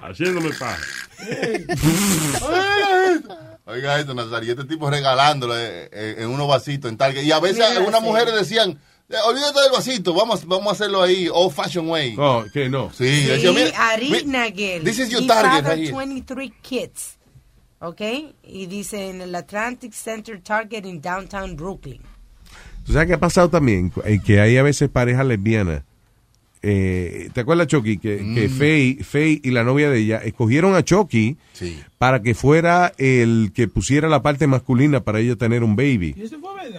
[0.00, 0.78] haciéndome paja.
[3.66, 7.22] Oiga esto, Nazario, este tipo regalándole eh, en unos vasitos en Target.
[7.22, 8.06] Y a veces algunas sí.
[8.06, 8.78] mujeres decían,
[9.08, 12.14] "Eh, olvídate del vasito, vamos, vamos a hacerlo ahí, old fashion way.
[12.14, 12.90] No, que no.
[12.92, 14.84] Sí, Sí, decía, "Mira, Ari mi- Nagel.
[14.84, 15.92] This is your He target right here.
[15.96, 17.16] 23 kids.
[17.80, 18.00] ¿Ok?
[18.44, 22.00] Y dice en el Atlantic Center Target en downtown Brooklyn.
[22.84, 23.90] ¿Tú sabes qué ha pasado también?
[24.04, 25.82] Eh, Que hay a veces parejas lesbianas.
[26.66, 27.98] Eh, ¿Te acuerdas, Chucky?
[27.98, 31.36] Que, que Faye, Faye y la novia de ella escogieron a Chucky
[32.04, 36.14] para que fuera el que pusiera la parte masculina para ella tener un baby.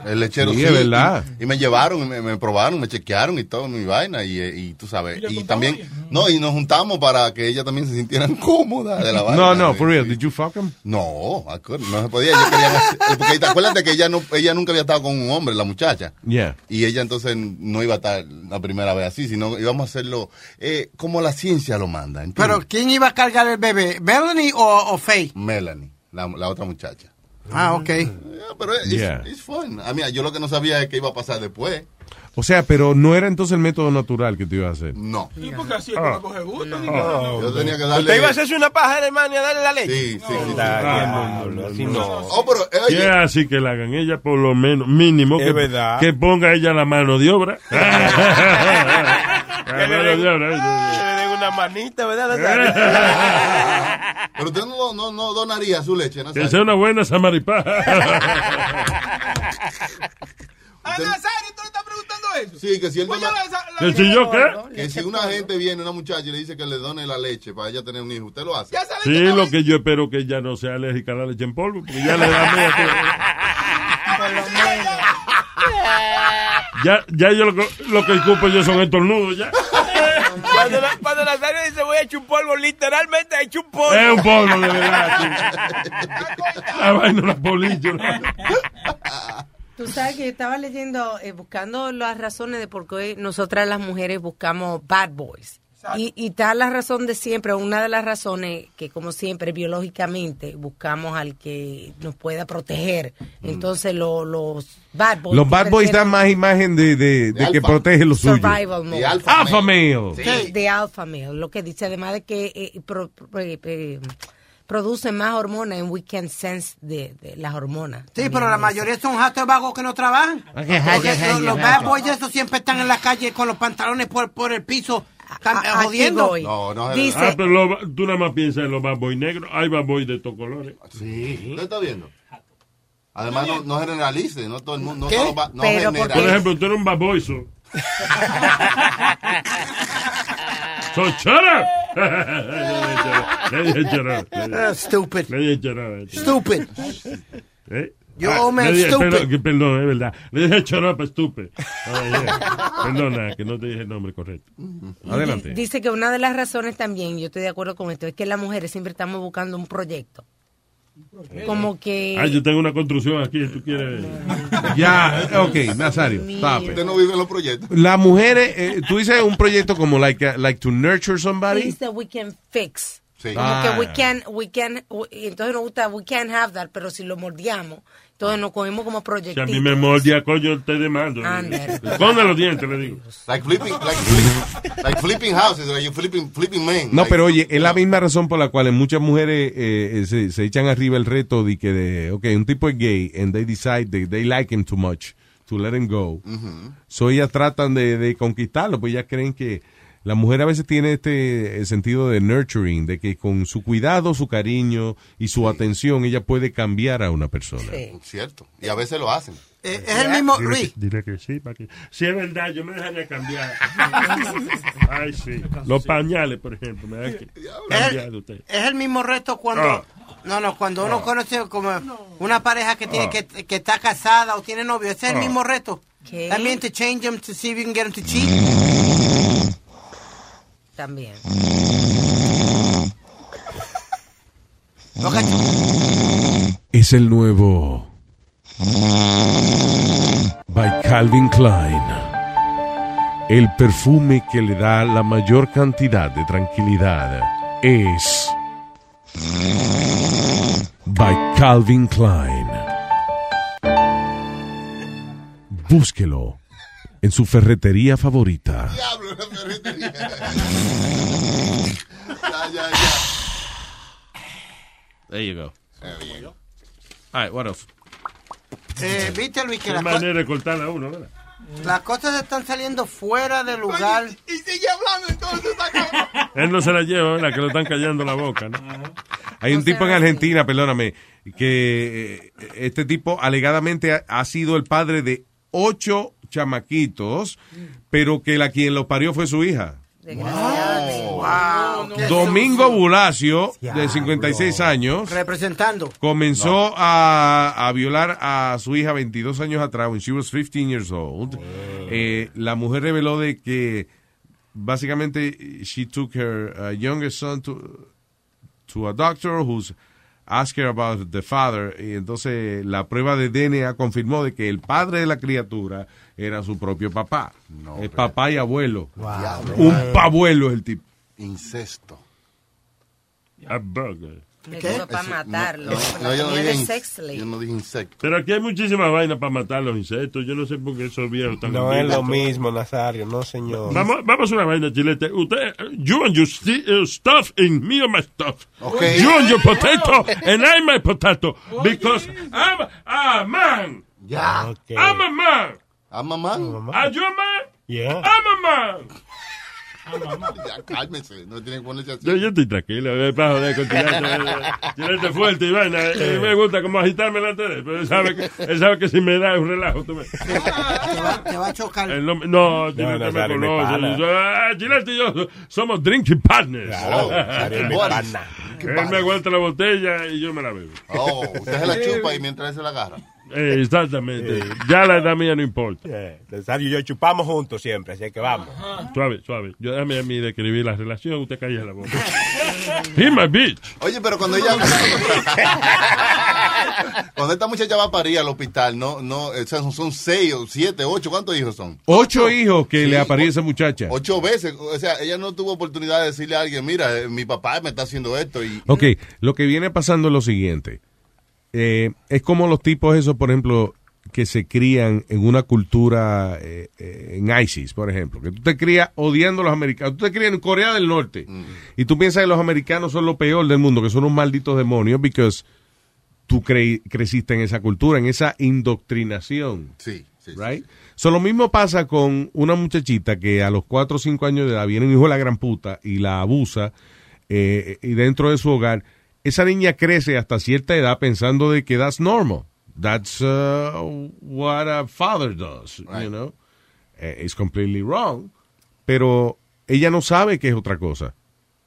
[0.06, 0.66] El lechero Sí, sí.
[0.66, 1.24] es verdad.
[1.40, 4.24] Y, y me llevaron, y me, me probaron, me chequearon y todo, mi vaina.
[4.24, 5.24] Y, eh, y tú sabes.
[5.28, 5.80] Y, también,
[6.12, 9.36] no, y nos juntamos para que ella también se sintieran cómoda de la vaina.
[9.36, 10.70] No, no, for real, did you fuck him?
[10.84, 12.34] No, I couldn't, no se podía.
[12.52, 15.32] Querían hacer- porque te acuerdas de que ella, no, ella nunca había estado con un
[15.32, 16.14] hombre, la muchacha.
[16.28, 16.56] Yeah.
[16.70, 20.30] Y ella entonces no iba a estar la primera vez así, sino íbamos a hacerlo
[20.60, 22.24] eh, como la ciencia lo manda.
[22.24, 22.56] ¿entiendes?
[22.58, 23.98] Pero, ¿quién iba a cargar el bebé?
[24.02, 25.15] ¿Melanie o, o Faye?
[25.36, 27.12] Melanie, la, la otra muchacha.
[27.52, 27.90] Ah, ok.
[28.58, 29.22] Pero es Yeah.
[29.44, 29.80] fun.
[29.80, 31.84] A mí, yo lo que no sabía es qué iba a pasar después.
[32.38, 34.94] O sea, pero no era entonces el método natural que te iba a hacer.
[34.96, 35.30] No.
[35.40, 36.12] Sí, porque así es Ah.
[36.16, 36.78] no coge gusto.
[36.80, 36.92] ni Ah.
[36.92, 37.22] nada.
[37.40, 38.18] Yo tenía que ¿Usted darle.
[38.18, 39.94] iba a hacerse una paja, hermano, y a darle la leche?
[39.94, 40.56] Sí, sí, sí.
[40.60, 42.06] Ah, diablo, así no.
[42.06, 45.54] Oh, pero, eh, oye, así que la hagan ella, por lo menos, mínimo, Es que,
[45.54, 46.00] verdad.
[46.00, 47.58] que ponga ella la mano de obra.
[47.70, 47.76] Que
[49.72, 52.30] La mano de obra, que le den una manita, ¿verdad?
[54.38, 56.34] Pero usted no, no, no donaría su leche, ¿no?
[56.34, 57.64] Que sea una buena samaripá.
[60.88, 62.60] Ah, Nazario, ¿tú le estás preguntando eso?
[62.60, 64.76] Sí, que si él Pues dona- ya la- la- ¿Que si yo qué?
[64.76, 67.56] que si una gente viene, una muchacha, y le dice que le done la leche
[67.56, 68.74] para ella tener un hijo, ¿usted lo hace?
[68.76, 71.44] Ya sale Sí, lo que yo espero que ella no sea alérgica a la leche
[71.44, 72.72] en polvo, porque ya le da miedo.
[76.84, 79.50] Ya, ya yo lo, que- lo que ocupo yo son estornudos ya.
[80.42, 83.94] Cuando, la- cuando Nazario dice voy a echar un polvo, literalmente ha hecho un polvo.
[83.94, 85.18] Es un polvo de verdad.
[85.20, 85.28] sí.
[86.80, 87.98] La vaina, la polillo.
[89.78, 93.80] Tú sabes que yo estaba leyendo, eh, buscando las razones de por qué nosotras las
[93.80, 95.60] mujeres buscamos bad boys.
[95.98, 100.56] Y, y está la razón de siempre, una de las razones que como siempre biológicamente
[100.56, 103.14] buscamos al que nos pueda proteger.
[103.44, 105.36] Entonces lo- los bad boys...
[105.36, 108.36] Los bad boys dan más imagen de, de, de que protege lo suyo.
[108.36, 108.98] Survival mode.
[109.00, 109.96] De alfa Alpha male.
[109.98, 110.16] male.
[110.24, 114.00] de, de alpha male, lo que dice además de que eh, pro- pro- eh, eh,
[114.68, 118.02] produce más hormonas en we can sense de, de las hormonas.
[118.08, 120.44] Sí, También pero la mayoría son jatos vagos que no trabajan.
[120.54, 124.32] Porque los, los bad boys esos siempre están en la calle con los pantalones por,
[124.32, 125.06] por el piso,
[125.44, 126.28] A- jodiendo.
[126.28, 126.44] voy.
[126.44, 129.18] No, no es Dice- Ah, pero lo- tú nada más piensas en los bad boys
[129.18, 129.50] negros.
[129.54, 130.76] Hay bad boys de estos colores.
[130.92, 131.48] Sí.
[131.50, 132.10] ¿Usted está viendo?
[133.14, 135.16] Además, no, no generalice, no todo el mundo, no ¿Qué?
[135.16, 136.30] todo va- no Pero Por generalice.
[136.30, 137.34] ejemplo, tú eres un bad boy, so.
[140.96, 141.66] so shut up.
[144.76, 145.26] Stupid.
[146.10, 146.68] Stupid.
[147.72, 147.94] ¿Eh?
[148.18, 149.10] You Ah, le dije- stupid.
[149.10, 150.14] Perdón, perdón, es verdad.
[150.32, 151.50] Le dije up, estúpido.
[152.84, 154.52] Perdona, que no te dije el nombre correcto.
[155.10, 155.54] Adelante.
[155.54, 158.26] Dice que una de las razones también, yo estoy de acuerdo con esto, es que
[158.26, 160.24] las mujeres siempre estamos buscando un proyecto.
[161.46, 162.16] Como que...
[162.18, 164.06] Ah, yo tengo una construcción aquí, tú quieres.
[164.78, 166.22] Ya, ok, Nazario.
[166.22, 167.70] Usted no vive en los proyectos.
[167.78, 171.62] Las mujeres, eh, tú dices un proyecto como like, uh, like to nurture somebody.
[171.64, 173.02] things that we can fix.
[173.18, 173.34] Sí.
[173.34, 173.64] Como Ah.
[173.76, 177.04] que we can, we can, we- entonces nos gusta, we can have that, pero si
[177.04, 177.80] lo mordiamos,
[178.12, 179.50] entonces nos cogemos como Si a proyectitos.
[179.50, 181.22] mí me mordía, coño, te demando.
[181.22, 182.98] Esconde los dientes, le digo.
[183.28, 186.90] Like flipping, like, flip- like flipping houses, like you flipping, flipping men.
[186.92, 190.06] No, Like- pero oye, es la misma razón por la cual muchas mujeres eh, eh,
[190.06, 193.34] se, se echan arriba el reto de que, de, ok, un tipo es gay and
[193.34, 195.14] they decide that they like him too much
[195.48, 196.22] to let him go.
[196.88, 199.62] So ellas tratan de, de conquistarlo, pues ellas creen que
[200.06, 204.28] la mujer a veces tiene este sentido de nurturing, de que con su cuidado, su
[204.28, 207.64] cariño y su atención ella puede cambiar a una persona.
[208.04, 208.48] Cierto.
[208.62, 209.34] Y a veces lo hacen.
[209.64, 210.74] Eh, es el mismo, Luis.
[210.76, 211.68] dile que sí, para que...
[211.90, 213.52] Si es verdad, yo me dejaría cambiar.
[214.90, 215.42] Ay, sí.
[215.66, 217.18] Los pañales, por ejemplo, me
[217.68, 218.42] cambiar de usted.
[218.48, 219.64] Es el mismo reto cuando...
[219.64, 219.86] Ah.
[220.24, 221.72] No, no, cuando uno conoce como
[222.20, 223.10] una pareja que tiene Ah.
[223.10, 225.82] que, que está casada o tiene novio, ese es el mismo reto.
[226.08, 226.30] ¿Qué?
[226.30, 228.85] También to change them to see if you can get them to cheat.
[230.76, 231.14] También.
[236.72, 237.88] Es el nuevo
[240.48, 241.82] by Calvin Klein.
[243.30, 247.22] El perfume que le da la mayor cantidad de tranquilidad
[247.62, 248.30] es
[250.86, 252.48] by Calvin Klein.
[255.70, 256.38] Búsquelo
[257.06, 258.68] en su ferretería favorita.
[258.74, 259.94] Diablo, la ferretería.
[262.24, 262.92] ya, ya, ya.
[265.10, 265.54] There you go.
[267.14, 267.68] All right, what else?
[268.82, 271.10] Eh, Viste, Luis, que Qué las, co- manera de cortar a uno, ¿verdad?
[271.64, 274.08] las cosas están saliendo fuera de lugar.
[274.28, 275.52] Y sigue hablando entonces.
[275.56, 277.32] saca- Él no se la lleva, ¿verdad?
[277.36, 278.58] Que lo están callando la boca, ¿no?
[279.42, 280.96] Hay un tipo en Argentina, perdóname,
[281.38, 287.40] que eh, este tipo alegadamente ha, ha sido el padre de ocho chamaquitos,
[287.90, 289.80] pero que la quien los parió fue su hija.
[290.06, 291.90] Wow.
[292.10, 295.90] Domingo Bulacio, de 56 años, Representando.
[296.00, 300.92] comenzó a, a violar a su hija 22 años atrás, when she was 15 years
[300.92, 301.40] old.
[301.90, 303.88] Eh, la mujer reveló de que
[304.54, 307.88] básicamente she took her uh, youngest son to,
[308.68, 309.74] to a doctor who's
[310.28, 314.60] asked her about the father y entonces la prueba de DNA confirmó de que el
[314.60, 315.88] padre de la criatura
[316.18, 317.34] era su propio papá.
[317.80, 318.90] el papá y abuelo.
[319.58, 320.84] Un pabuelo es el tipo.
[321.18, 322.00] Incesto.
[323.48, 324.22] A burger.
[324.52, 325.72] Eso para matarlo.
[325.72, 327.98] No, no, yo, no dije yo no insecto.
[328.00, 330.26] Pero aquí hay muchísimas vainas para matar los insectos.
[330.26, 333.74] Yo no sé por qué esos viejos están No es lo mismo, Nazario, no señor.
[333.74, 335.12] Vamos, vamos a una vaina, chilete.
[335.12, 338.48] Usted, you and your uh, stuff in me and my stuff.
[338.62, 339.02] Okay.
[339.02, 341.36] You and your potato and I my potato.
[341.64, 343.84] Because I'm a man.
[344.06, 344.54] Ya.
[344.78, 345.65] I'm a man.
[345.96, 346.70] ¿I'm a man?
[346.74, 347.44] Are you a man?
[347.68, 348.02] Yeah.
[348.04, 348.88] I'm a man.
[349.86, 352.08] Ya, cálmese, no tiene que ponerse así.
[352.08, 354.74] Yo, yo estoy tranquilo, eh, para joder con Chilete.
[354.76, 355.78] Chilete fuerte y vaina.
[355.80, 359.00] eh, me gusta como agitarme la tele, pero él sabe, que, él sabe que si
[359.00, 359.84] me da es un relajo.
[359.84, 360.10] tú ves.
[360.26, 361.92] Te va, te va a chocar.
[361.92, 364.00] Él no, me- no, Chilete me conoce.
[364.02, 365.14] Yo- ah, Chilete y yo
[365.50, 366.70] somos drinking partners.
[366.76, 367.12] Claro.
[367.52, 370.72] Él me aguanta la botella y yo me la bebo.
[370.88, 372.98] Oh, usted se la chupa y mientras él se la agarra.
[373.34, 374.40] Eh, exactamente.
[374.70, 375.88] Ya la edad mía no importa.
[375.92, 378.48] Eh, Nazario y yo chupamos juntos siempre, así que vamos.
[378.94, 379.54] Suave, suave.
[379.60, 381.90] Yo déjame a mí describir la relación, usted calla la boca.
[382.96, 383.60] He my bitch.
[383.80, 384.56] Oye, pero cuando ella.
[387.16, 390.48] cuando esta muchacha va a parir al hospital, no, no, o sea, son seis o
[390.48, 391.80] siete, ocho, ¿cuántos hijos son?
[391.86, 393.88] Ocho hijos que Sí, le aparece a esa muchacha.
[393.90, 394.54] Ocho veces.
[394.58, 397.70] O sea, ella no tuvo oportunidad de decirle a alguien, mira, eh, mi papá me
[397.70, 398.62] está haciendo esto y.
[398.68, 398.84] Ok,
[399.20, 400.82] lo que viene pasando es lo siguiente.
[401.58, 403.74] Eh, es como los tipos esos, por ejemplo,
[404.12, 408.20] que se crían en una cultura, eh, eh, en ISIS, por ejemplo.
[408.22, 409.96] Que tú te crías odiando a los americanos.
[409.98, 411.26] Tú te crías en Corea del Norte.
[411.78, 414.58] Y tú piensas que los americanos son lo peor del mundo, que son unos malditos
[414.58, 415.30] demonios, porque
[416.28, 419.70] tú cre- creciste en esa cultura, en esa indoctrinación.
[419.78, 420.32] Sí, sí.
[420.38, 420.66] Right?
[420.96, 424.54] So, lo mismo pasa con una muchachita que a los 4 o 5 años de
[424.54, 426.74] edad viene un hijo de la gran puta y la abusa
[427.30, 428.84] eh, y dentro de su hogar,
[429.26, 432.46] esa niña crece hasta cierta edad pensando de que that's normal.
[432.80, 436.34] That's uh, what a father does, you know.
[436.98, 438.32] Eh, it's completely wrong.
[438.86, 441.16] Pero ella no sabe que es otra cosa.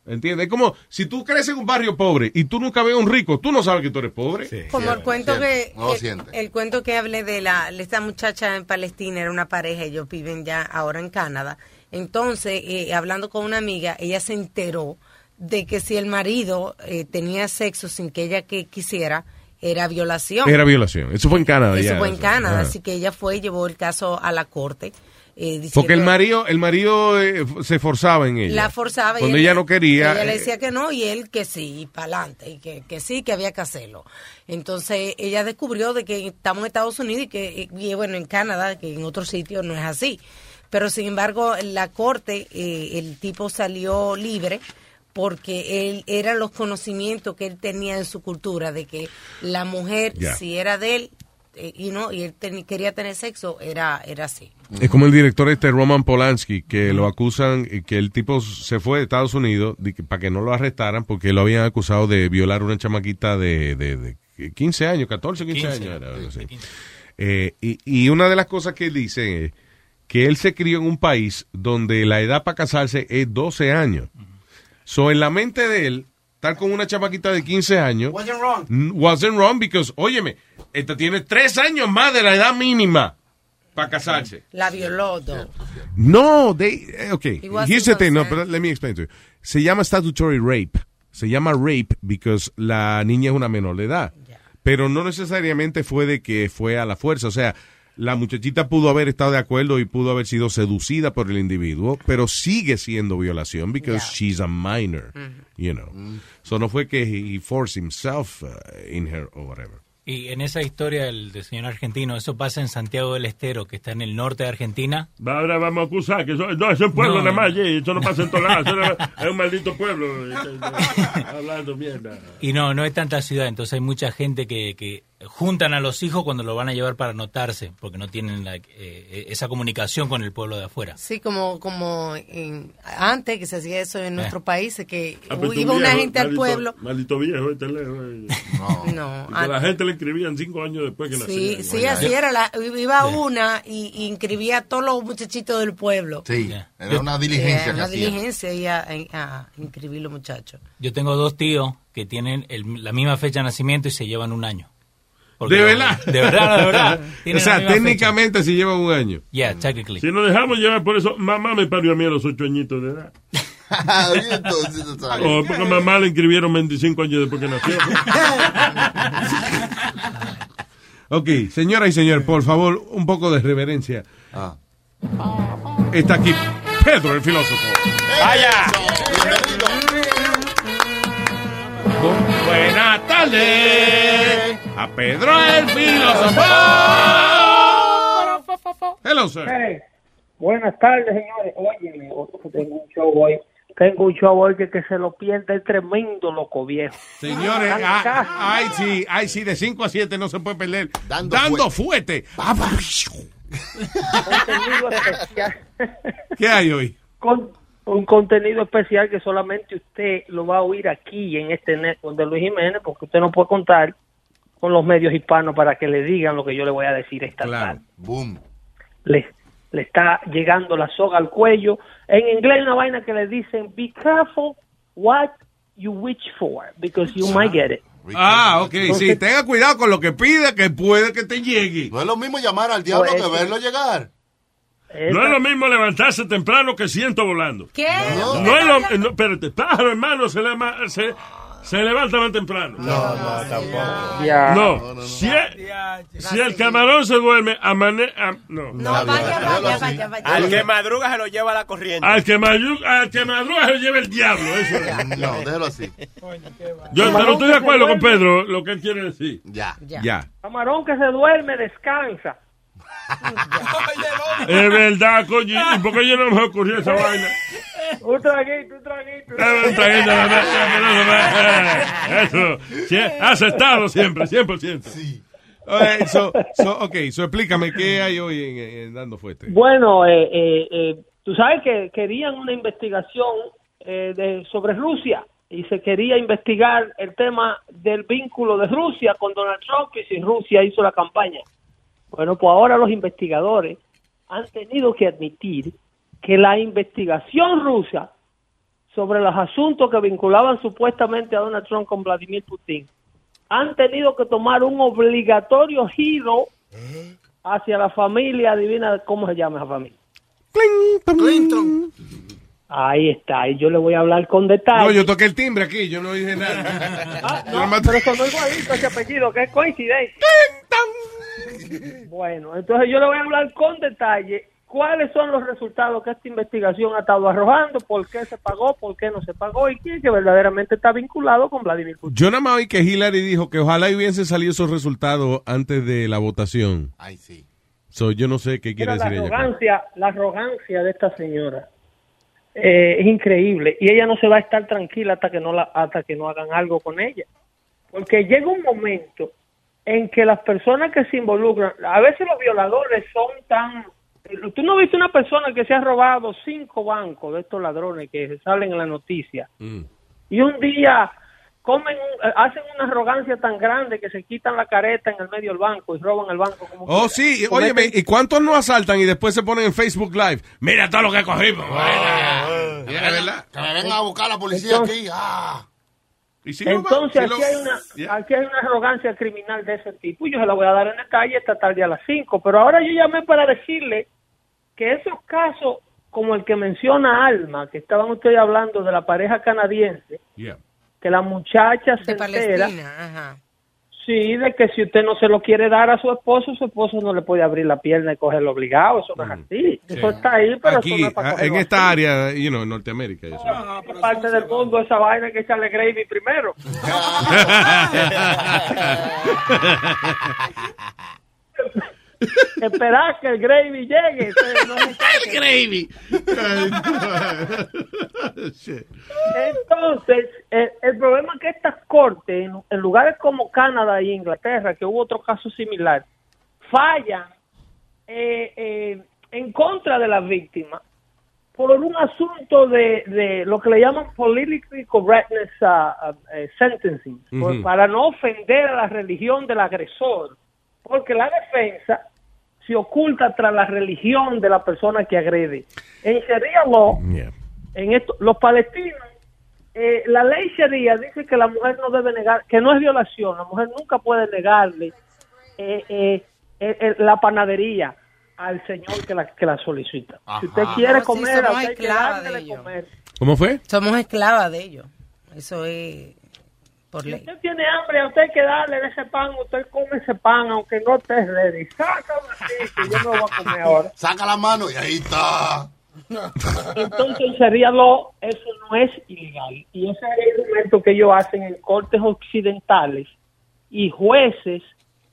[0.07, 0.45] ¿Entiendes?
[0.47, 3.11] Es como si tú creces en un barrio pobre y tú nunca ves a un
[3.11, 4.69] rico, tú no sabes que tú eres pobre.
[4.69, 5.93] Como el cuento que, No
[6.33, 10.09] el cuento que hablé de la de esta muchacha en Palestina era una pareja, ellos
[10.09, 11.59] viven ya ahora en Canadá.
[11.91, 14.97] Entonces, eh, hablando con una amiga, ella se enteró
[15.39, 19.25] de que si el marido eh, tenía sexo sin que ella que quisiera,
[19.61, 20.49] era violación.
[20.49, 21.13] Era violación.
[21.13, 21.79] Eso fue en Canadá.
[21.79, 22.69] Eso ya, fue en Canadá, Ajá.
[22.69, 24.93] así que ella fue y llevó el caso a la corte.
[25.41, 28.55] eh, Porque el marido, el marido eh, se forzaba en ella.
[28.55, 30.13] la forzaba y Cuando él- ella no quería.
[30.13, 32.99] ella le eh, decía que no y él que sí para adelante y que, que
[33.01, 34.05] sí que había que hacerlo
[34.49, 38.79] entonces ella descubrió de que estamos en Estados Unidos y que y bueno en Canadá
[38.79, 40.19] que en otros sitios no es así
[40.71, 44.61] pero sin embargo en la corte eh, el tipo salió libre
[45.13, 49.09] porque él eran los conocimientos que él tenía en su cultura de que
[49.43, 51.11] la mujer si era de él
[51.55, 55.13] eh, y no y él teni- quería tener sexo era era así Es como el
[55.13, 59.75] director este Roman Polanski, que lo acusan, que el tipo se fue de Estados Unidos
[59.79, 63.37] de que- para que no lo arrestaran porque lo habían acusado de violar una chamaquita
[63.39, 63.97] de, de,
[64.37, 65.97] de 15 años, 14, 15, 15, años.
[66.03, 66.47] era algo sí, así.
[66.47, 66.67] 15.
[67.21, 69.53] Eh, y, y una de las cosas que él dice es
[70.07, 74.09] que él se crió en un país donde la edad para casarse es 12 años.
[74.89, 76.07] So, en la mente de él,
[76.37, 78.93] estar con una chamaquita de 15 años Wasn't wrong.
[78.95, 80.39] wasn't wrong because, óyeme,
[80.73, 83.15] esta tiene tres años más de la edad mínima
[83.75, 84.45] para casarse.
[84.51, 85.21] la violó.
[85.95, 87.39] No, they, eh, okay.
[87.67, 89.09] Here's the thing, no, but let me explain to you.
[89.43, 90.79] Se llama statutory rape.
[91.11, 94.15] Se llama rape because la niña es una menor de edad.
[94.63, 97.29] Pero no necesariamente fue de que fue a la fuerza.
[97.29, 97.55] O sea,
[97.99, 101.99] la muchachita pudo haber estado de acuerdo y pudo haber sido seducida por el individuo,
[102.07, 105.13] pero sigue siendo violación because she's a minor,
[105.57, 105.91] you know.
[106.43, 108.49] So no fue que he, he forced himself uh,
[108.89, 109.83] in her or whatever.
[110.07, 113.77] Y en esa historia del, del señor argentino, eso pasa en Santiago del Estero, que
[113.77, 115.11] está en el norte de Argentina.
[115.27, 117.63] Ahora vamos a acusar que eso, no, eso es un pueblo No, nada más, no.
[117.63, 120.07] eso no pasa en todos lados, es un maldito pueblo.
[120.33, 120.65] eh,
[121.27, 122.19] Hablando mierda.
[122.41, 126.03] Y no, no es tanta ciudad, entonces hay mucha gente que, que juntan a los
[126.03, 130.09] hijos cuando lo van a llevar para anotarse, porque no tienen la- eh, esa comunicación
[130.09, 130.97] con el pueblo de afuera.
[130.97, 135.73] Sí, como, como en- antes que se hacía eso en nuestro país, que Ah, iba
[135.75, 136.75] una viejo, gente al pueblo.
[136.81, 137.99] Maldito viejo, este lejos.
[138.01, 138.27] eh.
[138.95, 141.63] No, Y que la gente le escribían cinco años después que Sí, nacía.
[141.65, 142.31] sí, así era.
[142.33, 146.23] La, iba una y, y inscribía a todos los muchachitos del pueblo.
[146.27, 148.07] Sí, era una diligencia Eh, que una hacía.
[148.07, 150.61] diligencia y a, a inscribir los muchachos.
[150.79, 154.31] Yo tengo dos tíos que tienen el- la misma fecha de nacimiento y se llevan
[154.33, 154.71] un año.
[155.39, 156.05] Porque ¿De verdad?
[156.05, 157.01] De verdad, de verdad.
[157.35, 159.23] o sea, técnicamente si lleva un año.
[159.31, 160.01] Yeah, technically.
[160.01, 162.83] Si nos dejamos llevar por eso, mamá me parió a mí a los ocho añitos
[162.83, 163.13] de edad.
[163.71, 167.77] O porque mamá le inscribieron 25 años después que nació.
[171.11, 174.03] Ok, señora y señor, por favor, un poco de reverencia.
[174.31, 174.57] Ah.
[175.91, 176.35] Está aquí
[176.85, 177.67] Pedro, el filósofo.
[178.21, 178.51] ¡Vaya!
[182.47, 186.41] Buenas tardes a Pedro el filósofo.
[189.03, 189.45] Hello, sir.
[189.49, 189.79] Hey,
[190.39, 191.53] buenas tardes, señores.
[191.57, 191.93] Oye,
[192.53, 193.41] tengo un show hoy.
[193.77, 196.95] Tengo un show hoy que, que se lo pierde el tremendo loco viejo.
[197.19, 198.31] Señores, Tan ah, casi.
[198.39, 200.91] ay, sí, ay, sí, de 5 a 7 no se puede perder.
[201.09, 202.25] Dando Dando, fuerte.
[202.37, 202.55] Ah,
[204.37, 205.59] Contenido especial.
[206.37, 206.97] ¿Qué hay hoy?
[207.19, 207.51] Con
[207.85, 212.27] un contenido especial que solamente usted lo va a oír aquí en este network de
[212.27, 213.95] Luis Jiménez, porque usted no puede contar
[214.61, 217.23] con los medios hispanos para que le digan lo que yo le voy a decir
[217.25, 217.81] esta tarde.
[217.97, 218.39] Boom.
[219.05, 219.27] le,
[219.71, 221.79] le está llegando la soga al cuello.
[222.07, 224.55] En inglés hay una vaina que le dicen, be careful
[224.95, 225.31] what
[225.77, 227.81] you wish for, because you might get it.
[228.15, 231.91] Ah, ok, sí, tenga cuidado con lo que pide, que puede que te llegue.
[231.91, 234.11] No es lo mismo llamar al diablo Pues, que verlo llegar.
[235.13, 237.69] No es lo mismo levantarse temprano que siento volando.
[237.75, 237.87] ¿Qué?
[238.19, 241.15] No, es lo no, espérate, pájaro hermano se, lema- se,
[241.69, 242.77] se levanta más temprano.
[242.79, 244.25] No, no, tampoco.
[244.25, 244.55] Ya.
[244.55, 245.69] No, si, el,
[246.19, 248.73] si el camarón se duerme, amane, am- no.
[248.73, 250.25] No, vaya, vaya, vaya, vaya.
[250.27, 252.07] Al que madruga se lo lleva a la corriente.
[252.07, 254.45] Al que, mayu- al que madruga se lleva el diablo.
[254.57, 255.09] Eso es.
[255.19, 255.93] No, déjalo así.
[256.93, 259.41] Yo pero estoy de acuerdo con Pedro, lo que él quiere decir.
[259.45, 259.77] Ya.
[259.81, 260.25] Ya.
[260.41, 262.39] Camarón que se duerme, descansa.
[264.47, 265.61] Es verdad, coño.
[265.75, 267.27] ¿Y por qué yo no me ocurrió esa vaina?
[268.03, 269.33] Un traguito, un traguito.
[269.33, 270.11] Eh, un traguito,
[272.11, 272.59] eh,
[272.89, 273.21] Eso.
[273.21, 274.81] Aceptado siempre, 100%.
[274.83, 275.23] Sí.
[275.69, 279.49] Oye, so, so, ok, so explícame qué hay hoy en, en Dando Fuerte.
[279.51, 283.37] Bueno, eh, eh, eh, tú sabes que querían una investigación
[283.81, 289.35] eh, de, sobre Rusia y se quería investigar el tema del vínculo de Rusia con
[289.35, 291.41] Donald Trump y si Rusia hizo la campaña.
[292.11, 293.79] Bueno, pues ahora los investigadores
[294.29, 295.73] han tenido que admitir
[296.23, 298.13] que la investigación rusa
[298.95, 302.87] sobre los asuntos que vinculaban supuestamente a Donald Trump con Vladimir Putin
[303.49, 306.49] han tenido que tomar un obligatorio giro
[307.45, 309.99] hacia la familia, adivina cómo se llama esa familia.
[311.05, 311.93] Clinton.
[312.71, 314.85] Ahí está, y yo le voy a hablar con detalle.
[314.85, 317.21] No, yo toqué el timbre aquí, yo no dije nada.
[317.23, 320.27] Ah, no, pero eso no es igualito ese apellido, que es coincidencia.
[322.09, 326.29] Bueno, entonces yo le voy a hablar con detalle cuáles son los resultados que esta
[326.29, 330.01] investigación ha estado arrojando, por qué se pagó, por qué no se pagó y quién
[330.01, 332.15] que verdaderamente está vinculado con Vladimir Putin.
[332.15, 336.07] Yo nada más oí que Hillary dijo que ojalá hubiesen salido esos resultados antes de
[336.07, 336.93] la votación.
[336.99, 337.47] Ay, sí.
[337.89, 339.23] So, yo no sé qué quiere la decir ella.
[339.23, 341.69] arrogancia, la arrogancia de esta señora
[342.55, 345.63] eh, es increíble y ella no se va a estar tranquila hasta que no la,
[345.63, 347.25] hasta que no hagan algo con ella,
[347.91, 349.33] porque llega un momento
[349.85, 353.87] en que las personas que se involucran, a veces los violadores son tan,
[354.55, 358.39] tú no viste una persona que se ha robado cinco bancos de estos ladrones que
[358.45, 359.81] salen en la noticia Mm.
[360.31, 361.11] y un día
[361.63, 365.29] comen, un- eh, hacen una arrogancia tan grande que se quitan la careta en el
[365.29, 368.99] medio del banco y roban el banco como Oh, sí, óyeme, ¿y cuántos no asaltan
[368.99, 370.41] y después se ponen en Facebook Live?
[370.61, 371.67] Mira todo lo que cogimos.
[371.67, 375.09] Que me vengan- que me vengan a buscar la policía Entonces- aquí.
[375.13, 375.65] Ah.
[376.51, 378.15] Si Entonces aquí, lo- hay una, Yeah.
[378.15, 380.87] aquí hay una arrogancia criminal de ese tipo y yo se la voy a dar
[380.89, 382.41] en detalle esta tarde a las 5.
[382.41, 384.09] Pero ahora yo llamé para decirle
[384.79, 385.79] que esos casos
[386.11, 390.57] como el que menciona Alma, que estaban ustedes hablando de la pareja canadiense, Yeah.
[391.03, 392.27] que la muchacha se De entera,
[392.67, 393.37] Palestina, ajá.
[394.07, 396.97] sí, de que si usted no se lo quiere dar a su esposo, su esposo
[397.03, 399.81] no le puede abrir la pierna y cogerlo obligado, eso no es así.
[399.89, 401.93] Eso está ahí, pero Aquí, eso no es para ah, en esta así.
[402.07, 403.27] área, you know, en Norteamérica.
[403.27, 403.45] eso.
[403.87, 406.55] En parte del mundo esa vaina hay que echarle gravy primero.
[412.61, 414.29] esperar que el gravy llegue.
[414.29, 415.89] Entonces, no es El gravy.
[419.37, 424.75] Entonces, el, el problema es que estas cortes, en, en lugares como Canadá y Inglaterra,
[424.75, 426.05] que hubo otro caso similar,
[426.71, 427.25] fallan
[428.07, 430.83] eh, eh, en contra de las víctimas
[431.55, 437.21] por un asunto de, de lo que le llaman politically correctness uh, uh, eh, sentencing,
[437.41, 440.37] por- para no ofender a la religión del agresor,
[440.89, 442.01] porque la defensa
[442.67, 445.65] se oculta tras la religión de la persona que agrede.
[446.03, 446.99] En Sharia law,
[447.75, 448.99] en esto, los palestinos,
[449.75, 453.39] eh, la ley Sharia dice que la mujer no debe negar, que no es violación,
[453.39, 454.93] la mujer nunca puede negarle
[455.57, 456.25] eh, eh,
[456.61, 457.95] eh, eh, la panadería
[458.37, 460.21] al señor que la, que la solicita.
[460.41, 462.87] Si usted quiere No, sí, comer, a usted hay que darle comer.
[463.19, 463.61] ¿Cómo fue?
[463.67, 464.87] Somos esclavas de ellos.
[465.35, 466.15] Eso es
[466.91, 469.89] por Si usted tiene hambre, a usted hay que darle de ese pan, usted come
[469.93, 471.67] ese pan, aunque no esté ready.
[471.67, 473.93] Sácalo así, que yo lo voy a comer ahora.
[473.95, 475.69] Saca la mano y ahí está.
[476.77, 479.67] Entonces, sería lo, eso no es ilegal.
[479.73, 483.09] Y ese es el argumento que ellos hacen en cortes occidentales
[483.71, 484.63] y jueces,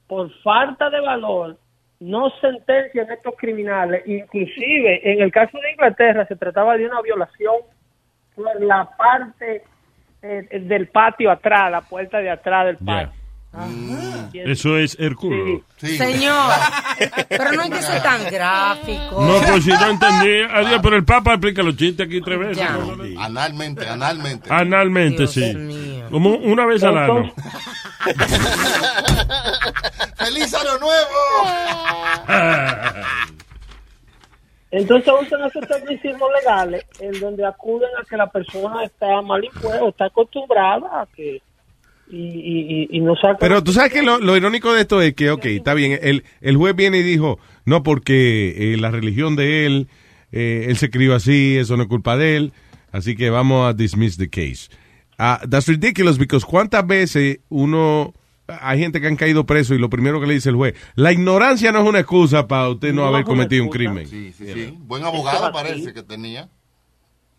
[0.07, 1.57] por falta de valor,
[1.99, 4.03] no sentencian a estos criminales.
[4.05, 7.55] Inclusive, en el caso de Inglaterra, se trataba de una violación
[8.35, 9.63] por la parte
[10.27, 13.11] eh, del patio atrás, la puerta de atrás del patio.
[14.33, 15.61] Eso es Herculo.
[15.77, 16.51] Señor,
[17.29, 19.21] pero no hay que ser tan gráfico.
[19.21, 20.41] No, pues si no entendí.
[20.51, 22.69] Adiós, pero el Papa explica los chistes aquí tres veces.
[22.69, 23.21] ¿no?
[23.21, 24.49] Analmente, analmente.
[24.51, 26.03] Analmente, sí.
[26.11, 27.33] Como una vez al año.
[30.17, 31.15] ¡Feliz año nuevo!
[34.75, 39.87] Entonces usan esos tecnicismos legales en donde acuden a que la persona está mal impuesta
[39.87, 41.41] está acostumbrada a que
[42.11, 45.73] y, no saca Pero tú sabes que lo, irónico de esto es que, ok, está
[45.73, 49.87] bien, el, el juez viene y dijo, no, porque eh, la religión de él,
[50.31, 52.53] eh, él se crió así, eso no es culpa de él,
[52.91, 54.69] así que vamos a dismiss the case.
[55.17, 58.13] Ah, that's ridiculous because cuántas veces uno,
[58.47, 61.11] hay gente que han caído preso y lo primero que le dice el juez, la
[61.11, 64.07] ignorancia no es una excusa para usted no, No haber cometido un crimen.
[64.07, 64.77] Sí, sí, sí.
[64.79, 66.49] Buen abogado parece que tenía.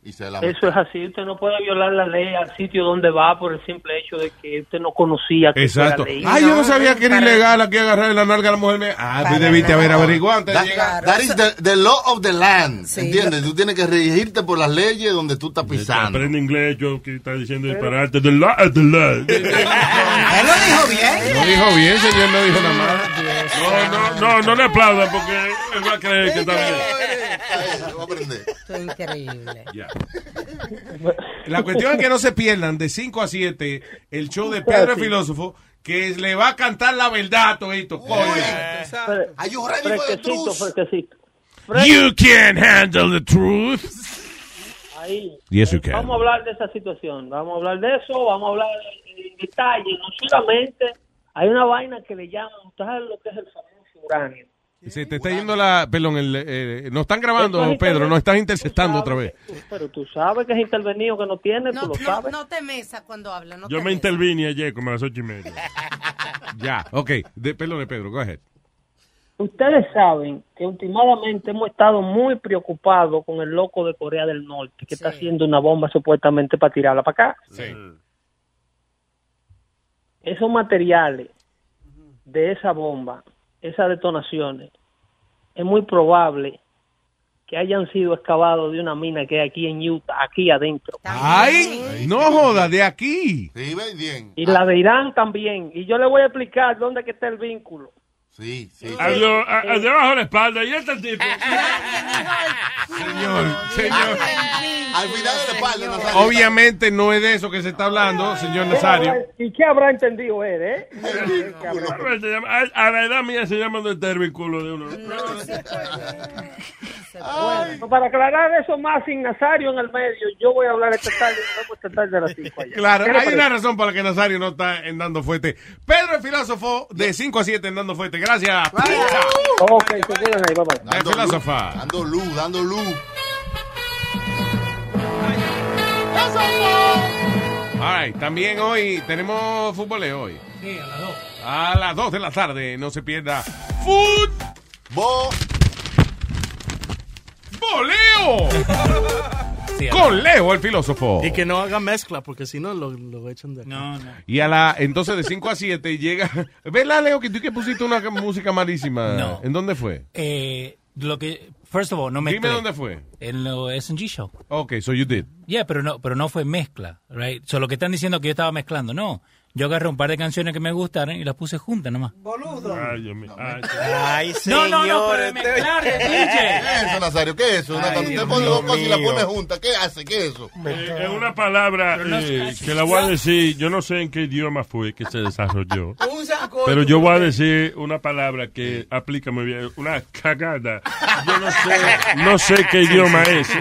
[0.06, 3.10] Y se la Eso es así, usted no puede violar la ley al sitio donde
[3.10, 6.04] va por el simple hecho de que usted no conocía que eso era Exacto.
[6.04, 6.22] ley.
[6.24, 8.78] Ay, yo no sabía que era ilegal aquí agarrar la nalga a la mujer.
[8.78, 11.04] Me- Ah, pues debiste haber averiguado antes de That, llegar.
[11.04, 12.86] that is the, the law of the land.
[12.86, 13.00] Sí.
[13.00, 13.42] ¿Entiendes?
[13.42, 16.18] Tú tienes que regirte por las leyes donde tú estás pisando.
[16.18, 18.20] Aprende inglés, yo que está diciendo disparate.
[18.20, 19.24] The law, the law.
[19.26, 21.34] Él lo dijo bien.
[21.34, 22.96] No dijo bien, señor, no dijo nada más.
[23.58, 25.32] No, no, no, no le aplaudan porque
[25.76, 26.74] él va a creer que está bien.
[27.60, 29.64] Esto es increíble.
[31.46, 34.92] La cuestión es que no se pierdan de 5 a 7 el show de Pedro
[34.94, 38.00] el Filósofo que le va a cantar la verdad a todito.
[38.00, 38.14] coño.
[39.36, 40.58] Are you ready for the Fresquecito, truth?
[40.58, 41.16] fresquecito.
[41.86, 43.84] You can't handle the truth.
[44.98, 45.38] Ahí.
[45.50, 45.92] Yes, you can.
[45.92, 48.68] Vamos a hablar de esa situación, vamos a hablar de eso, vamos a hablar
[49.06, 50.84] en detalle, no solamente
[51.34, 54.46] hay una vaina que le llaman, ¿usted sabe lo que es el famoso uranio?
[54.86, 55.88] Se te está yendo la.
[55.90, 58.08] Perdón, el, eh, nos están grabando, Pedro, internet.
[58.08, 59.34] nos estás interceptando otra vez.
[59.68, 62.32] Pero tú sabes que es intervenido que no tiene, No, tú lo no, sabes.
[62.32, 63.56] no te mesas cuando habla.
[63.56, 65.52] No Yo te me intervine ayer como a las ocho y media.
[66.58, 67.10] Ya, ok.
[67.34, 68.38] De, perdón, Pedro, go ahead.
[69.36, 74.86] Ustedes saben que últimamente hemos estado muy preocupados con el loco de Corea del Norte,
[74.86, 77.36] que está haciendo una bomba supuestamente para tirarla para acá.
[80.22, 81.28] Esos materiales
[82.24, 83.22] de esa bomba,
[83.68, 84.70] esas detonaciones,
[85.54, 86.60] es muy probable
[87.46, 90.98] que hayan sido excavados de una mina que hay aquí en Utah, aquí adentro.
[91.04, 92.04] ¡Ay!
[92.08, 93.48] No joda, de aquí.
[93.54, 94.32] Sí, bien.
[94.34, 95.70] Y la de Irán también.
[95.72, 97.92] Y yo le voy a explicar dónde que está el vínculo.
[98.36, 98.94] Sí, sí.
[98.98, 100.62] Adiós, a- a- debajo de la espalda.
[100.64, 101.24] Y este tipo.
[102.86, 103.44] Señor,
[103.74, 104.18] señor.
[104.94, 106.20] Al final de la espalda, Nazario.
[106.20, 109.14] Obviamente no es de eso que se está hablando, señor Nazario.
[109.38, 110.88] ¿Y qué habrá entendido él, eh?
[112.20, 114.86] Se llama- A a la edad mía se llama del tervículo de uno.
[117.16, 121.10] Bueno, para aclarar eso más sin Nazario en el medio, yo voy a hablar esta
[121.18, 121.36] tarde,
[121.82, 122.74] esta a las 5 allá.
[122.74, 123.42] Claro, ¿Qué le hay parece?
[123.42, 125.56] una razón para la que Nazario no está en Dando Fuerte.
[125.86, 128.20] Pedro el filósofo de 5 a 7 en Dando Fuerte.
[128.26, 128.72] Gracias.
[129.60, 130.98] Ok, se ahí, bye.
[130.98, 131.52] El filósofo.
[131.52, 132.94] Dando luz, dando luz.
[137.80, 140.40] All right, también hoy tenemos fútboleo hoy.
[140.60, 141.16] Sí, a las dos.
[141.44, 143.44] A las 2 de la tarde, no se pierda.
[143.84, 144.32] ¡Fut!
[147.72, 148.48] ¡Boleo!
[149.78, 151.20] Sí, con Leo el filósofo.
[151.22, 153.68] Y que no haga mezcla, porque si no lo, lo echan de acá.
[153.68, 154.12] No, no.
[154.26, 156.30] Y a la, entonces de 5 a 7 llega.
[156.64, 159.14] ¿Verdad, Leo, que tú que pusiste una música malísima?
[159.14, 159.40] No.
[159.44, 160.06] ¿En dónde fue?
[160.14, 162.40] Eh, lo que, first of all, no mezclé.
[162.40, 163.02] Dime dónde fue.
[163.20, 164.30] En lo S&G Show.
[164.48, 165.26] Ok, so you did.
[165.46, 167.44] Yeah, pero no, pero no fue mezcla, right?
[167.44, 169.22] So, lo que están diciendo que yo estaba mezclando, no.
[169.56, 172.12] Yo agarré un par de canciones que me gustaron y las puse juntas nomás.
[172.18, 172.74] Boludo.
[172.78, 173.34] Ay, Dios mío.
[173.38, 177.36] Ay, Ay, No, no, no, señor, pero este- mezclar de ¿Qué es eso, Nazario?
[177.36, 177.76] ¿Qué es eso?
[177.78, 180.04] Una- cuando usted pone dos cosas y la pone juntas, ¿qué hace?
[180.04, 180.50] ¿Qué es eso?
[180.66, 184.10] Eh, Es una palabra no eh, que la voy a decir, yo no sé en
[184.10, 186.62] qué idioma fue que se desarrolló, Un saco.
[186.66, 190.82] pero yo voy a decir una palabra que aplica muy bien, una cagada.
[191.26, 191.78] Yo no sé,
[192.16, 193.48] no sé qué idioma es.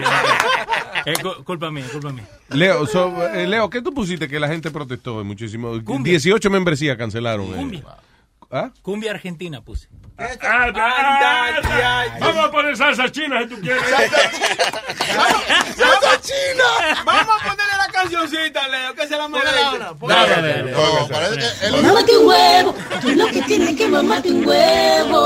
[1.08, 2.24] Eh, cu- culpa mía, culpa mía.
[2.48, 5.72] Leo, so, eh, Leo, ¿qué tú pusiste que la gente protestó muchísimo?
[5.84, 6.12] Cumbia.
[6.12, 7.46] 18 membresías cancelaron.
[7.46, 7.56] eh.
[7.56, 7.82] Cumbia.
[8.50, 8.70] ¿Ah?
[8.82, 9.88] Cumbia argentina puse.
[10.18, 11.50] Ah, ah,
[12.20, 13.82] Vamos a poner salsa china si tú quieres.
[15.76, 17.02] ¡Salsa china!
[17.04, 19.78] Vamos a ponerle la cancioncita, Leo, que se la merece.
[19.80, 19.98] No,
[21.08, 25.20] parece que el- Mámate un huevo, tú lo que tienes que mamarte un huevo.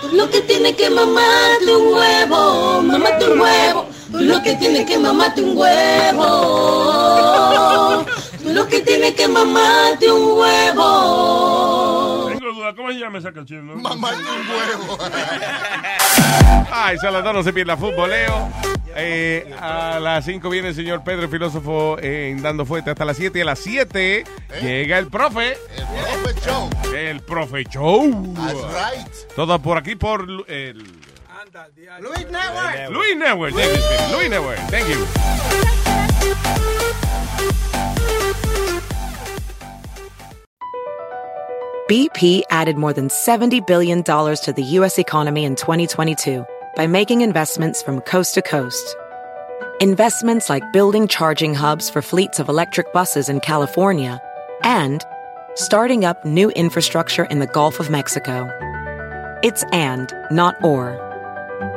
[0.00, 3.89] Tú lo que tienes que mamarte un huevo, mamate un huevo.
[4.10, 6.26] Tú lo que tienes que mamarte un huevo.
[8.42, 12.26] Tú lo que tienes que mamarte un huevo.
[12.28, 13.66] Tengo duda, ¿cómo se llama esa canción?
[13.66, 13.76] no?
[13.76, 14.98] Mamá un huevo.
[16.72, 18.48] Ay, Saladón no se pierda fútbol, Leo.
[18.96, 23.16] Eh, a las 5 viene el señor Pedro, el filósofo, en Dando Fuerte hasta las
[23.16, 23.38] 7.
[23.38, 24.24] Y a las 7
[24.60, 25.56] llega el profe.
[25.76, 26.70] El profe show.
[26.94, 28.34] El profe show.
[28.34, 29.06] That's right.
[29.36, 30.84] Todo por aquí por el
[32.00, 32.90] Luis Network.
[32.90, 33.54] Luis Network.
[33.54, 34.10] Thank you, Steve.
[34.16, 34.58] Luis Network.
[34.70, 35.06] Thank you.
[41.90, 44.96] BP added more than $70 billion to the U.S.
[44.96, 46.46] economy in 2022
[46.76, 48.96] by making investments from coast to coast.
[49.80, 54.20] Investments like building charging hubs for fleets of electric buses in California
[54.62, 55.04] and
[55.56, 58.48] starting up new infrastructure in the Gulf of Mexico.
[59.42, 61.09] It's and, not or.